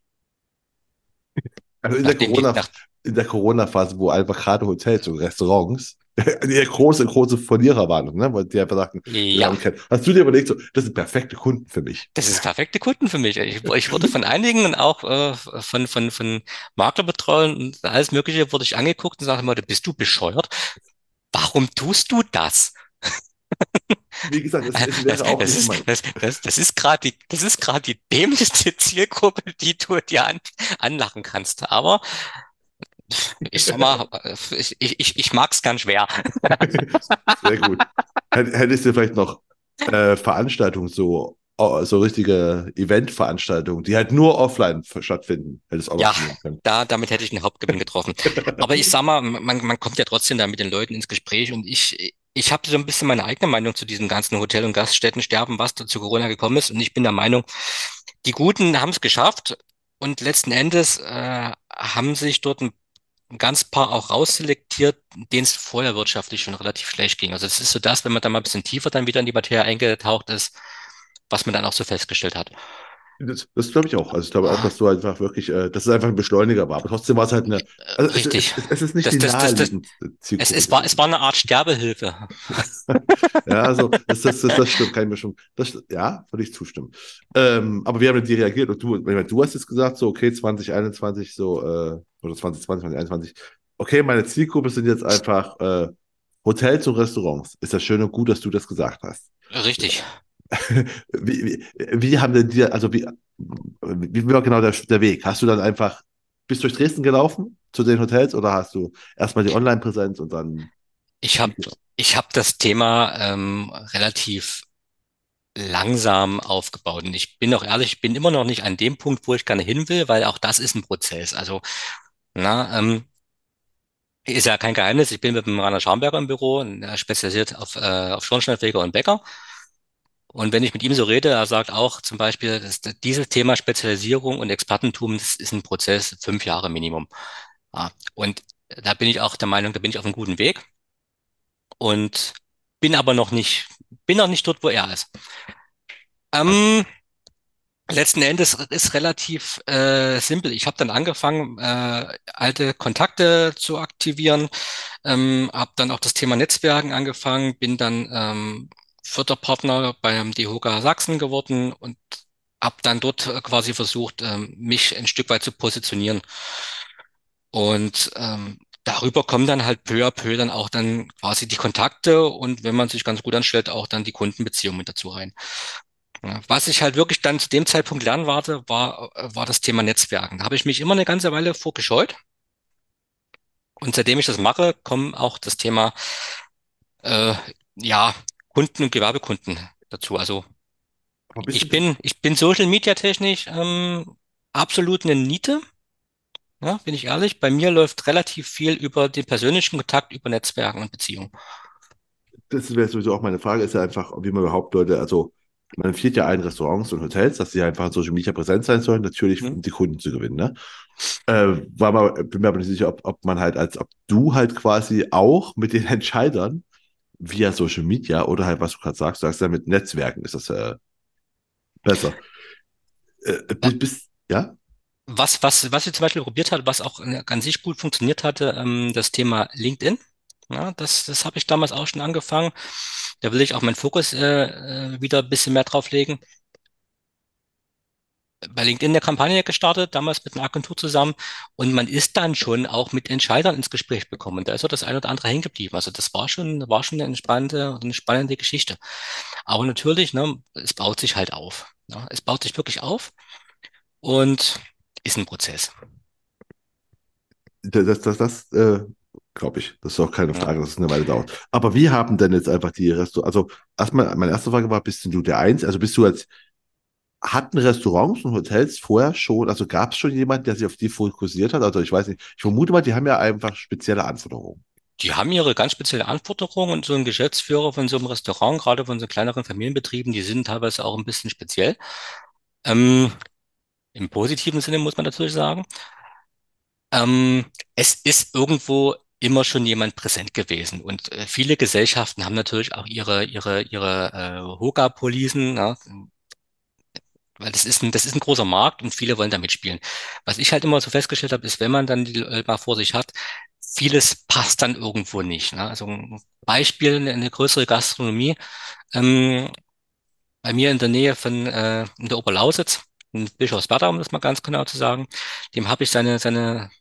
Also 1.81 1.97
in 1.97 2.05
der 2.05 2.15
Nachdem 2.15 2.33
die, 2.33 2.41
Corona, 2.41 2.51
nach, 2.51 2.69
in 3.03 3.15
der 3.15 3.25
Corona-Phase, 3.25 3.97
wo 3.97 4.09
einfach 4.09 4.37
gerade 4.37 4.65
Hotels 4.67 5.07
und 5.07 5.19
Restaurants 5.19 5.97
die 6.43 6.65
große, 6.65 7.05
große 7.05 7.37
Verlierer 7.37 7.87
waren, 7.89 8.15
ne? 8.15 8.33
Weil 8.33 8.45
die 8.45 8.59
einfach 8.59 8.75
sagten, 8.75 9.01
ja. 9.05 9.55
Hast 9.89 10.07
du 10.07 10.13
dir 10.13 10.21
überlegt, 10.21 10.47
so, 10.47 10.55
das 10.73 10.85
sind 10.85 10.93
perfekte 10.93 11.35
Kunden 11.35 11.67
für 11.67 11.81
mich. 11.81 12.09
das 12.13 12.27
ist 12.27 12.41
perfekte 12.41 12.79
Kunden 12.79 13.07
für 13.07 13.17
mich. 13.17 13.37
Ich, 13.37 13.63
ich 13.63 13.91
wurde 13.91 14.07
von 14.07 14.23
einigen 14.23 14.65
und 14.65 14.75
auch 14.75 15.03
äh, 15.03 15.33
von, 15.61 15.87
von, 15.87 16.11
von 16.11 16.41
Maklerbetreuern 16.75 17.55
und 17.55 17.83
alles 17.83 18.11
Mögliche 18.11 18.51
wurde 18.51 18.63
ich 18.63 18.77
angeguckt 18.77 19.19
und 19.21 19.25
sagte 19.25 19.45
mal, 19.45 19.55
bist 19.55 19.87
du 19.87 19.93
bescheuert? 19.93 20.49
Warum 21.31 21.69
tust 21.75 22.11
du 22.11 22.23
das? 22.31 22.73
Wie 24.31 24.41
gesagt, 24.41 24.67
es, 24.67 24.75
es 25.05 25.05
Das, 25.05 25.21
auch 25.21 25.39
das 25.39 25.51
nicht 25.51 25.57
ist, 25.57 25.87
das, 25.87 26.01
das, 26.19 26.41
das 26.41 26.57
ist 26.57 26.75
gerade 26.75 27.09
die, 27.11 27.17
das 27.29 27.41
ist 27.43 27.61
gerade 27.61 27.81
die 27.81 28.01
dämlichste 28.11 28.75
Zielgruppe, 28.77 29.53
die 29.61 29.77
du 29.77 29.99
dir 30.01 30.25
an, 30.25 30.39
anlachen 30.79 31.23
kannst. 31.23 31.71
Aber 31.71 32.01
ich 33.51 33.65
sag 33.65 33.77
mal, 33.77 34.07
ich, 34.51 34.75
ich, 34.79 35.17
ich 35.17 35.33
mag's 35.33 35.61
ganz 35.61 35.81
schwer. 35.81 36.07
Sehr 37.41 37.57
gut. 37.57 37.79
Hätt- 38.33 38.53
Hättest 38.53 38.85
du 38.85 38.93
vielleicht 38.93 39.15
noch 39.15 39.41
äh, 39.87 40.15
Veranstaltungen, 40.15 40.87
so, 40.89 41.37
oh, 41.57 41.83
so 41.83 41.99
richtige 41.99 42.71
Eventveranstaltungen, 42.75 43.83
die 43.83 43.95
halt 43.95 44.11
nur 44.11 44.37
offline 44.37 44.83
stattfinden, 44.83 45.61
hättest 45.69 45.91
auch 45.91 45.99
Ja, 45.99 46.09
noch 46.09 46.17
nehmen 46.19 46.37
können. 46.41 46.59
da, 46.63 46.85
damit 46.85 47.09
hätte 47.11 47.23
ich 47.23 47.31
einen 47.31 47.43
Hauptgewinn 47.43 47.79
getroffen. 47.79 48.13
Aber 48.59 48.75
ich 48.75 48.89
sag 48.89 49.03
mal, 49.03 49.21
man, 49.21 49.65
man 49.65 49.79
kommt 49.79 49.97
ja 49.97 50.05
trotzdem 50.05 50.37
da 50.37 50.47
mit 50.47 50.59
den 50.59 50.69
Leuten 50.69 50.93
ins 50.93 51.07
Gespräch 51.07 51.51
und 51.53 51.65
ich, 51.65 52.13
ich 52.33 52.51
habe 52.51 52.67
so 52.69 52.75
ein 52.77 52.85
bisschen 52.85 53.07
meine 53.07 53.25
eigene 53.25 53.49
Meinung 53.51 53.75
zu 53.75 53.85
diesem 53.85 54.07
ganzen 54.07 54.37
Hotel- 54.39 54.65
und 54.65 54.73
Gaststättensterben, 54.73 55.57
was 55.59 55.73
da 55.75 55.85
zu 55.87 55.99
Corona 55.99 56.27
gekommen 56.27 56.57
ist. 56.57 56.71
Und 56.71 56.79
ich 56.79 56.93
bin 56.93 57.03
der 57.03 57.11
Meinung, 57.11 57.43
die 58.25 58.31
Guten 58.31 58.79
haben 58.81 58.89
es 58.89 59.01
geschafft 59.01 59.57
und 59.99 60.21
letzten 60.21 60.51
Endes 60.51 60.97
äh, 60.99 61.51
haben 61.73 62.15
sich 62.15 62.41
dort 62.41 62.61
ein 62.61 62.71
ein 63.31 63.37
ganz 63.37 63.63
paar 63.63 63.91
auch 63.91 64.09
rausselektiert, 64.09 64.97
denen 65.31 65.43
es 65.43 65.55
vorher 65.55 65.95
wirtschaftlich 65.95 66.43
schon 66.43 66.55
relativ 66.55 66.89
schlecht 66.89 67.19
ging. 67.19 67.33
Also 67.33 67.45
es 67.45 67.59
ist 67.59 67.71
so 67.71 67.79
das, 67.79 68.03
wenn 68.05 68.11
man 68.11 68.21
dann 68.21 68.31
mal 68.31 68.39
ein 68.39 68.43
bisschen 68.43 68.63
tiefer 68.63 68.89
dann 68.89 69.07
wieder 69.07 69.19
in 69.19 69.25
die 69.25 69.31
Materie 69.33 69.63
eingetaucht 69.63 70.29
ist, 70.29 70.55
was 71.29 71.45
man 71.45 71.53
dann 71.53 71.65
auch 71.65 71.73
so 71.73 71.83
festgestellt 71.83 72.35
hat. 72.35 72.51
Das, 73.21 73.47
das 73.53 73.71
glaube 73.71 73.87
ich 73.87 73.95
auch. 73.97 74.13
Also 74.13 74.25
ich 74.25 74.31
glaube 74.31 74.49
auch, 74.49 74.61
dass 74.61 74.77
du 74.77 74.87
einfach 74.87 75.19
wirklich, 75.19 75.49
äh, 75.49 75.69
dass 75.69 75.85
es 75.85 75.91
einfach 75.91 76.07
ein 76.07 76.15
Beschleuniger 76.15 76.69
war. 76.69 76.77
Aber 76.77 76.87
trotzdem 76.87 77.17
war 77.17 77.25
es 77.25 77.33
halt 77.33 77.45
eine, 77.45 77.59
also 77.97 78.09
es, 78.09 78.15
Richtig. 78.15 78.53
es, 78.55 78.63
es 78.69 78.81
ist 78.81 78.95
nicht 78.95 79.07
Das, 79.07 79.13
die 79.13 79.19
das, 79.19 79.31
das, 79.33 79.41
das, 79.41 79.71
naheliegendste 79.71 79.97
es, 80.07 80.19
Zielgruppe 80.21 80.55
es 80.55 80.71
war, 80.71 80.85
es 80.85 80.97
war 80.97 81.05
eine 81.05 81.19
Art 81.19 81.35
Sterbehilfe. 81.35 82.15
Ja, 83.45 83.63
also 83.63 83.89
das, 84.07 84.21
das, 84.21 84.41
das, 84.41 84.55
das 84.55 84.69
stimmt, 84.69 84.93
kann 84.93 85.03
ich 85.03 85.09
mir 85.09 85.17
schon, 85.17 85.35
das, 85.55 85.77
ja, 85.89 86.25
würde 86.31 86.43
ich 86.43 86.53
zustimmen. 86.53 86.91
Ähm, 87.35 87.83
aber 87.85 87.99
wie 88.01 88.07
haben 88.07 88.23
die 88.23 88.33
reagiert? 88.33 88.69
Und 88.69 88.81
du, 88.81 88.95
ich 88.95 89.03
meine, 89.03 89.25
du 89.25 89.43
hast 89.43 89.53
jetzt 89.53 89.67
gesagt, 89.67 89.97
so, 89.97 90.07
okay, 90.07 90.31
2021, 90.31 91.33
so, 91.33 91.61
äh, 91.61 91.99
oder 92.21 92.35
2020, 92.35 92.65
2021, 92.65 93.33
okay, 93.77 94.01
meine 94.01 94.23
Zielgruppe 94.25 94.69
sind 94.69 94.87
jetzt 94.87 95.03
einfach 95.03 95.59
äh, 95.59 95.87
Hotels 96.45 96.87
und 96.87 96.95
Restaurants. 96.95 97.57
Ist 97.61 97.73
das 97.73 97.83
schön 97.83 98.01
und 98.01 98.11
gut, 98.11 98.29
dass 98.29 98.41
du 98.41 98.49
das 98.49 98.67
gesagt 98.67 99.03
hast. 99.03 99.29
Richtig. 99.51 100.03
Wie, 101.13 101.45
wie, 101.45 101.65
wie 102.01 102.19
haben 102.19 102.33
denn 102.33 102.49
dir, 102.49 102.73
also 102.73 102.91
wie, 102.91 103.05
wie 103.37 104.27
war 104.27 104.41
genau 104.41 104.61
der, 104.61 104.71
der 104.71 105.01
Weg? 105.01 105.25
Hast 105.25 105.41
du 105.41 105.45
dann 105.45 105.59
einfach, 105.59 106.01
bist 106.47 106.63
du 106.63 106.67
durch 106.67 106.77
Dresden 106.77 107.03
gelaufen 107.03 107.57
zu 107.71 107.83
den 107.83 107.99
Hotels 107.99 108.33
oder 108.35 108.53
hast 108.53 108.73
du 108.75 108.91
erstmal 109.15 109.45
die 109.45 109.53
Online-Präsenz 109.53 110.19
und 110.19 110.33
dann, 110.33 110.71
Ich 111.21 111.39
habe 111.39 111.55
ich 111.95 112.15
hab 112.15 112.31
das 112.33 112.57
Thema 112.57 113.13
ähm, 113.33 113.69
relativ 113.93 114.63
langsam 115.57 116.39
aufgebaut. 116.39 117.03
Und 117.05 117.13
ich 117.15 117.39
bin 117.39 117.53
auch 117.53 117.63
ehrlich, 117.63 117.93
ich 117.93 118.01
bin 118.01 118.15
immer 118.15 118.31
noch 118.31 118.45
nicht 118.45 118.63
an 118.63 118.77
dem 118.77 118.97
Punkt, 118.97 119.27
wo 119.27 119.35
ich 119.35 119.45
gerne 119.45 119.63
hin 119.63 119.89
will, 119.89 120.07
weil 120.07 120.23
auch 120.25 120.37
das 120.37 120.59
ist 120.59 120.75
ein 120.75 120.83
Prozess. 120.83 121.33
Also, 121.33 121.61
na, 122.35 122.79
ähm, 122.79 123.05
ist 124.25 124.45
ja 124.45 124.57
kein 124.57 124.73
Geheimnis. 124.73 125.11
Ich 125.11 125.21
bin 125.21 125.33
mit 125.33 125.45
dem 125.47 125.59
Rainer 125.59 125.79
Schamberger 125.79 126.17
im 126.17 126.27
Büro, 126.27 126.61
äh, 126.63 126.97
spezialisiert 126.97 127.55
auf, 127.55 127.75
äh, 127.75 128.11
auf 128.11 128.25
Schornsteinfeger 128.25 128.79
und 128.79 128.91
Bäcker. 128.91 129.23
Und 130.31 130.53
wenn 130.53 130.63
ich 130.63 130.73
mit 130.73 130.83
ihm 130.83 130.93
so 130.93 131.05
rede, 131.05 131.29
er 131.29 131.45
sagt 131.47 131.71
auch 131.71 132.01
zum 132.01 132.17
Beispiel, 132.17 132.59
dass 132.59 132.81
dieses 132.81 133.29
Thema 133.29 133.55
Spezialisierung 133.55 134.39
und 134.39 134.49
Expertentum, 134.51 135.17
das 135.17 135.35
ist 135.35 135.53
ein 135.53 135.63
Prozess, 135.63 136.15
fünf 136.21 136.45
Jahre 136.45 136.69
Minimum. 136.69 137.07
Ja, 137.73 137.91
und 138.15 138.43
da 138.69 138.93
bin 138.93 139.09
ich 139.09 139.21
auch 139.21 139.35
der 139.35 139.47
Meinung, 139.47 139.73
da 139.73 139.79
bin 139.79 139.91
ich 139.91 139.97
auf 139.97 140.05
einem 140.05 140.13
guten 140.13 140.37
Weg 140.39 140.63
und 141.77 142.33
bin 142.79 142.95
aber 142.95 143.13
noch 143.13 143.31
nicht, 143.31 143.67
bin 144.05 144.17
noch 144.17 144.27
nicht 144.27 144.45
dort, 144.47 144.63
wo 144.63 144.69
er 144.69 144.91
ist. 144.93 145.09
Ähm, 146.33 146.85
letzten 147.89 148.21
Endes 148.21 148.53
ist 148.69 148.93
relativ 148.93 149.59
äh, 149.67 150.19
simpel. 150.19 150.51
Ich 150.53 150.67
habe 150.67 150.77
dann 150.77 150.89
angefangen, 150.91 151.57
äh, 151.59 152.17
alte 152.33 152.73
Kontakte 152.73 153.53
zu 153.55 153.79
aktivieren, 153.79 154.49
ähm, 155.03 155.49
habe 155.53 155.71
dann 155.75 155.91
auch 155.91 155.99
das 155.99 156.13
Thema 156.13 156.35
Netzwerken 156.35 156.93
angefangen, 156.93 157.57
bin 157.57 157.77
dann 157.77 158.09
ähm, 158.13 158.69
Förderpartner 159.09 159.95
beim 160.01 160.33
DEHOGA 160.33 160.81
Sachsen 160.81 161.19
geworden 161.19 161.73
und 161.73 161.97
habe 162.63 162.77
dann 162.83 162.99
dort 162.99 163.27
äh, 163.27 163.41
quasi 163.41 163.73
versucht, 163.73 164.21
ähm, 164.21 164.53
mich 164.57 164.95
ein 164.97 165.07
Stück 165.07 165.29
weit 165.29 165.43
zu 165.43 165.51
positionieren. 165.51 166.21
Und 167.51 168.11
ähm, 168.15 168.59
darüber 168.83 169.23
kommen 169.23 169.47
dann 169.47 169.65
halt 169.65 169.83
peu 169.83 170.05
à 170.05 170.11
peu 170.11 170.37
dann 170.37 170.49
auch 170.51 170.69
dann 170.69 171.09
quasi 171.19 171.47
die 171.47 171.55
Kontakte 171.55 172.25
und 172.27 172.63
wenn 172.63 172.75
man 172.75 172.89
sich 172.89 173.03
ganz 173.03 173.23
gut 173.23 173.35
anstellt, 173.35 173.69
auch 173.69 173.87
dann 173.87 174.03
die 174.03 174.11
Kundenbeziehungen 174.11 174.85
dazu 174.85 175.09
rein. 175.09 175.33
Was 176.47 176.67
ich 176.67 176.81
halt 176.81 176.95
wirklich 176.95 177.21
dann 177.21 177.39
zu 177.39 177.47
dem 177.49 177.65
Zeitpunkt 177.65 178.03
lernen 178.03 178.27
warte, 178.27 178.63
war, 178.67 179.09
äh, 179.15 179.33
war 179.35 179.45
das 179.45 179.61
Thema 179.61 179.83
Netzwerken. 179.83 180.39
Da 180.39 180.45
habe 180.45 180.55
ich 180.55 180.65
mich 180.65 180.81
immer 180.81 180.93
eine 180.93 181.05
ganze 181.05 181.31
Weile 181.31 181.53
vorgescheut. 181.53 182.15
Und 183.75 183.95
seitdem 183.95 184.19
ich 184.19 184.25
das 184.25 184.37
mache, 184.37 184.73
kommen 184.83 185.15
auch 185.15 185.37
das 185.37 185.55
Thema 185.57 185.93
äh, 187.03 187.33
ja, 187.75 188.13
Kunden 188.49 188.83
und 188.83 188.91
Gewerbekunden 188.91 189.57
dazu. 189.89 190.17
Also 190.17 190.45
ich 191.49 191.69
bin, 191.69 191.97
ich 192.01 192.21
bin 192.21 192.35
Social 192.35 192.67
Media 192.67 192.93
technisch 192.95 193.47
ähm, 193.47 194.17
absolut 194.53 195.05
eine 195.05 195.15
Niete. 195.15 195.61
Ja, 196.61 196.77
bin 196.85 196.93
ich 196.93 197.05
ehrlich. 197.05 197.39
Bei 197.41 197.49
mir 197.51 197.69
läuft 197.71 198.07
relativ 198.07 198.47
viel 198.47 198.73
über 198.73 199.09
den 199.09 199.25
persönlichen 199.25 199.77
Kontakt, 199.77 200.13
über 200.13 200.29
Netzwerken 200.29 200.81
und 200.81 200.91
Beziehungen. 200.91 201.31
das 202.49 202.75
wäre 202.75 202.87
sowieso 202.87 203.13
auch 203.13 203.21
meine 203.21 203.39
Frage, 203.39 203.63
ist 203.63 203.73
ja 203.73 203.81
einfach, 203.83 204.11
wie 204.21 204.31
man 204.31 204.43
überhaupt 204.43 204.73
Leute, 204.73 204.99
also 204.99 205.33
man 205.77 205.89
empfiehlt 205.89 206.15
ja 206.15 206.25
allen 206.25 206.41
Restaurants 206.41 206.91
und 206.93 207.01
Hotels, 207.01 207.37
dass 207.37 207.51
sie 207.51 207.61
einfach 207.61 207.87
in 207.87 207.91
Social 207.91 208.13
Media 208.13 208.33
präsent 208.33 208.65
sein 208.65 208.81
sollen, 208.81 209.01
natürlich 209.03 209.41
Hm? 209.41 209.53
um 209.53 209.61
die 209.61 209.69
Kunden 209.69 209.99
zu 209.99 210.11
gewinnen, 210.11 210.35
ne? 210.35 210.53
Äh, 211.27 211.61
war 211.77 211.91
mal, 211.91 212.13
bin 212.25 212.41
mir 212.41 212.49
aber 212.49 212.57
nicht 212.57 212.67
sicher, 212.67 212.89
ob, 212.89 213.01
ob 213.03 213.23
man 213.25 213.39
halt, 213.39 213.57
als 213.57 213.77
ob 213.77 213.87
du 214.07 214.33
halt 214.33 214.55
quasi 214.55 215.07
auch 215.11 215.55
mit 215.57 215.73
den 215.73 215.85
Entscheidern 215.87 216.63
via 217.19 217.51
Social 217.51 217.83
Media 217.83 218.23
oder 218.25 218.45
halt, 218.45 218.59
was 218.59 218.73
du 218.73 218.79
gerade 218.79 218.97
sagst, 218.97 219.21
du 219.21 219.27
sagst 219.27 219.41
ja 219.41 219.47
mit 219.47 219.67
Netzwerken 219.67 220.23
ist 220.23 220.33
das 220.33 220.49
äh, 220.49 220.75
besser. 221.83 222.13
Äh, 223.23 223.55
bist, 223.55 223.79
bist, 223.79 224.09
ja? 224.31 224.55
Was, 225.05 225.43
was, 225.43 225.71
was 225.71 225.85
ich 225.87 225.93
zum 225.93 226.03
Beispiel 226.03 226.23
probiert 226.23 226.51
hat, 226.51 226.65
was 226.65 226.81
auch 226.81 226.99
äh, 227.01 227.21
an 227.25 227.41
sich 227.41 227.61
gut 227.61 227.79
funktioniert 227.79 228.23
hatte, 228.23 228.55
ähm, 228.57 228.93
das 228.93 229.11
Thema 229.11 229.49
LinkedIn. 229.53 229.99
Ja, 230.49 230.71
das, 230.71 231.05
das 231.05 231.25
habe 231.25 231.37
ich 231.37 231.45
damals 231.45 231.71
auch 231.71 231.85
schon 231.87 232.01
angefangen. 232.01 232.51
Da 233.21 233.31
will 233.31 233.41
ich 233.41 233.53
auch 233.53 233.61
meinen 233.61 233.75
Fokus 233.75 234.13
äh, 234.13 234.95
äh, 234.95 235.01
wieder 235.01 235.19
ein 235.19 235.29
bisschen 235.29 235.53
mehr 235.53 235.63
drauf 235.63 235.91
legen. 235.91 236.19
Bei 238.51 238.63
LinkedIn 238.63 238.91
eine 238.91 239.01
Kampagne 239.01 239.43
gestartet, 239.43 239.95
damals 239.95 240.23
mit 240.23 240.35
einer 240.35 240.45
Agentur 240.45 240.77
zusammen. 240.77 241.13
Und 241.57 241.73
man 241.73 241.87
ist 241.87 242.15
dann 242.15 242.35
schon 242.35 242.65
auch 242.65 242.93
mit 242.93 243.09
Entscheidern 243.09 243.55
ins 243.55 243.69
Gespräch 243.69 244.09
gekommen. 244.09 244.45
Da 244.45 244.53
ist 244.53 244.63
auch 244.63 244.69
das 244.69 244.83
eine 244.83 244.97
oder 244.97 245.09
andere 245.09 245.27
hängen 245.27 245.41
geblieben. 245.41 245.75
Also 245.75 245.91
das 245.91 246.13
war 246.13 246.29
schon, 246.29 246.67
war 246.69 246.83
schon 246.83 247.01
eine 247.01 247.17
spannende, 247.17 247.77
eine 247.81 247.93
spannende 247.93 248.37
Geschichte. 248.37 248.77
Aber 249.45 249.65
natürlich, 249.65 250.13
ne, 250.13 250.41
es 250.53 250.73
baut 250.73 250.99
sich 251.01 251.15
halt 251.17 251.33
auf. 251.33 251.73
Ja, 251.87 252.05
es 252.11 252.21
baut 252.21 252.43
sich 252.43 252.55
wirklich 252.57 252.81
auf 252.81 253.11
und 254.01 254.59
ist 255.03 255.17
ein 255.17 255.25
Prozess. 255.25 255.71
Das, 257.63 258.01
das, 258.01 258.17
das, 258.17 258.51
äh, 258.53 258.79
glaube 259.33 259.59
ich. 259.59 259.77
Das 259.81 259.93
ist 259.93 259.99
auch 259.99 260.11
keine 260.11 260.33
Ja. 260.33 260.39
Frage, 260.43 260.59
dass 260.59 260.69
es 260.71 260.77
eine 260.77 260.89
Weile 260.89 261.05
dauert. 261.05 261.47
Aber 261.51 261.73
wie 261.73 261.89
haben 261.89 262.17
denn 262.17 262.33
jetzt 262.33 262.49
einfach 262.49 262.71
die 262.71 262.91
Restaurants, 262.91 263.37
also 263.37 263.49
erstmal, 263.77 264.15
meine 264.15 264.31
erste 264.31 264.51
Frage 264.51 264.69
war, 264.69 264.81
bist 264.81 265.03
denn 265.05 265.11
du 265.11 265.21
der 265.21 265.39
Einzige, 265.39 265.67
also 265.67 265.79
bist 265.79 265.95
du 265.97 266.05
als, 266.05 266.25
hatten 267.21 267.57
Restaurants 267.57 268.23
und 268.23 268.33
Hotels 268.33 268.79
vorher 268.79 269.13
schon, 269.13 269.49
also 269.49 269.67
gab 269.67 269.91
es 269.91 269.97
schon 269.97 270.11
jemanden, 270.11 270.45
der 270.45 270.55
sich 270.55 270.65
auf 270.65 270.77
die 270.77 270.89
fokussiert 270.89 271.53
hat? 271.53 271.61
Also 271.63 271.81
ich 271.81 271.91
weiß 271.91 272.07
nicht, 272.07 272.21
ich 272.35 272.41
vermute 272.41 272.71
mal, 272.71 272.81
die 272.81 272.93
haben 272.93 273.07
ja 273.07 273.17
einfach 273.17 273.55
spezielle 273.55 274.05
Anforderungen. 274.05 274.63
Die 275.01 275.13
haben 275.13 275.31
ihre 275.31 275.55
ganz 275.55 275.71
spezielle 275.71 276.07
Anforderungen 276.07 276.73
und 276.73 276.85
so 276.85 276.93
ein 276.93 277.05
Geschäftsführer 277.05 277.71
von 277.73 277.87
so 277.87 277.97
einem 277.97 278.07
Restaurant, 278.07 278.61
gerade 278.61 278.85
von 278.85 278.99
so 278.99 279.07
kleineren 279.07 279.43
Familienbetrieben, 279.43 280.11
die 280.11 280.21
sind 280.21 280.47
teilweise 280.47 280.83
auch 280.83 280.97
ein 280.97 281.05
bisschen 281.05 281.29
speziell. 281.29 281.77
Ähm, 282.65 283.11
im 283.93 284.09
positiven 284.09 284.61
Sinne 284.61 284.79
muss 284.79 284.97
man 284.97 285.05
natürlich 285.05 285.33
sagen. 285.33 285.65
Ähm, 286.91 287.45
es 287.75 287.95
ist 288.03 288.35
irgendwo 288.35 288.95
immer 289.19 289.43
schon 289.43 289.65
jemand 289.65 289.95
präsent 289.95 290.33
gewesen. 290.33 290.81
Und 290.81 291.11
äh, 291.11 291.25
viele 291.27 291.57
Gesellschaften 291.57 292.25
haben 292.25 292.35
natürlich 292.35 292.73
auch 292.75 292.85
ihre, 292.85 293.25
ihre, 293.25 293.63
ihre 293.63 294.11
äh, 294.13 294.59
Hoga-Policen, 294.59 295.57
ja, 295.57 295.77
weil 297.39 297.51
das 297.51 297.65
ist 297.65 297.83
ein, 297.83 297.91
das 297.91 298.05
ist 298.05 298.15
ein 298.15 298.19
großer 298.19 298.45
Markt 298.45 298.81
und 298.83 298.93
viele 298.95 299.17
wollen 299.17 299.31
da 299.31 299.37
mitspielen. 299.39 299.79
Was 300.25 300.37
ich 300.37 300.51
halt 300.51 300.63
immer 300.63 300.81
so 300.81 300.89
festgestellt 300.91 301.33
habe, 301.33 301.47
ist, 301.47 301.59
wenn 301.59 301.71
man 301.71 301.87
dann 301.87 302.05
die 302.05 302.21
mal 302.47 302.57
vor 302.57 302.75
sich 302.75 302.93
hat, 302.93 303.11
vieles 303.61 304.25
passt 304.27 304.61
dann 304.61 304.75
irgendwo 304.75 305.21
nicht. 305.21 305.53
Ne? 305.53 305.67
Also 305.69 305.87
ein 305.87 306.21
Beispiel, 306.45 306.97
eine, 306.97 307.13
eine 307.13 307.29
größere 307.31 307.65
Gastronomie, 307.65 308.35
ähm, 308.93 309.51
bei 310.41 310.53
mir 310.53 310.71
in 310.71 310.79
der 310.79 310.89
Nähe 310.89 311.15
von 311.15 311.47
äh, 311.47 311.85
in 311.97 312.09
der 312.09 312.17
Oberlausitz, 312.17 312.83
in 313.11 313.29
Bischofswerda, 313.37 313.87
um 313.89 313.97
das 313.99 314.11
mal 314.11 314.19
ganz 314.19 314.41
genau 314.43 314.65
zu 314.65 314.77
sagen, 314.77 315.07
dem 315.55 315.67
habe 315.69 315.83
ich 315.83 315.91
seine, 315.91 316.19
seine, 316.19 316.71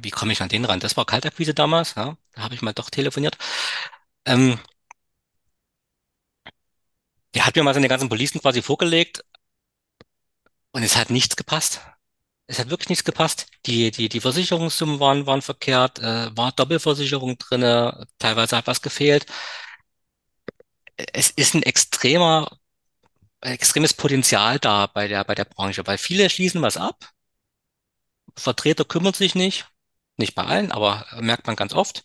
wie 0.00 0.10
komme 0.10 0.32
ich 0.32 0.42
an 0.42 0.48
den 0.48 0.64
ran? 0.64 0.80
Das 0.80 0.96
war 0.96 1.04
Kaltakquise 1.06 1.54
damals, 1.54 1.94
ja, 1.94 2.16
da 2.32 2.42
habe 2.42 2.54
ich 2.54 2.62
mal 2.62 2.72
doch 2.72 2.90
telefoniert. 2.90 3.36
Ähm, 4.26 4.58
der 7.36 7.46
hat 7.46 7.54
mir 7.54 7.62
mal 7.62 7.74
seine 7.74 7.88
ganzen 7.88 8.08
Policen 8.08 8.40
quasi 8.40 8.62
vorgelegt 8.62 9.22
und 10.72 10.82
es 10.82 10.96
hat 10.96 11.10
nichts 11.10 11.36
gepasst. 11.36 11.80
Es 12.46 12.58
hat 12.58 12.70
wirklich 12.70 12.88
nichts 12.88 13.04
gepasst. 13.04 13.46
Die, 13.66 13.90
die, 13.90 14.08
die 14.08 14.20
Versicherungssummen 14.20 15.00
waren, 15.00 15.26
waren 15.26 15.42
verkehrt, 15.42 15.98
äh, 15.98 16.34
war 16.36 16.52
Doppelversicherung 16.52 17.36
drinne, 17.38 18.06
teilweise 18.18 18.56
hat 18.56 18.66
was 18.66 18.80
gefehlt. 18.82 19.26
Es 21.12 21.30
ist 21.30 21.54
ein 21.54 21.62
extremer, 21.62 22.58
extremes 23.42 23.94
Potenzial 23.94 24.58
da 24.58 24.86
bei 24.86 25.08
der, 25.08 25.24
bei 25.24 25.34
der 25.34 25.44
Branche, 25.44 25.86
weil 25.86 25.98
viele 25.98 26.30
schließen 26.30 26.62
was 26.62 26.76
ab. 26.76 27.12
Vertreter 28.36 28.84
kümmern 28.84 29.14
sich 29.14 29.34
nicht. 29.34 29.66
Nicht 30.16 30.34
bei 30.34 30.44
allen, 30.44 30.72
aber 30.72 31.06
merkt 31.20 31.46
man 31.46 31.56
ganz 31.56 31.74
oft. 31.74 32.04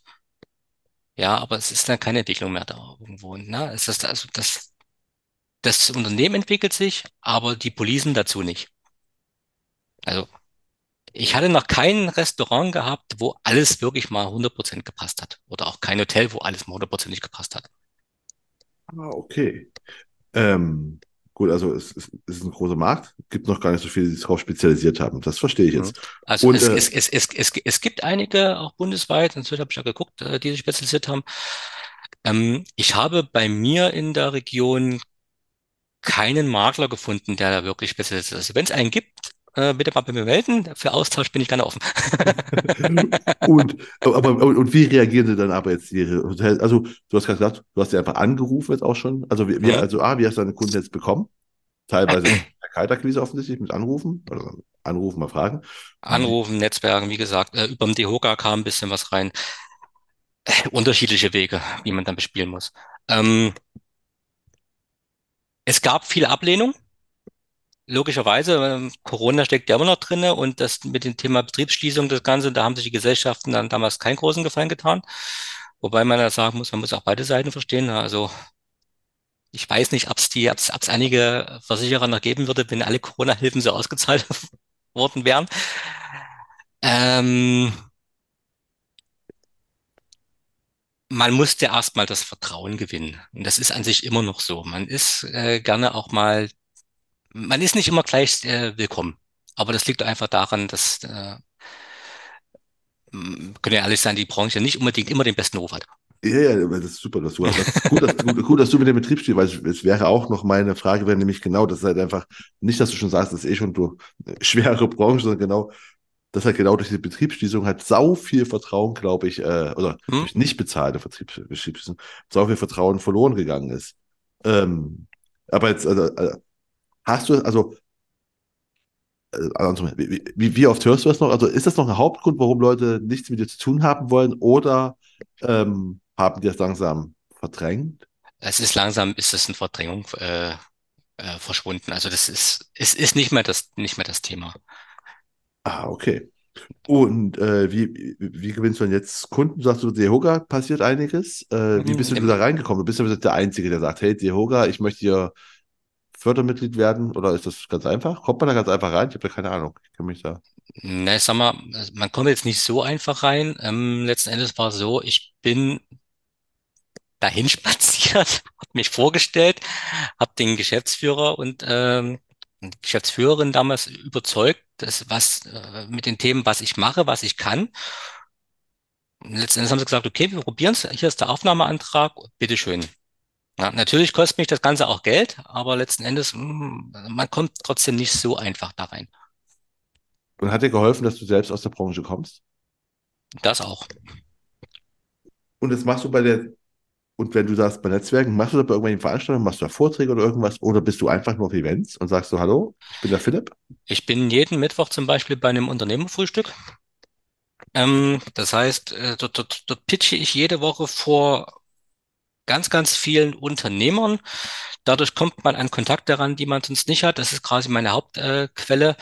Ja, 1.15 1.37
aber 1.37 1.57
es 1.57 1.71
ist 1.71 1.87
dann 1.87 1.99
keine 1.99 2.19
Entwicklung 2.19 2.51
mehr 2.53 2.65
da 2.65 2.97
irgendwo. 2.99 3.37
Ne? 3.37 3.71
Es 3.73 3.87
ist 3.87 4.03
also 4.05 4.27
das, 4.33 4.73
das 5.61 5.89
Unternehmen 5.91 6.35
entwickelt 6.35 6.73
sich, 6.73 7.03
aber 7.21 7.55
die 7.55 7.71
Policen 7.71 8.13
dazu 8.13 8.41
nicht. 8.41 8.69
Also 10.05 10.27
ich 11.13 11.35
hatte 11.35 11.49
noch 11.49 11.67
kein 11.67 12.09
Restaurant 12.09 12.71
gehabt, 12.71 13.15
wo 13.19 13.35
alles 13.43 13.81
wirklich 13.81 14.09
mal 14.09 14.27
100% 14.27 14.85
gepasst 14.85 15.21
hat. 15.21 15.39
Oder 15.47 15.67
auch 15.67 15.81
kein 15.81 15.99
Hotel, 15.99 16.31
wo 16.31 16.39
alles 16.39 16.67
mal 16.67 16.75
100% 16.75 17.21
gepasst 17.21 17.55
hat. 17.55 17.69
Ah, 18.87 19.09
okay. 19.09 19.71
Ähm, 20.33 20.99
gut, 21.33 21.49
also 21.51 21.73
es, 21.73 21.95
es, 21.95 22.09
es 22.27 22.37
ist 22.37 22.43
ein 22.43 22.51
großer 22.51 22.75
Markt, 22.75 23.13
gibt 23.29 23.47
noch 23.47 23.59
gar 23.59 23.71
nicht 23.71 23.81
so 23.81 23.89
viele, 23.89 24.05
die 24.07 24.13
sich 24.13 24.21
darauf 24.21 24.39
spezialisiert 24.39 24.99
haben. 24.99 25.19
Das 25.21 25.39
verstehe 25.39 25.67
ich 25.67 25.73
jetzt. 25.73 25.99
Also 26.25 26.47
Und, 26.47 26.55
es, 26.55 26.67
äh, 26.67 26.75
es, 26.75 26.89
es, 26.89 27.09
es, 27.09 27.29
es, 27.35 27.51
es 27.63 27.81
gibt 27.81 28.03
einige, 28.03 28.57
auch 28.59 28.73
bundesweit, 28.73 29.35
inzwischen 29.35 29.61
habe 29.61 29.71
ich 29.71 29.77
ja 29.77 29.83
geguckt, 29.83 30.21
äh, 30.21 30.39
die 30.39 30.51
sich 30.51 30.59
spezialisiert 30.59 31.07
haben. 31.09 31.23
Ähm, 32.23 32.63
ich 32.75 32.95
habe 32.95 33.23
bei 33.23 33.49
mir 33.49 33.93
in 33.93 34.13
der 34.13 34.33
Region 34.33 35.01
keinen 36.01 36.47
Makler 36.47 36.89
gefunden, 36.89 37.35
der 37.37 37.51
da 37.51 37.63
wirklich 37.63 37.91
spezialisiert 37.91 38.33
ist. 38.33 38.37
Also 38.37 38.55
wenn 38.55 38.65
es 38.65 38.71
einen 38.71 38.91
gibt, 38.91 39.31
äh, 39.55 39.73
bitte 39.73 39.91
mal 39.93 40.01
bei 40.01 40.13
mir 40.13 40.25
melden. 40.25 40.69
Für 40.75 40.93
Austausch 40.93 41.31
bin 41.31 41.41
ich 41.41 41.47
gerne 41.47 41.65
offen. 41.65 41.81
und, 43.43 43.75
aber, 44.01 44.35
und 44.35 44.73
wie 44.73 44.85
reagieren 44.85 45.27
sie 45.27 45.35
dann 45.35 45.51
aber 45.51 45.71
jetzt 45.71 45.91
ihre 45.91 46.23
Hotels? 46.23 46.59
Also, 46.59 46.79
du 47.09 47.17
hast 47.17 47.25
gerade 47.25 47.39
gesagt, 47.39 47.63
du 47.73 47.81
hast 47.81 47.91
sie 47.91 47.97
einfach 47.97 48.15
angerufen 48.15 48.71
jetzt 48.71 48.83
auch 48.83 48.95
schon. 48.95 49.25
Also, 49.29 49.47
wie, 49.49 49.59
Mhm. 49.59 49.71
also 49.75 50.01
A, 50.01 50.17
wie 50.17 50.25
hast 50.27 50.37
du 50.37 50.41
deine 50.41 50.53
Kunden 50.53 50.73
jetzt 50.75 50.91
bekommen? 50.91 51.27
Teilweise 51.87 52.41
Kaltakquise 52.73 53.21
offensichtlich 53.21 53.59
mit 53.59 53.71
Anrufen. 53.71 54.25
Oder 54.31 54.53
anrufen, 54.83 55.19
mal 55.19 55.27
fragen. 55.29 55.61
Anrufen, 56.01 56.57
Netzwerken, 56.57 57.09
wie 57.09 57.17
gesagt, 57.17 57.55
äh, 57.55 57.65
über 57.65 57.85
den 57.87 57.95
DeHoga 57.95 58.35
kam 58.35 58.59
ein 58.61 58.63
bisschen 58.63 58.89
was 58.89 59.11
rein. 59.11 59.31
Äh, 60.45 60.67
unterschiedliche 60.69 61.33
Wege, 61.33 61.61
wie 61.83 61.91
man 61.91 62.03
dann 62.03 62.15
bespielen 62.15 62.49
muss. 62.49 62.71
Ähm, 63.07 63.53
es 65.71 65.81
gab 65.81 66.05
viel 66.05 66.25
Ablehnung. 66.25 66.75
Logischerweise, 67.87 68.55
ähm, 68.57 68.91
Corona 69.03 69.45
steckt 69.45 69.69
ja 69.69 69.77
immer 69.77 69.85
noch 69.85 69.95
drinne 69.95 70.35
und 70.35 70.59
das 70.59 70.83
mit 70.83 71.03
dem 71.05 71.15
Thema 71.17 71.43
Betriebsschließung, 71.43 72.09
das 72.09 72.23
Ganze, 72.23 72.51
da 72.51 72.63
haben 72.63 72.75
sich 72.75 72.85
die 72.85 72.91
Gesellschaften 72.91 73.53
dann 73.53 73.69
damals 73.69 73.97
keinen 73.99 74.17
großen 74.17 74.43
Gefallen 74.43 74.69
getan. 74.69 75.01
Wobei 75.81 76.03
man 76.03 76.19
da 76.19 76.29
sagen 76.29 76.57
muss, 76.57 76.71
man 76.73 76.81
muss 76.81 76.93
auch 76.93 77.03
beide 77.03 77.23
Seiten 77.23 77.51
verstehen. 77.53 77.89
Also 77.89 78.29
ich 79.51 79.69
weiß 79.69 79.91
nicht, 79.93 80.09
ob 80.09 80.17
es 80.17 80.29
die, 80.29 80.49
ob 80.49 80.57
es 80.57 80.89
einige 80.89 81.59
Versicherer 81.63 82.07
noch 82.07 82.21
geben 82.21 82.47
würde, 82.47 82.69
wenn 82.69 82.83
alle 82.83 82.99
Corona-Hilfen 82.99 83.61
so 83.61 83.71
ausgezahlt 83.71 84.25
worden 84.93 85.25
wären. 85.25 85.47
Ähm, 86.81 87.73
man 91.11 91.33
musste 91.33 91.65
erstmal 91.65 92.05
das 92.05 92.23
Vertrauen 92.23 92.77
gewinnen. 92.77 93.19
Und 93.33 93.45
das 93.45 93.59
ist 93.59 93.71
an 93.71 93.83
sich 93.83 94.05
immer 94.05 94.21
noch 94.21 94.39
so. 94.39 94.63
Man 94.63 94.87
ist 94.87 95.23
äh, 95.25 95.59
gerne 95.59 95.93
auch 95.93 96.11
mal, 96.11 96.49
man 97.33 97.61
ist 97.61 97.75
nicht 97.75 97.89
immer 97.89 98.03
gleich 98.03 98.43
äh, 98.45 98.77
willkommen. 98.77 99.17
Aber 99.55 99.73
das 99.73 99.85
liegt 99.85 100.01
einfach 100.01 100.27
daran, 100.27 100.67
dass, 100.67 101.03
äh, 101.03 101.35
können 103.11 103.55
wir 103.65 103.79
ehrlich 103.79 103.99
sein, 103.99 104.15
die 104.15 104.25
Branche 104.25 104.61
nicht 104.61 104.77
unbedingt 104.77 105.09
immer 105.09 105.25
den 105.25 105.35
besten 105.35 105.57
Ruf 105.57 105.73
hat. 105.73 105.85
Ja, 106.23 106.39
ja, 106.39 106.67
das 106.67 106.85
ist 106.85 107.01
super, 107.01 107.19
dass 107.19 107.33
du 107.33 107.47
hast. 107.47 107.89
Gut, 107.89 108.01
dass, 108.03 108.15
gut, 108.15 108.43
gut, 108.43 108.59
dass 108.59 108.69
du 108.69 108.77
mit 108.77 108.87
dem 108.87 108.95
Betrieb 108.95 109.19
stehst, 109.19 109.35
weil 109.35 109.47
es, 109.47 109.55
es 109.55 109.83
wäre 109.83 110.07
auch 110.07 110.29
noch 110.29 110.43
meine 110.43 110.75
Frage, 110.75 111.07
wäre 111.07 111.17
nämlich 111.17 111.41
genau, 111.41 111.65
das 111.65 111.79
ist 111.79 111.83
halt 111.83 111.97
einfach, 111.97 112.25
nicht, 112.59 112.79
dass 112.79 112.91
du 112.91 112.95
schon 112.95 113.09
sagst, 113.09 113.33
das 113.33 113.43
ist 113.43 113.51
eh 113.51 113.55
schon 113.55 113.73
du, 113.73 113.97
schwere 114.39 114.87
Branche, 114.87 115.23
sondern 115.23 115.39
genau, 115.39 115.71
dass 116.31 116.45
halt 116.45 116.57
genau 116.57 116.75
durch 116.75 116.89
die 116.89 116.97
Betriebsschließung 116.97 117.65
halt 117.65 117.83
sau 117.83 118.15
viel 118.15 118.45
Vertrauen, 118.45 118.93
glaube 118.93 119.27
ich, 119.27 119.39
äh, 119.39 119.73
oder 119.75 119.97
Hm? 120.09 120.23
durch 120.23 120.35
nicht 120.35 120.57
bezahlte 120.57 120.99
Vertriebs- 120.99 121.35
Betriebsschließung, 121.47 121.97
sau 122.31 122.47
viel 122.47 122.55
Vertrauen 122.57 122.99
verloren 122.99 123.35
gegangen 123.35 123.69
ist. 123.71 123.95
Ähm, 124.43 125.07
aber 125.47 125.69
jetzt, 125.69 125.85
also, 125.87 126.05
äh, 126.15 126.37
hast 127.05 127.29
du, 127.29 127.35
also, 127.43 127.75
äh, 129.33 129.37
andersrum, 129.55 129.91
wie, 129.97 130.23
wie, 130.35 130.55
wie 130.55 130.67
oft 130.67 130.83
hörst 130.85 131.05
du 131.05 131.09
das 131.09 131.19
noch? 131.19 131.29
Also, 131.31 131.47
ist 131.47 131.65
das 131.67 131.77
noch 131.77 131.87
ein 131.87 131.97
Hauptgrund, 131.97 132.39
warum 132.39 132.59
Leute 132.61 132.99
nichts 133.03 133.29
mit 133.29 133.39
dir 133.39 133.47
zu 133.47 133.57
tun 133.59 133.83
haben 133.83 134.09
wollen 134.11 134.33
oder 134.35 134.97
ähm, 135.41 136.01
haben 136.17 136.41
die 136.41 136.47
das 136.47 136.57
langsam 136.57 137.15
verdrängt? 137.35 138.07
Es 138.39 138.59
ist 138.59 138.75
langsam, 138.75 139.13
ist 139.15 139.33
es 139.33 139.47
in 139.47 139.55
Verdrängung 139.55 140.05
äh, 140.17 140.51
äh, 141.17 141.39
verschwunden. 141.39 141.91
Also 141.93 142.09
das 142.09 142.29
ist, 142.29 142.71
es 142.75 142.93
ist 142.93 143.15
nicht 143.15 143.31
mehr 143.31 143.43
das, 143.43 143.71
nicht 143.75 143.97
mehr 143.97 144.05
das 144.05 144.21
Thema. 144.21 144.55
Ah, 145.63 145.87
okay. 145.87 146.31
Und 146.87 147.37
äh, 147.37 147.71
wie, 147.71 148.15
wie, 148.19 148.51
gewinnst 148.51 148.79
du 148.79 148.83
denn 148.83 148.93
jetzt 148.93 149.29
Kunden? 149.29 149.61
Sagst 149.61 149.83
du, 149.83 149.91
Dehoga 149.91 150.39
passiert 150.39 150.81
einiges? 150.81 151.43
Äh, 151.49 151.85
wie 151.85 151.93
bist 151.93 152.11
du 152.11 152.27
da 152.27 152.35
reingekommen? 152.35 152.79
Du 152.79 152.85
bist 152.85 152.99
ja 152.99 153.15
der 153.15 153.33
Einzige, 153.33 153.69
der 153.69 153.79
sagt, 153.79 154.01
hey, 154.01 154.17
Dehoga, 154.17 154.65
ich 154.65 154.79
möchte 154.79 154.99
hier 154.99 155.33
Fördermitglied 156.17 156.77
werden. 156.77 157.15
Oder 157.15 157.33
ist 157.33 157.45
das 157.45 157.67
ganz 157.67 157.85
einfach? 157.85 158.21
Kommt 158.21 158.41
man 158.41 158.47
da 158.47 158.53
ganz 158.53 158.67
einfach 158.67 158.91
rein? 158.91 159.09
Ich 159.09 159.15
habe 159.15 159.27
da 159.27 159.33
keine 159.33 159.51
Ahnung. 159.51 159.79
Ich 159.83 159.93
kann 159.93 160.05
mich 160.05 160.21
da. 160.21 160.41
Na, 160.83 161.15
ich 161.15 161.23
sag 161.23 161.35
mal, 161.35 161.55
also 161.73 161.91
man 161.95 162.11
kommt 162.11 162.29
jetzt 162.29 162.45
nicht 162.45 162.59
so 162.59 162.81
einfach 162.81 163.23
rein. 163.23 163.55
Ähm, 163.59 164.05
letzten 164.05 164.29
Endes 164.29 164.57
war 164.57 164.69
es 164.69 164.75
so, 164.75 165.01
ich 165.01 165.33
bin 165.41 165.79
dahin 167.19 167.49
spaziert, 167.49 168.43
habe 168.57 168.71
mich 168.73 168.89
vorgestellt, 168.89 169.61
habe 170.19 170.31
den 170.37 170.57
Geschäftsführer 170.57 171.39
und 171.39 171.63
ähm, 171.67 172.19
Geschäftsführerin 172.81 173.51
damals 173.51 173.87
überzeugt, 173.87 174.63
dass 174.77 175.09
was 175.09 175.45
äh, 175.45 175.87
mit 175.87 176.05
den 176.05 176.17
Themen, 176.17 176.45
was 176.45 176.61
ich 176.61 176.77
mache, 176.77 177.07
was 177.07 177.23
ich 177.23 177.37
kann. 177.37 177.69
Und 179.23 179.35
letzten 179.35 179.59
Endes 179.59 179.71
haben 179.71 179.79
sie 179.79 179.85
gesagt, 179.85 180.05
okay, 180.05 180.31
wir 180.31 180.41
probieren 180.41 180.73
es. 180.73 180.87
Hier 180.91 181.07
ist 181.07 181.21
der 181.21 181.29
Aufnahmeantrag, 181.29 182.13
bitteschön. 182.39 182.85
Ja, 183.59 183.71
natürlich 183.71 184.13
kostet 184.13 184.37
mich 184.37 184.47
das 184.47 184.61
Ganze 184.61 184.87
auch 184.87 185.03
Geld, 185.03 185.37
aber 185.45 185.75
letzten 185.75 186.03
Endes, 186.03 186.33
mh, 186.33 187.09
man 187.09 187.29
kommt 187.29 187.51
trotzdem 187.63 187.95
nicht 187.95 188.11
so 188.11 188.37
einfach 188.37 188.71
da 188.73 188.85
rein. 188.85 189.07
Und 190.39 190.51
hat 190.51 190.63
dir 190.63 190.69
geholfen, 190.69 191.03
dass 191.03 191.17
du 191.17 191.25
selbst 191.25 191.51
aus 191.51 191.61
der 191.61 191.69
Branche 191.69 192.01
kommst? 192.01 192.41
Das 193.41 193.61
auch. 193.61 193.87
Und 195.59 195.69
das 195.69 195.85
machst 195.85 196.03
du 196.03 196.11
bei 196.11 196.21
der, 196.21 196.47
und 197.15 197.35
wenn 197.35 197.45
du 197.45 197.55
sagst, 197.55 197.81
bei 197.81 197.89
Netzwerken, 197.89 198.35
machst 198.35 198.53
du 198.53 198.57
das 198.57 198.65
bei 198.65 198.73
irgendwelchen 198.73 199.01
Veranstaltungen, 199.01 199.45
machst 199.45 199.61
du 199.61 199.65
da 199.65 199.69
Vorträge 199.69 200.11
oder 200.11 200.23
irgendwas? 200.23 200.61
Oder 200.61 200.81
bist 200.81 201.01
du 201.01 201.07
einfach 201.07 201.35
nur 201.37 201.47
auf 201.47 201.53
Events 201.53 201.97
und 201.97 202.07
sagst 202.07 202.31
so, 202.31 202.39
hallo, 202.39 202.75
ich 202.95 203.01
bin 203.01 203.11
der 203.11 203.19
Philipp? 203.19 203.51
Ich 203.85 204.05
bin 204.05 204.29
jeden 204.29 204.59
Mittwoch 204.59 204.89
zum 204.89 205.05
Beispiel 205.07 205.35
bei 205.35 205.49
einem 205.49 205.69
Unternehmerfrühstück. 205.69 206.51
Ähm, 207.73 208.21
das 208.33 208.53
heißt, 208.53 208.93
äh, 208.93 209.17
dort, 209.17 209.37
dort, 209.37 209.63
dort 209.69 209.85
pitche 209.85 210.15
ich 210.15 210.33
jede 210.33 210.61
Woche 210.61 210.87
vor 210.87 211.61
ganz, 212.45 212.69
ganz 212.69 212.95
vielen 212.95 213.33
Unternehmern. 213.33 214.19
Dadurch 214.83 215.15
kommt 215.15 215.43
man 215.43 215.55
an 215.55 215.71
Kontakte 215.71 216.19
ran, 216.19 216.35
die 216.35 216.45
man 216.45 216.63
sonst 216.63 216.87
nicht 216.87 217.03
hat. 217.03 217.19
Das 217.19 217.33
ist 217.33 217.43
quasi 217.43 217.69
meine 217.69 217.91
Hauptquelle. 217.91 218.89
Äh. 218.89 218.95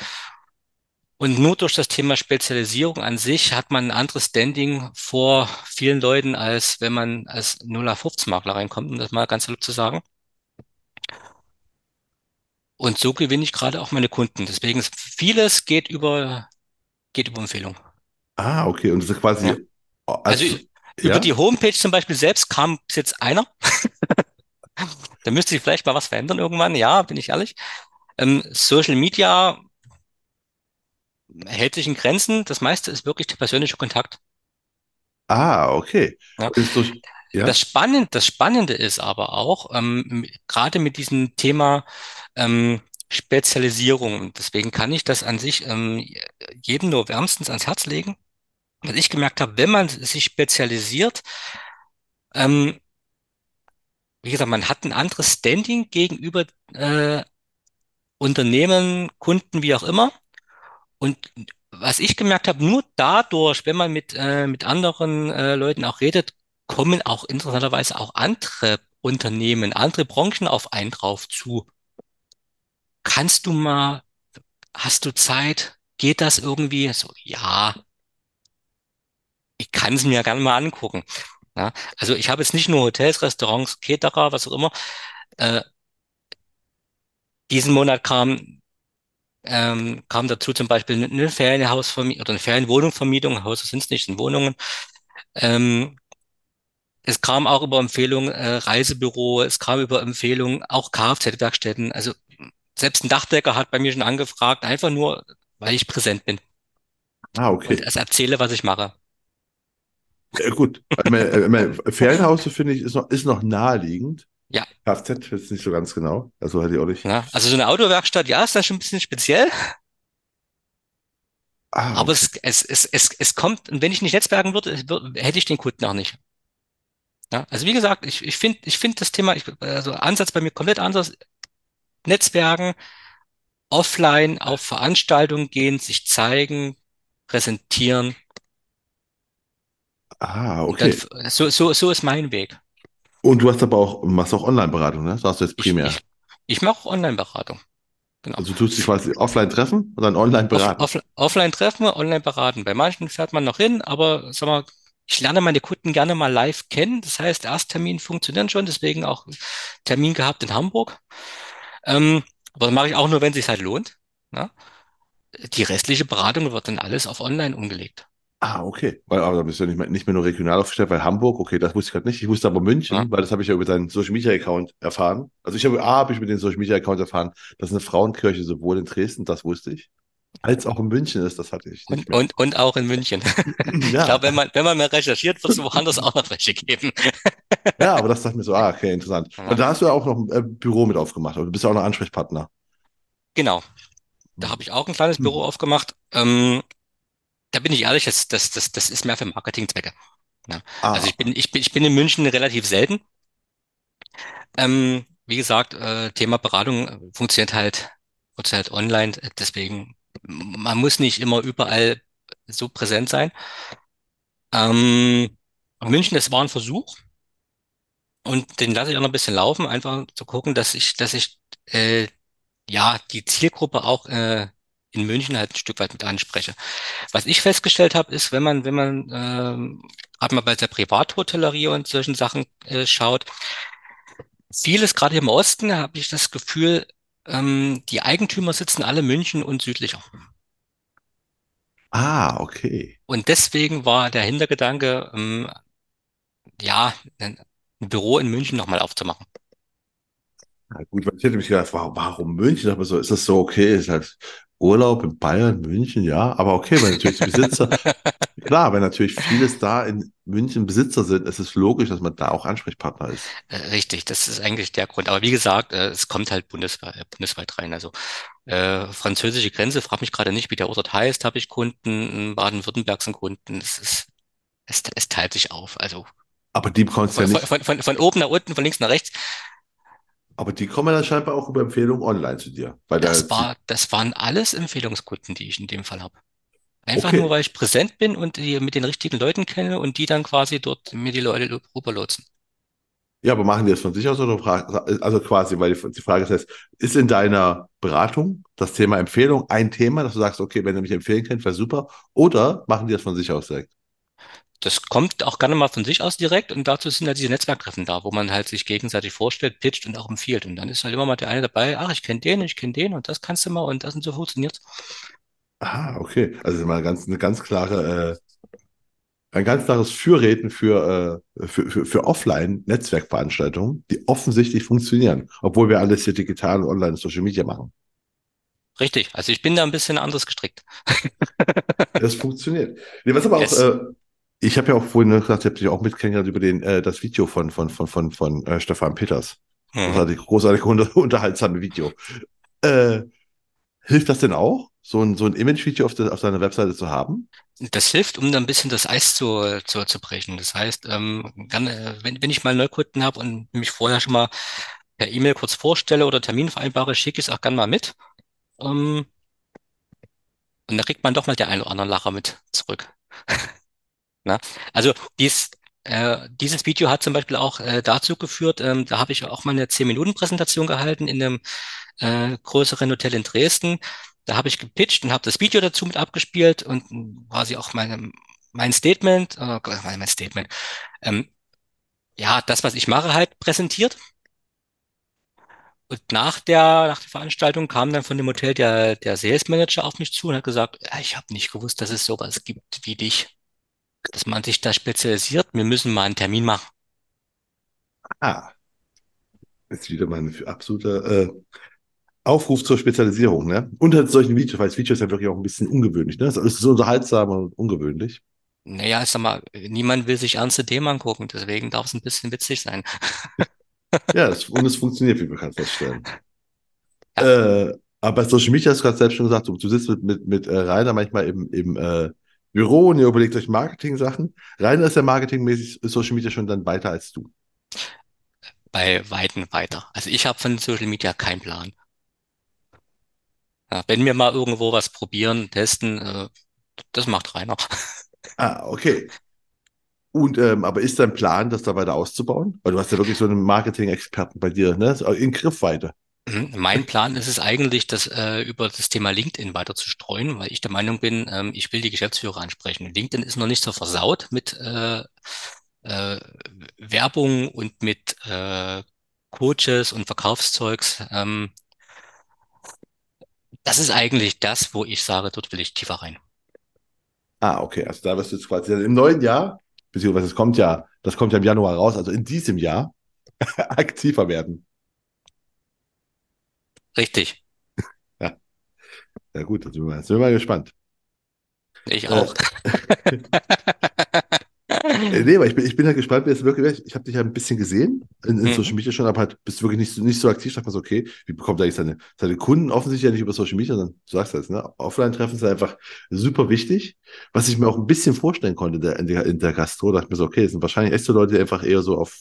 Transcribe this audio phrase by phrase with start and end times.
[1.21, 5.99] Und nur durch das Thema Spezialisierung an sich hat man ein anderes Standing vor vielen
[5.99, 10.01] Leuten, als wenn man als 0815-Makler reinkommt, um das mal ganz salopp zu sagen.
[12.77, 14.45] Und so gewinne ich gerade auch meine Kunden.
[14.45, 16.47] Deswegen ist vieles geht über,
[17.11, 17.75] geht über Empfehlung.
[18.37, 18.91] Ah, okay.
[18.91, 19.57] Und das ist quasi Ja.
[20.23, 20.61] Also Als,
[21.01, 21.19] über ja?
[21.19, 23.45] die Homepage zum Beispiel selbst kam bis jetzt einer.
[25.25, 26.73] Da müsste sich vielleicht mal was verändern irgendwann.
[26.75, 27.55] Ja, bin ich ehrlich.
[28.17, 29.59] Ähm, Social Media
[31.45, 32.45] hält sich in Grenzen.
[32.45, 34.19] Das meiste ist wirklich der persönliche Kontakt.
[35.27, 36.17] Ah, okay.
[36.39, 36.49] Ja.
[36.49, 36.93] Durch,
[37.31, 37.45] ja?
[37.45, 41.85] Das Spannende, das Spannende ist aber auch, ähm, gerade mit diesem Thema
[42.35, 44.33] ähm, Spezialisierung.
[44.33, 46.05] Deswegen kann ich das an sich ähm,
[46.63, 48.17] jedem nur wärmstens ans Herz legen.
[48.81, 51.21] Was ich gemerkt habe, wenn man sich spezialisiert,
[52.33, 52.79] ähm,
[54.23, 57.23] wie gesagt, man hat ein anderes Standing gegenüber äh,
[58.17, 60.11] Unternehmen, Kunden, wie auch immer.
[60.99, 61.17] Und
[61.71, 66.01] was ich gemerkt habe, nur dadurch, wenn man mit, äh, mit anderen äh, Leuten auch
[66.01, 66.33] redet,
[66.67, 71.67] kommen auch interessanterweise auch andere Unternehmen, andere Branchen auf einen drauf zu.
[73.03, 74.03] Kannst du mal,
[74.75, 75.77] hast du Zeit?
[75.97, 76.91] Geht das irgendwie?
[76.93, 77.75] So, ja,
[79.57, 81.03] ich kann es mir gerne mal angucken.
[81.57, 84.71] Ja, also ich habe jetzt nicht nur Hotels, Restaurants, Caterer, was auch immer.
[85.37, 85.63] Äh,
[87.51, 88.58] diesen Monat kam
[89.43, 94.19] ähm, kam dazu zum Beispiel eine Ferienhausvermietung oder eine Ferienwohnungsvermietung, Häuser sind es nicht, sind
[94.19, 94.55] Wohnungen.
[95.35, 95.97] Ähm,
[97.03, 101.91] es kam auch über Empfehlungen äh, Reisebüro, es kam über Empfehlungen auch Kfz-Werkstätten.
[101.91, 102.13] Also
[102.77, 105.25] selbst ein Dachdecker hat bei mir schon angefragt, einfach nur,
[105.59, 106.39] weil ich präsent bin
[107.37, 107.81] Ah, und okay.
[107.81, 108.93] es erzähle, was ich mache.
[110.37, 110.83] Ja, gut.
[111.03, 111.25] Ich meine,
[111.85, 114.27] äh, Ferienhaus, finde ich, ist noch, ist noch naheliegend.
[114.49, 116.31] Ja, Kfz ist nicht so ganz genau.
[116.39, 117.05] Also hatte ich auch nicht.
[117.05, 117.25] ja.
[117.33, 119.49] Also so eine Autowerkstatt, ja, ist dann schon ein bisschen speziell,
[121.71, 122.13] Ah, aber okay.
[122.13, 124.75] es, es, es, es, es kommt, und wenn ich nicht netzwerken würde,
[125.15, 126.17] hätte ich den Kunden auch nicht.
[127.31, 130.41] Ja, also wie gesagt, ich, ich finde, ich finde das Thema, ich, also Ansatz bei
[130.41, 131.11] mir komplett anders.
[132.07, 132.75] Netzwerken,
[133.69, 136.77] offline auf Veranstaltungen gehen, sich zeigen,
[137.27, 138.15] präsentieren
[140.19, 141.01] Ah, und dann okay.
[141.29, 142.57] so so so ist mein Weg.
[143.21, 145.17] Und du hast aber auch, machst auch Online-Beratung, ne?
[145.17, 145.85] Sagst du jetzt Ich primär.
[145.85, 145.99] ich
[146.47, 147.59] ich mache Online-Beratung,
[148.23, 148.37] genau.
[148.37, 150.79] Also du tust dich quasi offline treffen und dann online Off, beraten.
[150.79, 152.63] off, offline treffen, online beraten.
[152.63, 154.65] Bei manchen fährt man noch hin, aber sag mal,
[155.07, 157.01] ich lerne meine Kunden gerne mal live kennen.
[157.01, 159.27] Das heißt, Ersttermin funktionieren schon, deswegen auch
[159.85, 160.99] Termin gehabt in Hamburg.
[161.85, 163.97] Ähm, aber das mache ich auch nur, wenn es sich halt lohnt.
[164.31, 164.51] Ne?
[165.55, 168.08] Die restliche Beratung wird dann alles auf online umgelegt.
[168.41, 169.01] Ah, okay.
[169.07, 171.59] Weil, aber da bist du nicht mehr, nicht mehr nur regional aufgestellt, weil Hamburg, okay,
[171.59, 172.21] das wusste ich gerade nicht.
[172.21, 172.61] Ich wusste aber?
[172.61, 175.29] München, weil das habe ich ja über deinen Social Media Account erfahren.
[175.43, 178.43] Also ich habe, A, habe ich mit dem Social Media Account erfahren, dass eine Frauenkirche
[178.45, 179.89] sowohl in Dresden, das wusste ich,
[180.41, 182.19] als auch in München ist, das hatte ich nicht Und, mehr.
[182.19, 183.23] und, und auch in München.
[183.99, 186.53] Ich Ja, glaube, wenn man, wenn man mehr recherchiert, wird es woanders auch noch welche
[186.53, 186.91] geben.
[187.79, 189.29] ja, aber das dachte ich mir so, ah, okay, interessant.
[189.37, 191.51] Ja, Und da hast du ja auch noch ein äh, Büro mit aufgemacht, oder du
[191.51, 192.49] bist ja auch noch Ansprechpartner.
[193.35, 193.63] genau.
[194.39, 195.45] Da habe ich auch ein kleines Büro Mhm.
[195.45, 195.95] aufgemacht.
[196.13, 196.63] Ähm,
[197.51, 199.93] da bin ich ehrlich, das, das, das, das ist mehr für Marketingzwecke.
[200.49, 200.61] Ja.
[200.91, 203.01] Also Ah, ich bin, ich bin, ich bin in München relativ selten.
[204.57, 207.89] Ähm, wie gesagt, äh, Thema Beratung äh, funktioniert halt,
[208.35, 209.11] funktioniert halt online.
[209.37, 212.01] Deswegen, man muss nicht immer überall
[212.47, 213.31] so präsent sein.
[214.53, 215.37] Ähm,
[215.83, 216.95] München, das war ein Versuch
[218.23, 221.13] und den lasse ich auch noch ein bisschen laufen, einfach zu gucken, dass ich, dass
[221.13, 222.07] ich äh,
[222.69, 224.49] ja die Zielgruppe auch äh,
[224.91, 226.53] in München halt ein Stück weit mit anspreche.
[227.11, 229.83] Was ich festgestellt habe, ist, wenn man, wenn man ähm,
[230.19, 233.25] gerade mal bei der Privathotellerie und solchen Sachen äh, schaut,
[234.51, 236.87] vieles, gerade im Osten, habe ich das Gefühl,
[237.25, 240.03] ähm, die Eigentümer sitzen alle München und südlicher.
[241.91, 242.99] ah, okay.
[243.05, 245.49] Und deswegen war der Hintergedanke, ähm,
[246.61, 247.39] ja, ein,
[247.79, 249.25] Büro in München nochmal aufzumachen.
[250.71, 252.69] Ja, gut, weil ich hätte mich gedacht, warum, warum München?
[252.69, 253.75] Aber so, ist das so okay?
[253.75, 254.17] Ist halt
[254.59, 256.37] Urlaub in Bayern, München, ja.
[256.37, 257.69] Aber okay, weil natürlich die Besitzer,
[258.45, 262.29] klar, wenn natürlich vieles da in München Besitzer sind, ist es logisch, dass man da
[262.29, 263.35] auch Ansprechpartner ist.
[263.47, 265.09] Äh, Richtig, das ist eigentlich der Grund.
[265.09, 267.73] Aber wie gesagt, äh, es kommt halt bundesweit, äh, bundesweit rein.
[267.73, 267.91] Also
[268.45, 272.35] äh, französische Grenze, frag mich gerade nicht, wie der Ort heißt, habe ich Kunden, in
[272.35, 273.57] Baden-Württemberg sind Kunden.
[273.57, 274.07] Es ist,
[274.65, 275.79] es, es teilt sich auf.
[275.79, 276.05] Also
[276.53, 278.79] Aber die bekommst ja von, von, nicht, von, von von oben nach unten, von links
[278.79, 279.11] nach rechts.
[280.39, 282.79] Aber die kommen dann scheinbar auch über Empfehlungen online zu dir.
[282.87, 286.17] Weil da, Das war, das waren alles Empfehlungskunden, die ich in dem Fall habe.
[286.85, 287.29] Einfach nur, okay.
[287.29, 290.61] weil ich präsent bin und die mit den richtigen Leuten kenne und die dann quasi
[290.61, 292.23] dort mir die Leute rüberlotsen.
[293.21, 294.41] Ja, aber machen die das von sich aus oder
[295.01, 299.71] also quasi, weil die, die Frage ist, ist in deiner Beratung das Thema Empfehlung ein
[299.71, 302.93] Thema, dass du sagst, okay, wenn ihr mich empfehlen könnt, wäre super, oder machen die
[302.93, 303.73] das von sich aus direkt?
[304.61, 307.85] Das kommt auch gerne mal von sich aus direkt und dazu sind halt diese Netzwerktreffen
[307.85, 310.45] da, wo man halt sich gegenseitig vorstellt, pitcht und auch empfiehlt.
[310.45, 312.73] Und dann ist halt immer mal der eine dabei, ach, ich kenne den, ich kenne
[312.73, 314.61] den und das kannst du mal und das und so funktioniert's.
[315.59, 316.37] Ah, okay.
[316.43, 318.19] Also mal ganz, eine ganz klare
[319.31, 325.79] ein ganz klares Fürreden für, äh, für, für, für Offline-Netzwerkveranstaltungen, die offensichtlich funktionieren, obwohl wir
[325.79, 327.71] alles hier digital und online Social Media machen.
[328.79, 329.09] Richtig.
[329.13, 330.63] Also ich bin da ein bisschen anders gestrickt.
[331.93, 332.77] Das funktioniert.
[333.03, 333.79] Nee, was aber auch, äh,
[334.39, 337.03] ich habe ja auch vorhin gesagt, ich habe dich auch mitkennengelernt über den, äh, das
[337.03, 339.37] Video von, von, von, von, von äh, Stefan Peters.
[339.73, 339.91] Hm.
[339.91, 341.91] Großartig, großartig unter, unterhaltsame Video.
[342.61, 343.03] Äh,
[343.83, 346.89] hilft das denn auch, so ein, so ein Image-Video auf, der- auf seiner Webseite zu
[346.89, 347.29] haben?
[347.59, 350.37] Das hilft, um dann ein bisschen das Eis zu, zu, zu brechen.
[350.37, 354.29] Das heißt, ähm, gerne, wenn, wenn ich mal Neukunden habe und mich vorher schon mal
[354.97, 357.95] per E-Mail kurz vorstelle oder Termin vereinbare, schicke ich es auch gerne mal mit.
[358.61, 359.05] Ähm,
[360.69, 362.93] und da kriegt man doch mal der ein oder andere Lacher mit zurück.
[364.29, 364.39] Na?
[364.73, 365.51] Also dies,
[365.83, 369.43] äh, dieses Video hat zum Beispiel auch äh, dazu geführt, ähm, da habe ich auch
[369.45, 371.39] mal eine 10-Minuten-Präsentation gehalten in einem
[371.99, 373.79] äh, größeren Hotel in Dresden.
[374.25, 376.83] Da habe ich gepitcht und habe das Video dazu mit abgespielt und
[377.29, 378.11] quasi auch meine,
[378.51, 380.47] mein Statement, äh, mein Statement,
[381.01, 381.29] ähm,
[382.17, 383.97] ja, das, was ich mache, halt präsentiert.
[385.87, 389.83] Und nach der, nach der Veranstaltung kam dann von dem Hotel der, der Sales Manager
[389.85, 392.81] auf mich zu und hat gesagt, ja, ich habe nicht gewusst, dass es sowas gibt
[392.85, 393.38] wie dich,
[394.11, 395.47] dass man sich da spezialisiert.
[395.53, 396.67] Wir müssen mal einen Termin machen.
[398.21, 398.53] Ah,
[399.69, 401.29] ist wieder mal ein absoluter äh,
[402.25, 403.71] Aufruf zur Spezialisierung, ne?
[403.79, 406.27] Und halt solchen Videos, weil das Video ist ja wirklich auch ein bisschen ungewöhnlich, ne?
[406.27, 408.21] Es ist unterhaltsam und ungewöhnlich.
[408.65, 412.31] Naja, ich sag mal, niemand will sich ernste Themen angucken, deswegen darf es ein bisschen
[412.31, 412.83] witzig sein.
[414.13, 416.07] Ja, es, und es funktioniert, wie wir kann feststellen.
[417.15, 419.89] Ja, Äh, aber bei Social Media hast du gerade selbst schon gesagt, du, du sitzt
[419.89, 422.09] mit, mit, mit äh, Rainer manchmal im, im äh,
[422.53, 424.35] Büro und ihr überlegt euch Marketing-Sachen.
[424.59, 427.31] Rainer ist ja marketingmäßig Social Media schon dann weiter als du.
[428.71, 429.89] bei Weitem weiter.
[429.93, 431.71] Also ich habe von Social Media keinen Plan.
[433.71, 436.29] Ja, wenn wir mal irgendwo was probieren, testen, äh,
[436.91, 437.57] das macht Rainer.
[438.37, 439.09] Ah, okay.
[440.11, 442.59] Und ähm, aber ist dein Plan, das da weiter auszubauen?
[442.63, 444.97] Weil du hast ja wirklich so einen Marketing-Experten bei dir, ne?
[445.17, 445.93] In Griffweite.
[446.27, 446.53] Mhm.
[446.55, 450.51] Mein Plan ist es eigentlich, das äh, über das Thema LinkedIn weiter zu streuen, weil
[450.51, 452.93] ich der Meinung bin, ähm, ich will die Geschäftsführer ansprechen.
[452.93, 455.03] LinkedIn ist noch nicht so versaut mit äh,
[455.83, 456.19] äh,
[456.77, 458.83] Werbung und mit äh,
[459.31, 461.03] Coaches und Verkaufszeugs.
[461.11, 461.51] Ähm,
[463.63, 466.17] das ist eigentlich das, wo ich sage, dort will ich tiefer rein.
[467.39, 467.85] Ah, okay.
[467.85, 469.61] Also da wirst du jetzt quasi im neuen Jahr,
[469.91, 472.93] beziehungsweise es kommt ja, das kommt ja im Januar raus, also in diesem Jahr
[473.57, 474.65] aktiver werden.
[476.99, 477.43] Richtig.
[478.19, 478.37] Ja,
[479.35, 480.73] ja gut, da sind wir mal, sind wir mal gespannt.
[481.85, 482.33] Ich auch.
[485.11, 486.83] Äh, Nee, aber ich bin, ich bin halt gespannt, wie es wirklich wird.
[486.85, 488.75] Ich habe dich ja ein bisschen gesehen in, in Social Mhm.
[488.77, 490.53] Media schon, aber halt bist du wirklich nicht, so- nicht so aktiv.
[490.53, 493.33] Sag mal so, okay, wie bekommt er eigentlich seine, seine Kunden offensichtlich ja nicht über
[493.33, 494.63] Social Media, sondern du sagst das, ne?
[494.77, 495.77] Offline-Treffen ist einfach
[496.09, 496.97] super wichtig.
[497.33, 500.05] Was ich mir auch ein bisschen vorstellen konnte der, in, der, in der Gastro, dachte
[500.05, 502.15] ich mir so, okay, es sind wahrscheinlich echt so Leute, die einfach eher so auf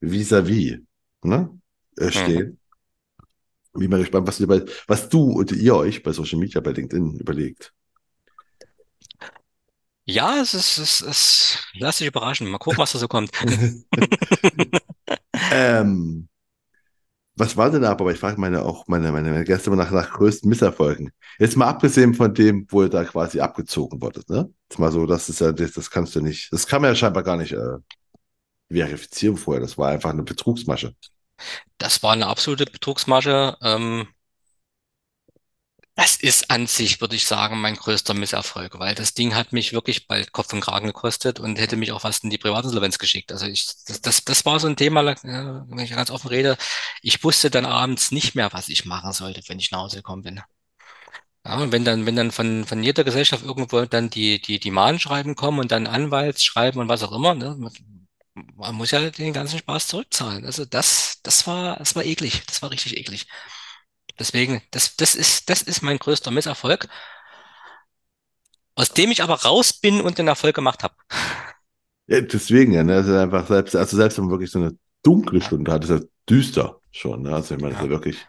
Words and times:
vis-à-vis, 0.00 0.78
ne? 1.22 1.48
Äh, 1.98 2.10
Mhm. 2.10 2.58
Bin 3.74 3.90
mal 3.90 4.00
gespannt, 4.00 4.28
was, 4.28 4.44
bei, 4.46 4.62
was 4.86 5.08
du 5.08 5.32
und 5.32 5.52
ihr 5.52 5.74
euch 5.74 6.02
bei 6.02 6.12
Social 6.12 6.38
Media, 6.38 6.60
bei 6.60 6.72
LinkedIn 6.72 7.18
überlegt. 7.18 7.72
Ja, 10.04 10.40
es 10.40 10.52
ist, 10.52 10.78
es 10.78 11.00
ist, 11.00 11.68
lass 11.74 11.98
dich 11.98 12.08
überraschen. 12.08 12.48
Mal 12.48 12.58
gucken, 12.58 12.78
was 12.78 12.92
da 12.92 12.98
so 12.98 13.08
kommt. 13.08 13.30
Ähm, 15.50 16.28
was 17.36 17.56
war 17.56 17.70
denn 17.70 17.84
aber, 17.84 18.12
ich 18.12 18.18
frage 18.18 18.40
meine 18.40 18.62
auch 18.62 18.86
meine, 18.88 19.10
meine, 19.10 19.30
meine 19.30 19.44
Gäste 19.44 19.70
immer 19.70 19.82
nach, 19.82 19.90
nach 19.90 20.10
größten 20.10 20.48
Misserfolgen. 20.48 21.10
Jetzt 21.38 21.56
mal 21.56 21.66
abgesehen 21.66 22.14
von 22.14 22.34
dem, 22.34 22.66
wo 22.70 22.82
ihr 22.82 22.88
da 22.90 23.04
quasi 23.04 23.40
abgezogen 23.40 24.00
wurdet, 24.02 24.28
ne? 24.28 24.52
Jetzt 24.68 24.78
mal 24.78 24.92
so, 24.92 25.06
das 25.06 25.28
ist 25.28 25.40
ja, 25.40 25.52
das, 25.52 25.72
das 25.72 25.90
kannst 25.90 26.14
du 26.14 26.20
nicht, 26.20 26.52
das 26.52 26.66
kann 26.66 26.82
man 26.82 26.90
ja 26.90 26.94
scheinbar 26.94 27.22
gar 27.22 27.36
nicht 27.36 27.52
äh, 27.52 27.78
verifizieren 28.70 29.36
vorher. 29.36 29.62
Das 29.62 29.78
war 29.78 29.90
einfach 29.90 30.10
eine 30.10 30.22
Betrugsmasche. 30.22 30.94
Das 31.78 32.02
war 32.02 32.12
eine 32.12 32.26
absolute 32.28 32.66
Betrugsmasche. 32.66 33.56
Ähm, 33.62 34.08
das 35.94 36.16
ist 36.16 36.50
an 36.50 36.66
sich, 36.66 37.00
würde 37.02 37.16
ich 37.16 37.26
sagen, 37.26 37.60
mein 37.60 37.76
größter 37.76 38.14
Misserfolg, 38.14 38.78
weil 38.78 38.94
das 38.94 39.12
Ding 39.12 39.34
hat 39.34 39.52
mich 39.52 39.74
wirklich 39.74 40.06
bald 40.08 40.32
Kopf 40.32 40.52
und 40.54 40.60
Kragen 40.62 40.86
gekostet 40.86 41.38
und 41.38 41.58
hätte 41.58 41.76
mich 41.76 41.92
auch 41.92 42.00
fast 42.00 42.24
in 42.24 42.30
die 42.30 42.38
Privatinsolvenz 42.38 42.98
geschickt. 42.98 43.30
Also 43.30 43.46
ich, 43.46 43.66
das, 43.86 44.00
das, 44.00 44.24
das 44.24 44.44
war 44.46 44.58
so 44.58 44.68
ein 44.68 44.76
Thema, 44.76 45.02
äh, 45.06 45.16
wenn 45.22 45.78
ich 45.80 45.90
ganz 45.90 46.10
offen 46.10 46.28
rede. 46.28 46.56
Ich 47.02 47.22
wusste 47.22 47.50
dann 47.50 47.66
abends 47.66 48.10
nicht 48.10 48.34
mehr, 48.34 48.52
was 48.52 48.68
ich 48.70 48.86
machen 48.86 49.12
sollte, 49.12 49.42
wenn 49.48 49.58
ich 49.58 49.70
nach 49.70 49.80
Hause 49.80 49.96
gekommen 49.98 50.22
bin. 50.22 50.40
Ja, 51.44 51.56
und 51.58 51.72
wenn 51.72 51.84
dann, 51.84 52.06
wenn 52.06 52.16
dann 52.16 52.30
von, 52.30 52.64
von 52.64 52.82
jeder 52.82 53.04
Gesellschaft 53.04 53.44
irgendwo 53.44 53.84
dann 53.84 54.10
die, 54.10 54.40
die, 54.40 54.60
die 54.60 54.70
Mahnschreiben 54.70 55.34
kommen 55.34 55.58
und 55.58 55.72
dann 55.72 55.86
Anwaltsschreiben 55.86 56.80
und 56.80 56.88
was 56.88 57.02
auch 57.02 57.12
immer, 57.12 57.34
ne, 57.34 57.56
man 58.34 58.74
muss 58.74 58.90
ja 58.90 59.10
den 59.10 59.32
ganzen 59.32 59.58
Spaß 59.58 59.88
zurückzahlen. 59.88 60.46
Also 60.46 60.64
das, 60.64 61.20
das 61.22 61.46
war, 61.46 61.76
das 61.76 61.94
war 61.94 62.04
eklig. 62.04 62.42
Das 62.46 62.62
war 62.62 62.70
richtig 62.70 62.96
eklig. 62.96 63.26
Deswegen, 64.18 64.62
das, 64.70 64.96
das 64.96 65.14
ist, 65.14 65.48
das 65.50 65.62
ist 65.62 65.82
mein 65.82 65.98
größter 65.98 66.30
Misserfolg, 66.30 66.88
aus 68.74 68.90
dem 68.90 69.10
ich 69.10 69.22
aber 69.22 69.42
raus 69.42 69.72
bin 69.72 70.00
und 70.00 70.18
den 70.18 70.28
Erfolg 70.28 70.54
gemacht 70.54 70.82
habe. 70.82 70.94
Ja, 72.06 72.20
deswegen, 72.20 72.72
ja, 72.72 72.82
ne? 72.82 72.94
Das 72.96 73.06
ist 73.06 73.14
einfach 73.14 73.46
selbst, 73.46 73.76
also 73.76 73.96
selbst 73.96 74.18
wenn 74.18 74.24
man 74.24 74.32
wirklich 74.32 74.50
so 74.50 74.58
eine 74.58 74.76
dunkle 75.02 75.40
Stunde 75.40 75.72
hat, 75.72 75.84
ist 75.84 75.90
ja 75.90 76.00
düster 76.28 76.80
schon, 76.90 77.22
ne? 77.22 77.34
Also 77.34 77.54
ich 77.54 77.60
meine, 77.60 77.74
das 77.74 77.82
ist 77.82 77.86
ja 77.86 77.90
wirklich, 77.90 78.26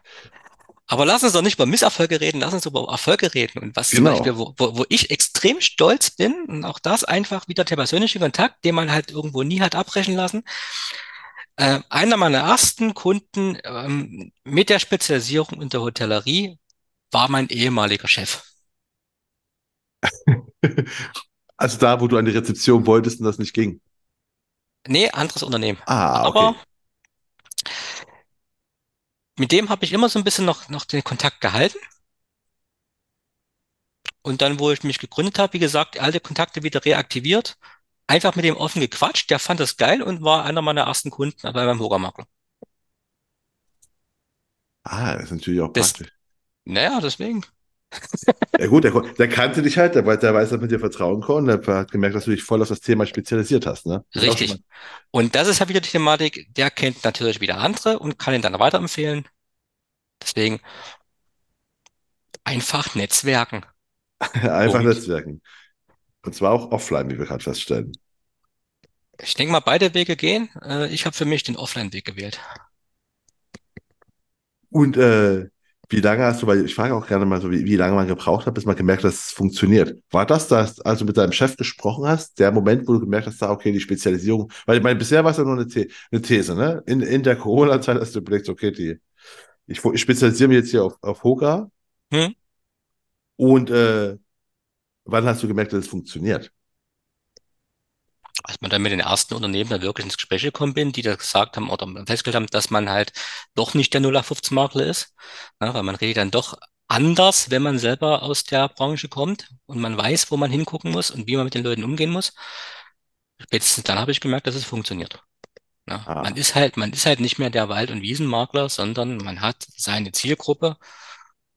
Aber 0.93 1.07
lass 1.07 1.23
uns 1.23 1.33
doch 1.33 1.41
nicht 1.41 1.55
über 1.55 1.65
Misserfolge 1.65 2.21
reden, 2.21 2.39
lass 2.39 2.53
uns 2.53 2.67
über 2.67 2.87
Erfolge 2.87 3.33
reden. 3.33 3.57
Und 3.63 3.75
was 3.75 3.93
zum 3.93 4.03
Genau. 4.03 4.03
Beispiel, 4.03 4.37
wo, 4.37 4.53
wo, 4.57 4.77
wo 4.77 4.85
ich 4.89 5.09
extrem 5.09 5.59
stolz 5.59 6.11
bin, 6.11 6.45
und 6.47 6.65
auch 6.65 6.77
das 6.77 7.03
einfach 7.03 7.47
wieder 7.47 7.63
der 7.63 7.77
persönliche 7.77 8.19
Kontakt, 8.19 8.63
den 8.63 8.75
man 8.75 8.91
halt 8.91 9.09
irgendwo 9.09 9.41
nie 9.41 9.59
hat 9.61 9.73
abbrechen 9.73 10.15
lassen. 10.15 10.43
Äh, 11.55 11.81
einer 11.89 12.17
meiner 12.17 12.39
ersten 12.39 12.93
Kunden 12.93 13.57
ähm, 13.63 14.31
mit 14.43 14.69
der 14.69 14.79
Spezialisierung 14.79 15.61
in 15.61 15.69
der 15.69 15.81
Hotellerie 15.81 16.59
war 17.11 17.29
mein 17.29 17.49
ehemaliger 17.49 18.07
Chef. 18.07 18.43
also 21.57 21.77
da, 21.77 22.01
wo 22.01 22.07
du 22.07 22.17
an 22.17 22.25
die 22.25 22.31
Rezeption 22.31 22.85
wolltest 22.87 23.19
und 23.19 23.25
das 23.25 23.39
nicht 23.39 23.53
ging. 23.53 23.81
Nee, 24.87 25.09
anderes 25.11 25.43
Unternehmen. 25.43 25.79
Ah, 25.85 26.25
Aber 26.25 26.53
okay. 26.53 26.55
Mit 29.37 29.51
dem 29.51 29.69
habe 29.69 29.85
ich 29.85 29.93
immer 29.93 30.09
so 30.09 30.19
ein 30.19 30.23
bisschen 30.25 30.45
noch, 30.45 30.69
noch 30.69 30.85
den 30.85 31.03
Kontakt 31.03 31.41
gehalten. 31.41 31.77
Und 34.21 34.41
dann, 34.41 34.59
wo 34.59 34.69
ich 34.71 34.83
mich 34.83 34.99
gegründet 34.99 35.39
habe, 35.39 35.53
wie 35.53 35.59
gesagt, 35.59 35.99
alte 35.99 36.19
Kontakte 36.19 36.61
wieder 36.63 36.83
reaktiviert, 36.83 37.57
einfach 38.07 38.35
mit 38.35 38.43
dem 38.45 38.57
offen 38.57 38.81
gequatscht. 38.81 39.29
Der 39.29 39.39
fand 39.39 39.59
das 39.61 39.77
geil 39.77 40.01
und 40.01 40.21
war 40.23 40.43
einer 40.45 40.61
meiner 40.61 40.81
ersten 40.83 41.09
Kunden 41.11 41.39
bei 41.41 41.51
meinem 41.65 41.79
Hogermakler. 41.79 42.25
Ah, 44.85 45.15
das 45.15 45.25
ist 45.25 45.31
natürlich 45.31 45.59
auch 45.61 45.73
Das, 45.73 45.93
praktisch. 45.93 46.13
naja, 46.65 46.99
deswegen. 47.01 47.45
Ja 48.59 48.67
gut, 48.67 48.83
der, 48.83 48.91
der 48.91 49.27
kannte 49.29 49.61
dich 49.61 49.77
halt, 49.77 49.95
der, 49.95 50.03
der 50.17 50.33
weiß, 50.33 50.49
dass 50.51 50.61
mit 50.61 50.71
dir 50.71 50.79
vertrauen 50.79 51.21
konnte, 51.21 51.57
der 51.57 51.75
hat 51.75 51.91
gemerkt, 51.91 52.15
dass 52.15 52.25
du 52.25 52.31
dich 52.31 52.43
voll 52.43 52.61
auf 52.61 52.67
das 52.67 52.79
Thema 52.79 53.05
spezialisiert 53.05 53.65
hast, 53.65 53.85
ne? 53.85 54.05
Das. 54.13 54.23
Richtig. 54.23 54.55
Und 55.11 55.35
das 55.35 55.47
ist 55.47 55.59
ja 55.59 55.69
wieder 55.69 55.81
die 55.81 55.89
Thematik, 55.89 56.47
der 56.55 56.69
kennt 56.69 57.03
natürlich 57.03 57.41
wieder 57.41 57.57
andere 57.57 57.99
und 57.99 58.19
kann 58.19 58.33
ihn 58.33 58.41
dann 58.41 58.59
weiterempfehlen. 58.59 59.27
Deswegen 60.21 60.59
einfach 62.43 62.95
netzwerken. 62.95 63.65
Einfach 64.33 64.79
Punkt. 64.79 64.95
Netzwerken. 64.95 65.41
Und 66.25 66.33
zwar 66.33 66.51
auch 66.51 66.71
offline, 66.71 67.09
wie 67.09 67.17
wir 67.17 67.25
gerade 67.25 67.43
feststellen. 67.43 67.91
Ich 69.21 69.35
denke 69.35 69.51
mal, 69.51 69.59
beide 69.59 69.93
Wege 69.93 70.15
gehen. 70.15 70.49
Äh, 70.61 70.87
ich 70.87 71.05
habe 71.05 71.15
für 71.15 71.25
mich 71.25 71.43
den 71.43 71.57
Offline-Weg 71.57 72.05
gewählt. 72.05 72.39
Und 74.69 74.97
äh, 74.97 75.49
wie 75.93 76.01
lange 76.01 76.23
hast 76.23 76.41
du, 76.41 76.47
weil 76.47 76.65
ich 76.65 76.75
frage 76.75 76.95
auch 76.95 77.07
gerne 77.07 77.25
mal 77.25 77.39
so, 77.41 77.51
wie, 77.51 77.65
wie 77.65 77.75
lange 77.75 77.95
man 77.95 78.07
gebraucht 78.07 78.45
hat, 78.45 78.53
bis 78.53 78.65
man 78.65 78.75
gemerkt 78.75 79.03
hat, 79.03 79.11
dass 79.11 79.27
es 79.27 79.31
funktioniert. 79.31 79.97
War 80.11 80.25
das 80.25 80.47
das, 80.47 80.81
als 80.81 80.99
du 80.99 81.05
mit 81.05 81.17
deinem 81.17 81.31
Chef 81.31 81.55
gesprochen 81.55 82.05
hast, 82.07 82.39
der 82.39 82.51
Moment, 82.51 82.87
wo 82.87 82.93
du 82.93 82.99
gemerkt 82.99 83.27
hast, 83.27 83.41
da, 83.41 83.51
okay, 83.51 83.71
die 83.71 83.79
Spezialisierung, 83.79 84.51
weil 84.65 84.77
ich 84.77 84.83
meine, 84.83 84.97
bisher 84.97 85.23
war 85.23 85.31
es 85.31 85.37
ja 85.37 85.43
nur 85.43 85.53
eine, 85.53 85.69
The 85.69 85.89
eine 86.11 86.21
These, 86.21 86.55
ne? 86.55 86.83
In, 86.87 87.01
in 87.01 87.23
der 87.23 87.35
Corona-Zeit 87.35 87.99
hast 87.99 88.15
du 88.15 88.19
überlegt, 88.19 88.49
okay, 88.49 88.71
die, 88.71 88.99
ich, 89.67 89.83
ich 89.83 90.01
spezialisiere 90.01 90.49
mich 90.49 90.57
jetzt 90.57 90.71
hier 90.71 90.83
auf, 90.83 90.95
auf 91.01 91.23
Hoga 91.23 91.69
Hm? 92.11 92.33
und 93.35 93.69
äh, 93.69 94.17
wann 95.05 95.25
hast 95.25 95.43
du 95.43 95.47
gemerkt, 95.47 95.73
dass 95.73 95.81
es 95.81 95.87
funktioniert? 95.87 96.51
Als 98.43 98.61
man 98.61 98.69
dann 98.71 98.81
mit 98.81 98.91
den 98.91 98.99
ersten 98.99 99.33
Unternehmen 99.35 99.69
da 99.69 99.81
wirklich 99.81 100.05
ins 100.05 100.17
Gespräch 100.17 100.41
gekommen 100.43 100.73
bin, 100.73 100.91
die 100.91 101.01
da 101.01 101.15
gesagt 101.15 101.57
haben 101.57 101.69
oder 101.69 101.87
festgestellt 102.05 102.35
haben, 102.35 102.47
dass 102.47 102.69
man 102.69 102.89
halt 102.89 103.13
doch 103.55 103.73
nicht 103.73 103.93
der 103.93 104.01
0815-Makler 104.01 104.85
ist, 104.85 105.13
ja, 105.61 105.73
weil 105.73 105.83
man 105.83 105.95
redet 105.95 106.17
dann 106.17 106.31
doch 106.31 106.57
anders, 106.87 107.49
wenn 107.49 107.61
man 107.63 107.79
selber 107.79 108.23
aus 108.23 108.43
der 108.43 108.69
Branche 108.69 109.07
kommt 109.09 109.49
und 109.65 109.79
man 109.79 109.97
weiß, 109.97 110.29
wo 110.31 110.37
man 110.37 110.51
hingucken 110.51 110.91
muss 110.91 111.11
und 111.11 111.27
wie 111.27 111.35
man 111.37 111.45
mit 111.45 111.53
den 111.55 111.63
Leuten 111.63 111.83
umgehen 111.83 112.11
muss. 112.11 112.33
Spätestens 113.41 113.83
dann 113.83 113.99
habe 113.99 114.11
ich 114.11 114.19
gemerkt, 114.21 114.47
dass 114.47 114.55
es 114.55 114.63
funktioniert. 114.65 115.23
Ja, 115.89 116.09
man 116.19 116.35
Ah, 116.35 116.37
ist 116.37 116.55
halt, 116.55 116.77
man 116.77 116.93
ist 116.93 117.05
halt 117.07 117.19
nicht 117.21 117.39
mehr 117.39 117.49
der 117.51 117.69
Wald- 117.69 117.91
und 117.91 118.01
Wiesenmakler, 118.03 118.69
sondern 118.69 119.17
man 119.17 119.41
hat 119.41 119.65
seine 119.77 120.11
Zielgruppe. 120.13 120.77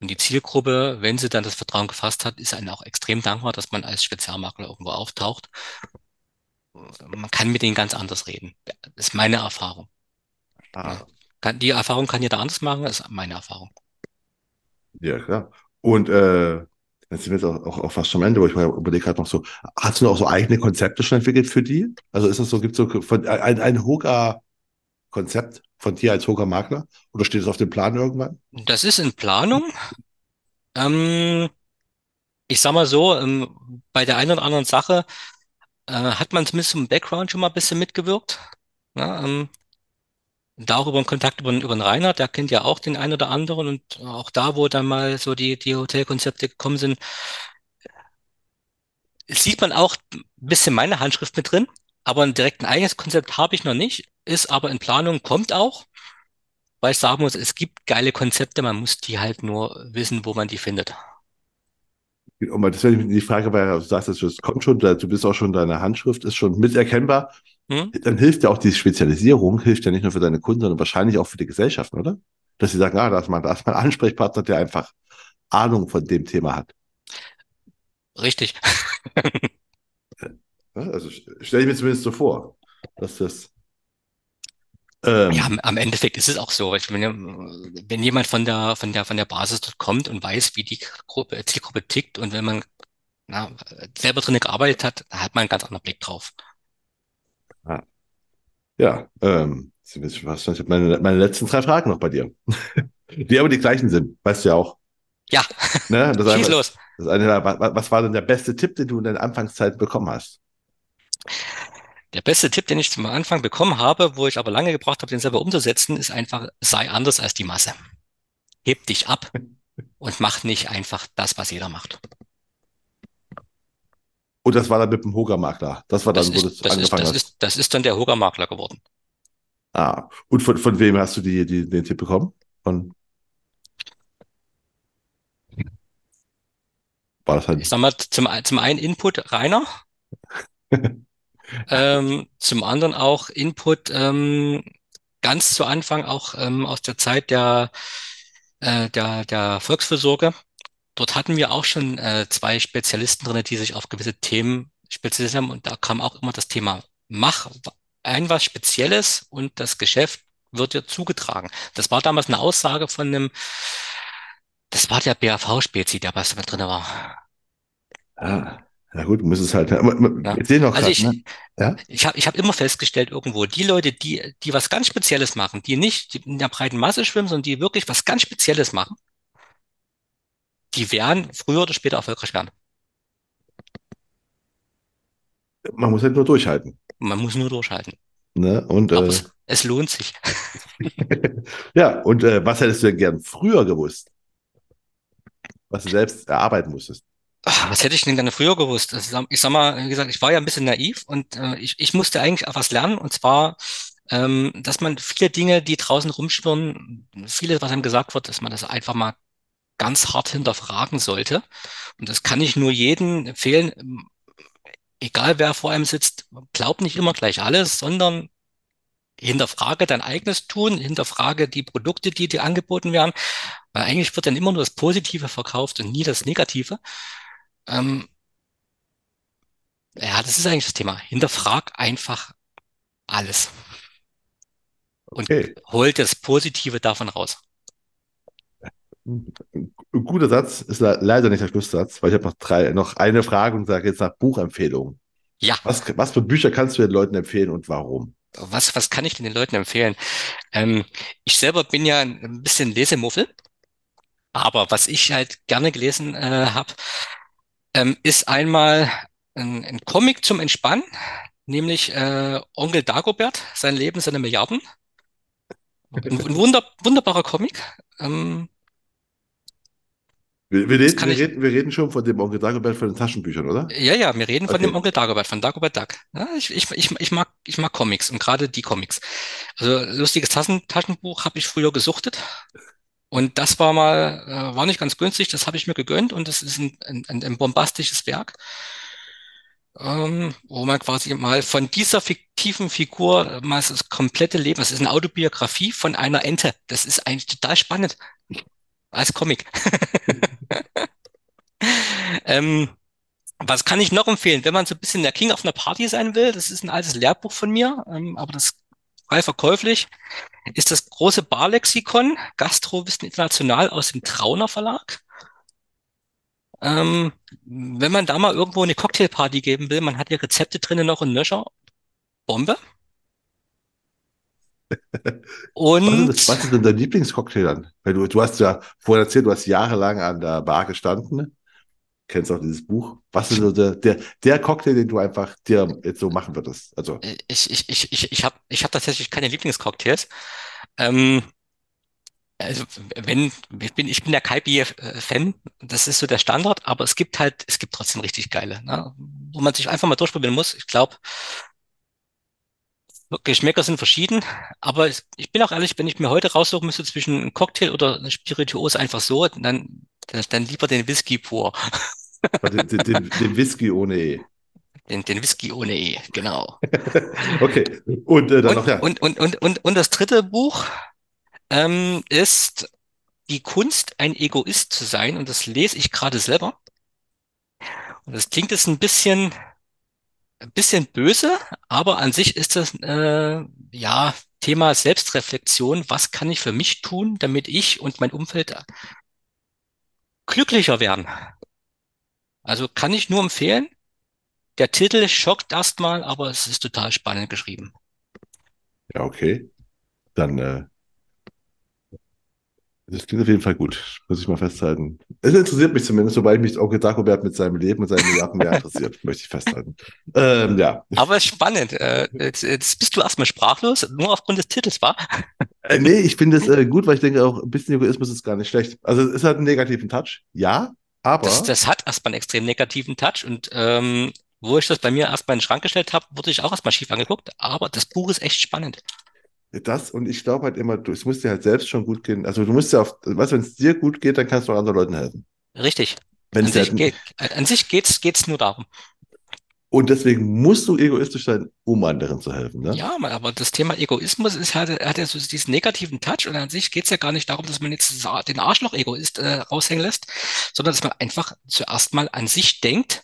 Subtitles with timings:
[0.00, 3.52] Und die Zielgruppe, wenn sie dann das Vertrauen gefasst hat, ist einem auch extrem dankbar,
[3.52, 5.50] dass man als Spezialmakler irgendwo auftaucht.
[7.08, 8.54] Man kann mit denen ganz anders reden.
[8.64, 9.88] Das ist meine Erfahrung.
[10.74, 11.06] Ah,
[11.54, 13.70] die Erfahrung kann jeder anders machen, das ist meine Erfahrung.
[15.00, 15.50] ja, klar.
[15.80, 16.56] Und äh,
[17.10, 19.26] jetzt sind wir jetzt auch, auch, auch fast am Ende, wo ich überlege gerade noch
[19.26, 19.44] so,
[19.78, 21.94] hast du noch so eigene Konzepte schon entwickelt für die?
[22.12, 26.86] Also ist das so, gibt es so von, ein, ein Hoga-Konzept von dir als Hoga-Makler?
[27.12, 28.40] Oder steht es auf dem Plan irgendwann?
[28.52, 29.64] Das ist in Planung.
[30.74, 31.48] Ähm,
[32.48, 35.04] ich sag mal so, ähm, bei der einen oder anderen Sache
[35.86, 38.38] äh, hat man zumindest im Background schon mal ein bisschen mitgewirkt.
[38.96, 39.48] Ja, ähm,
[40.56, 43.12] da auch über einen Kontakt über, über den Rainer, der kennt ja auch den einen
[43.14, 46.98] oder anderen und auch da, wo dann mal so die, die Hotelkonzepte gekommen sind,
[49.28, 51.66] sieht man auch ein bisschen meine Handschrift mit drin.
[52.04, 55.52] Aber ein direkt ein eigenes Konzept habe ich noch nicht, ist aber in Planung, kommt
[55.52, 55.86] auch,
[56.80, 60.34] weil ich sagen muss, es gibt geile Konzepte, man muss die halt nur wissen, wo
[60.34, 60.94] man die findet.
[62.40, 65.52] Und mal, deswegen die Frage, weil du sagst, es kommt schon, du bist auch schon,
[65.52, 67.32] deine Handschrift ist schon miterkennbar.
[67.70, 67.92] Hm?
[68.02, 71.18] Dann hilft ja auch die Spezialisierung, hilft ja nicht nur für deine Kunden, sondern wahrscheinlich
[71.18, 72.18] auch für die Gesellschaft, oder?
[72.58, 74.92] Dass sie sagen, ah, da ist man, da ist mein Ansprechpartner, der einfach
[75.50, 76.74] Ahnung von dem Thema hat.
[78.18, 78.54] Richtig.
[80.74, 81.08] Also
[81.40, 82.58] stelle ich mir zumindest so vor,
[82.96, 83.50] dass das.
[85.30, 86.76] Ja, Ähm, am, am Endeffekt ist es auch so.
[86.90, 87.14] Meine,
[87.88, 90.78] wenn jemand von der, von der, von der Basis dort kommt und weiß, wie die
[91.06, 92.64] Gruppe, Zielgruppe tickt und wenn man
[93.26, 93.50] na,
[93.98, 96.32] selber drin gearbeitet hat, hat man einen ganz anderen Blick drauf.
[97.64, 97.82] ah,
[98.78, 102.32] ja, ähm, ich habe meine, meine letzten drei Fragen noch bei dir,
[103.10, 104.78] die aber die gleichen sind, weißt du ja auch.
[105.30, 105.44] Ja,
[105.88, 106.12] Ne?
[106.16, 106.74] Das schieß eine, los.
[106.98, 110.40] das eine was war denn der beste Tipp, den du in deiner Anfangszeit bekommen hast?
[112.16, 115.10] Der beste Tipp, den ich zum Anfang bekommen habe, wo ich aber lange gebraucht habe,
[115.10, 117.74] den selber umzusetzen, ist einfach, sei anders als die Masse.
[118.64, 119.30] Heb dich ab
[119.98, 122.00] und mach nicht einfach das, was jeder macht.
[124.44, 125.84] Und das war dann mit dem Hoga-Makler.
[125.88, 127.16] Das war Das dann, wo du ist, das ist, angefangen das hast.
[127.16, 128.80] ist, das ist dann der Hogermakler geworden.
[129.72, 132.32] Ah, und von, von wem hast du die, die, den Tipp bekommen?
[132.62, 132.94] Von,
[137.26, 139.64] war das Ich halt, sag mal, zum, zum einen Input Rainer,
[141.68, 144.64] ähm, zum anderen auch Input ähm,
[145.22, 147.70] ganz zu Anfang auch ähm, aus der Zeit der,
[148.60, 150.34] äh, der, der Volksfürsorge.
[150.94, 155.42] Dort hatten wir auch schon äh, zwei Spezialisten drin, die sich auf gewisse Themen spezialisiert
[155.42, 157.50] haben und da kam auch immer das Thema Mach
[158.02, 160.20] ein was Spezielles und das Geschäft
[160.52, 161.50] wird dir zugetragen.
[161.74, 163.30] Das war damals eine Aussage von einem,
[164.70, 167.26] das war der BAV-Spezi, der was mit drin war.
[168.16, 168.65] ah,
[168.96, 169.82] ja gut, du musst es halt, Ja.
[169.82, 171.22] wir sehen auch Also gerade, ich, ne?
[171.58, 171.76] Ja?
[171.86, 175.62] ich habe ich hab immer festgestellt irgendwo, die Leute, die, die was ganz Spezielles machen,
[175.62, 178.96] die nicht in der breiten Masse schwimmen, sondern die wirklich was ganz Spezielles machen,
[180.74, 182.50] die werden früher oder später erfolgreich werden.
[185.72, 186.78] Man muss halt nur durchhalten.
[186.98, 187.94] Man muss nur durchhalten.
[188.34, 188.64] Ne?
[188.68, 190.12] Und Aber äh, es, es lohnt sich.
[191.74, 194.10] ja, und äh, was hättest du denn gern früher gewusst?
[195.68, 197.04] Was du selbst erarbeiten musstest?
[197.48, 198.92] Ah, Was hätte ich denn gerne früher gewusst?
[198.92, 201.76] Also, ich sag- mal, wie gesagt, ich war ja ein bisschen naiv und äh, ich,
[201.78, 203.56] ich musste eigentlich auch was lernen und zwar,
[204.10, 208.50] ähm, dass man viele Dinge, die draußen rumschwirren, vieles, was einem gesagt wird, dass man
[208.50, 209.14] das einfach mal
[209.78, 211.42] ganz hart hinterfragen sollte.
[211.98, 213.72] Und das kann ich nur jedem empfehlen,
[215.00, 218.28] egal wer vor einem sitzt, glaub nicht immer gleich alles, sondern
[219.20, 223.12] hinterfrage dein eigenes Tun, hinterfrage die Produkte, die dir angeboten werden,
[223.72, 226.78] weil eigentlich wird dann immer nur das Positive verkauft und nie das Negative.
[227.66, 228.08] Ähm,
[229.94, 230.98] ja, das ist eigentlich das Thema.
[230.98, 232.32] Hinterfrag einfach
[233.06, 233.50] alles.
[235.06, 235.54] Und okay.
[235.68, 237.38] hol das Positive davon raus.
[239.06, 243.22] Ein guter Satz ist leider nicht der Schlusssatz, weil ich habe noch drei, noch eine
[243.22, 244.98] Frage und sage jetzt nach Buchempfehlungen.
[245.38, 245.56] Ja.
[245.62, 248.14] Was, was für Bücher kannst du den Leuten empfehlen und warum?
[248.36, 249.94] Was, was kann ich den Leuten empfehlen?
[250.52, 250.84] Ähm,
[251.24, 253.28] ich selber bin ja ein bisschen Lesemuffel,
[254.32, 256.72] aber was ich halt gerne gelesen äh, habe,
[257.76, 258.90] ähm, ist einmal
[259.34, 260.84] ein, ein Comic zum Entspannen,
[261.44, 264.60] nämlich äh, Onkel Dagobert, sein Leben, seine Milliarden.
[265.92, 267.62] Ein, ein wunder, wunderbarer Comic.
[268.00, 268.48] Ähm,
[270.48, 273.50] wir, wir, reden, wir, reden, wir, reden, schon von dem Onkel Dagobert von den Taschenbüchern,
[273.50, 273.68] oder?
[273.76, 274.66] Ja, ja, wir reden von okay.
[274.66, 275.88] dem Onkel Dagobert, von Dagobert Duck.
[276.14, 279.00] Ja, ich, ich, ich, ich, mag, ich mag Comics und gerade die Comics.
[279.58, 282.18] Also lustiges Taschen, Taschenbuch habe ich früher gesuchtet.
[283.08, 286.28] Und das war mal, äh, war nicht ganz günstig, das habe ich mir gegönnt und
[286.28, 288.34] das ist ein, ein, ein bombastisches Werk,
[289.78, 294.80] ähm, wo man quasi mal von dieser fiktiven Figur mal das komplette Leben, das ist
[294.80, 296.54] eine Autobiografie von einer Ente.
[296.66, 297.96] Das ist eigentlich total spannend.
[298.90, 299.44] Als Comic.
[302.24, 302.70] ähm,
[303.38, 304.44] was kann ich noch empfehlen?
[304.44, 306.70] Wenn man so ein bisschen der King auf einer Party sein will, das ist ein
[306.70, 308.54] altes Lehrbuch von mir, ähm, aber das
[309.08, 309.88] frei verkäuflich,
[310.54, 315.00] ist das große Barlexikon Gastrowissen International aus dem Trauner Verlag.
[316.62, 317.12] Ähm,
[317.44, 321.02] wenn man da mal irgendwo eine Cocktailparty geben will, man hat ja Rezepte drinnen noch
[321.02, 321.44] in Nöcher,
[322.26, 322.56] Bombe.
[325.54, 327.66] Und was ist, was ist denn dein Lieblingscocktail dann?
[327.84, 331.35] Weil du, du hast ja vorhin erzählt, du hast jahrelang an der Bar gestanden.
[332.08, 332.98] Kennst auch dieses Buch.
[333.10, 336.76] Was ist so der, der, der Cocktail, den du einfach dir jetzt so machen würdest?
[336.76, 337.00] Also.
[337.28, 340.08] Ich, ich, ich, ich, ich habe ich hab tatsächlich keine Lieblingscocktails.
[340.78, 341.22] Ähm,
[342.38, 342.64] also
[342.96, 347.18] wenn ich bin ich bin der Kaibier-Fan, das ist so der Standard, aber es gibt
[347.18, 348.94] halt es gibt trotzdem richtig geile, ne?
[349.32, 350.54] wo man sich einfach mal durchprobieren muss.
[350.54, 350.96] Ich glaube,
[353.22, 354.24] Geschmäcker sind verschieden,
[354.60, 358.10] aber ich bin auch ehrlich, wenn ich mir heute raussuchen müsste zwischen einem Cocktail oder
[358.10, 361.52] Spirituose einfach so, dann, dann lieber den Whisky pur.
[362.50, 364.20] Den, den, den Whisky ohne E.
[364.88, 366.58] Den, den Whisky ohne E, genau.
[367.40, 367.64] okay.
[368.04, 368.78] Und äh, dann und, noch, ja.
[368.80, 370.64] Und, und, und, und, und das dritte Buch
[371.50, 372.68] ähm, ist
[373.28, 375.16] Die Kunst, ein Egoist zu sein.
[375.16, 376.58] Und das lese ich gerade selber.
[378.06, 379.32] Und das klingt jetzt ein bisschen
[380.38, 385.84] ein bisschen böse, aber an sich ist das äh, ja Thema Selbstreflexion.
[385.88, 388.54] Was kann ich für mich tun, damit ich und mein Umfeld
[390.26, 391.06] glücklicher werden?
[392.42, 393.68] Also kann ich nur empfehlen.
[394.58, 397.72] Der Titel schockt erstmal, aber es ist total spannend geschrieben.
[398.94, 399.50] Ja, okay.
[400.14, 400.64] Dann äh,
[402.88, 405.00] das klingt auf jeden Fall gut, muss ich mal festhalten.
[405.20, 408.52] Es interessiert mich zumindest, wobei mich Onkel Dagobert mit seinem Leben und seinen Milliarden mehr
[408.52, 409.74] interessiert, möchte ich festhalten.
[410.14, 410.84] Ähm, ja.
[410.94, 411.72] Aber spannend.
[411.72, 414.96] Äh, jetzt, jetzt, bist du erstmal sprachlos, nur aufgrund des Titels, war?
[415.62, 418.22] Äh, nee, ich finde es äh, gut, weil ich denke auch, ein bisschen Egoismus ist
[418.22, 418.78] gar nicht schlecht.
[418.82, 420.72] Also es hat einen negativen Touch, ja,
[421.02, 421.24] aber.
[421.26, 425.06] Das, das hat erstmal einen extrem negativen Touch und ähm, wo ich das bei mir
[425.06, 428.10] erstmal in den Schrank gestellt habe, wurde ich auch erstmal schief angeguckt, aber das Buch
[428.10, 428.78] ist echt spannend.
[429.62, 432.26] Das und ich glaube halt immer, du, es muss dir halt selbst schon gut gehen.
[432.26, 434.58] Also du musst ja auf, was, wenn es dir gut geht, dann kannst du auch
[434.58, 435.26] anderen Leuten helfen.
[435.56, 435.96] Richtig.
[436.32, 438.66] Wenn an, sich halt, geht, an sich geht's, geht's nur darum.
[439.68, 442.62] Und deswegen musst du egoistisch sein, um anderen zu helfen.
[442.62, 442.74] Ne?
[442.74, 446.50] Ja, aber das Thema Egoismus ist halt, hat ja so diesen negativen Touch und an
[446.50, 447.92] sich geht's ja gar nicht darum, dass man jetzt
[448.28, 450.06] den Arschloch-Egoist äh, raushängen lässt,
[450.54, 453.02] sondern dass man einfach zuerst mal an sich denkt,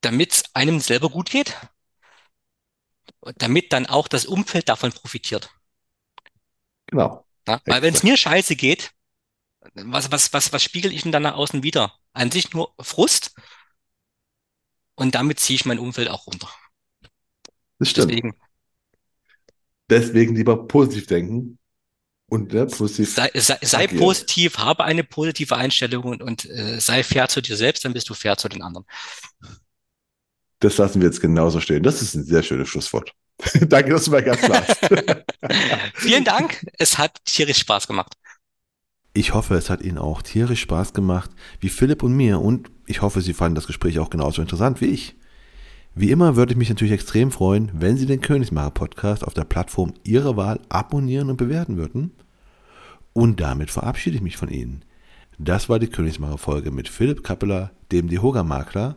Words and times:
damit 0.00 0.32
es 0.32 0.44
einem 0.52 0.80
selber 0.80 1.08
gut 1.08 1.30
geht 1.30 1.54
damit 3.36 3.72
dann 3.72 3.86
auch 3.86 4.08
das 4.08 4.26
Umfeld 4.26 4.68
davon 4.68 4.92
profitiert. 4.92 5.50
Genau. 6.86 7.26
Ja, 7.46 7.60
weil 7.66 7.82
wenn 7.82 7.94
es 7.94 8.02
mir 8.02 8.16
scheiße 8.16 8.56
geht, 8.56 8.92
was, 9.74 10.10
was, 10.10 10.32
was, 10.32 10.52
was 10.52 10.62
spiegel 10.62 10.92
ich 10.92 11.02
denn 11.02 11.12
dann 11.12 11.22
nach 11.22 11.34
außen 11.34 11.62
wieder? 11.62 11.94
An 12.12 12.30
sich 12.30 12.52
nur 12.52 12.74
Frust 12.80 13.34
und 14.94 15.14
damit 15.14 15.40
ziehe 15.40 15.56
ich 15.56 15.64
mein 15.64 15.78
Umfeld 15.78 16.08
auch 16.08 16.26
runter. 16.26 16.48
Das 17.78 17.90
stimmt. 17.90 18.10
Deswegen, 18.10 18.34
Deswegen 19.90 20.34
lieber 20.34 20.66
positiv 20.66 21.06
denken 21.06 21.58
und 22.26 22.52
ne, 22.52 22.66
positiv. 22.66 23.14
Sei, 23.14 23.30
sei, 23.34 23.58
sei 23.60 23.86
positiv, 23.86 24.58
habe 24.58 24.84
eine 24.84 25.04
positive 25.04 25.56
Einstellung 25.56 26.04
und, 26.04 26.22
und 26.22 26.46
äh, 26.46 26.80
sei 26.80 27.02
fair 27.04 27.28
zu 27.28 27.42
dir 27.42 27.56
selbst, 27.56 27.84
dann 27.84 27.92
bist 27.92 28.08
du 28.08 28.14
fair 28.14 28.38
zu 28.38 28.48
den 28.48 28.62
anderen. 28.62 28.86
Das 30.60 30.78
lassen 30.78 31.00
wir 31.00 31.08
jetzt 31.08 31.20
genauso 31.20 31.60
stehen. 31.60 31.82
Das 31.82 32.02
ist 32.02 32.14
ein 32.14 32.24
sehr 32.24 32.42
schönes 32.42 32.68
Schlusswort. 32.68 33.12
Danke, 33.68 33.90
dass 33.90 34.04
du 34.04 34.12
mal 34.12 34.22
ganz 34.22 34.48
warst. 34.48 34.78
Vielen 35.94 36.24
Dank. 36.24 36.64
Es 36.78 36.98
hat 36.98 37.18
tierisch 37.24 37.58
Spaß 37.58 37.86
gemacht. 37.86 38.14
Ich 39.12 39.32
hoffe, 39.34 39.54
es 39.54 39.70
hat 39.70 39.82
Ihnen 39.82 39.98
auch 39.98 40.22
tierisch 40.22 40.60
Spaß 40.62 40.92
gemacht, 40.92 41.30
wie 41.60 41.68
Philipp 41.68 42.02
und 42.02 42.14
mir. 42.14 42.40
Und 42.40 42.70
ich 42.86 43.02
hoffe, 43.02 43.20
Sie 43.20 43.34
fanden 43.34 43.54
das 43.54 43.66
Gespräch 43.66 43.98
auch 43.98 44.10
genauso 44.10 44.42
interessant 44.42 44.80
wie 44.80 44.86
ich. 44.86 45.16
Wie 45.94 46.10
immer 46.10 46.34
würde 46.34 46.52
ich 46.52 46.58
mich 46.58 46.68
natürlich 46.68 46.94
extrem 46.94 47.30
freuen, 47.30 47.70
wenn 47.72 47.96
Sie 47.96 48.06
den 48.06 48.20
Königsmacher 48.20 48.72
Podcast 48.72 49.24
auf 49.24 49.34
der 49.34 49.44
Plattform 49.44 49.94
Ihrer 50.02 50.36
Wahl 50.36 50.58
abonnieren 50.68 51.30
und 51.30 51.36
bewerten 51.36 51.76
würden. 51.76 52.10
Und 53.12 53.40
damit 53.40 53.70
verabschiede 53.70 54.16
ich 54.16 54.22
mich 54.22 54.36
von 54.36 54.48
Ihnen. 54.48 54.84
Das 55.38 55.68
war 55.68 55.78
die 55.78 55.86
Königsmacher-Folge 55.86 56.72
mit 56.72 56.88
Philipp 56.88 57.22
Kappeler, 57.22 57.70
dem 57.92 58.08
Dehoga-Makler. 58.08 58.96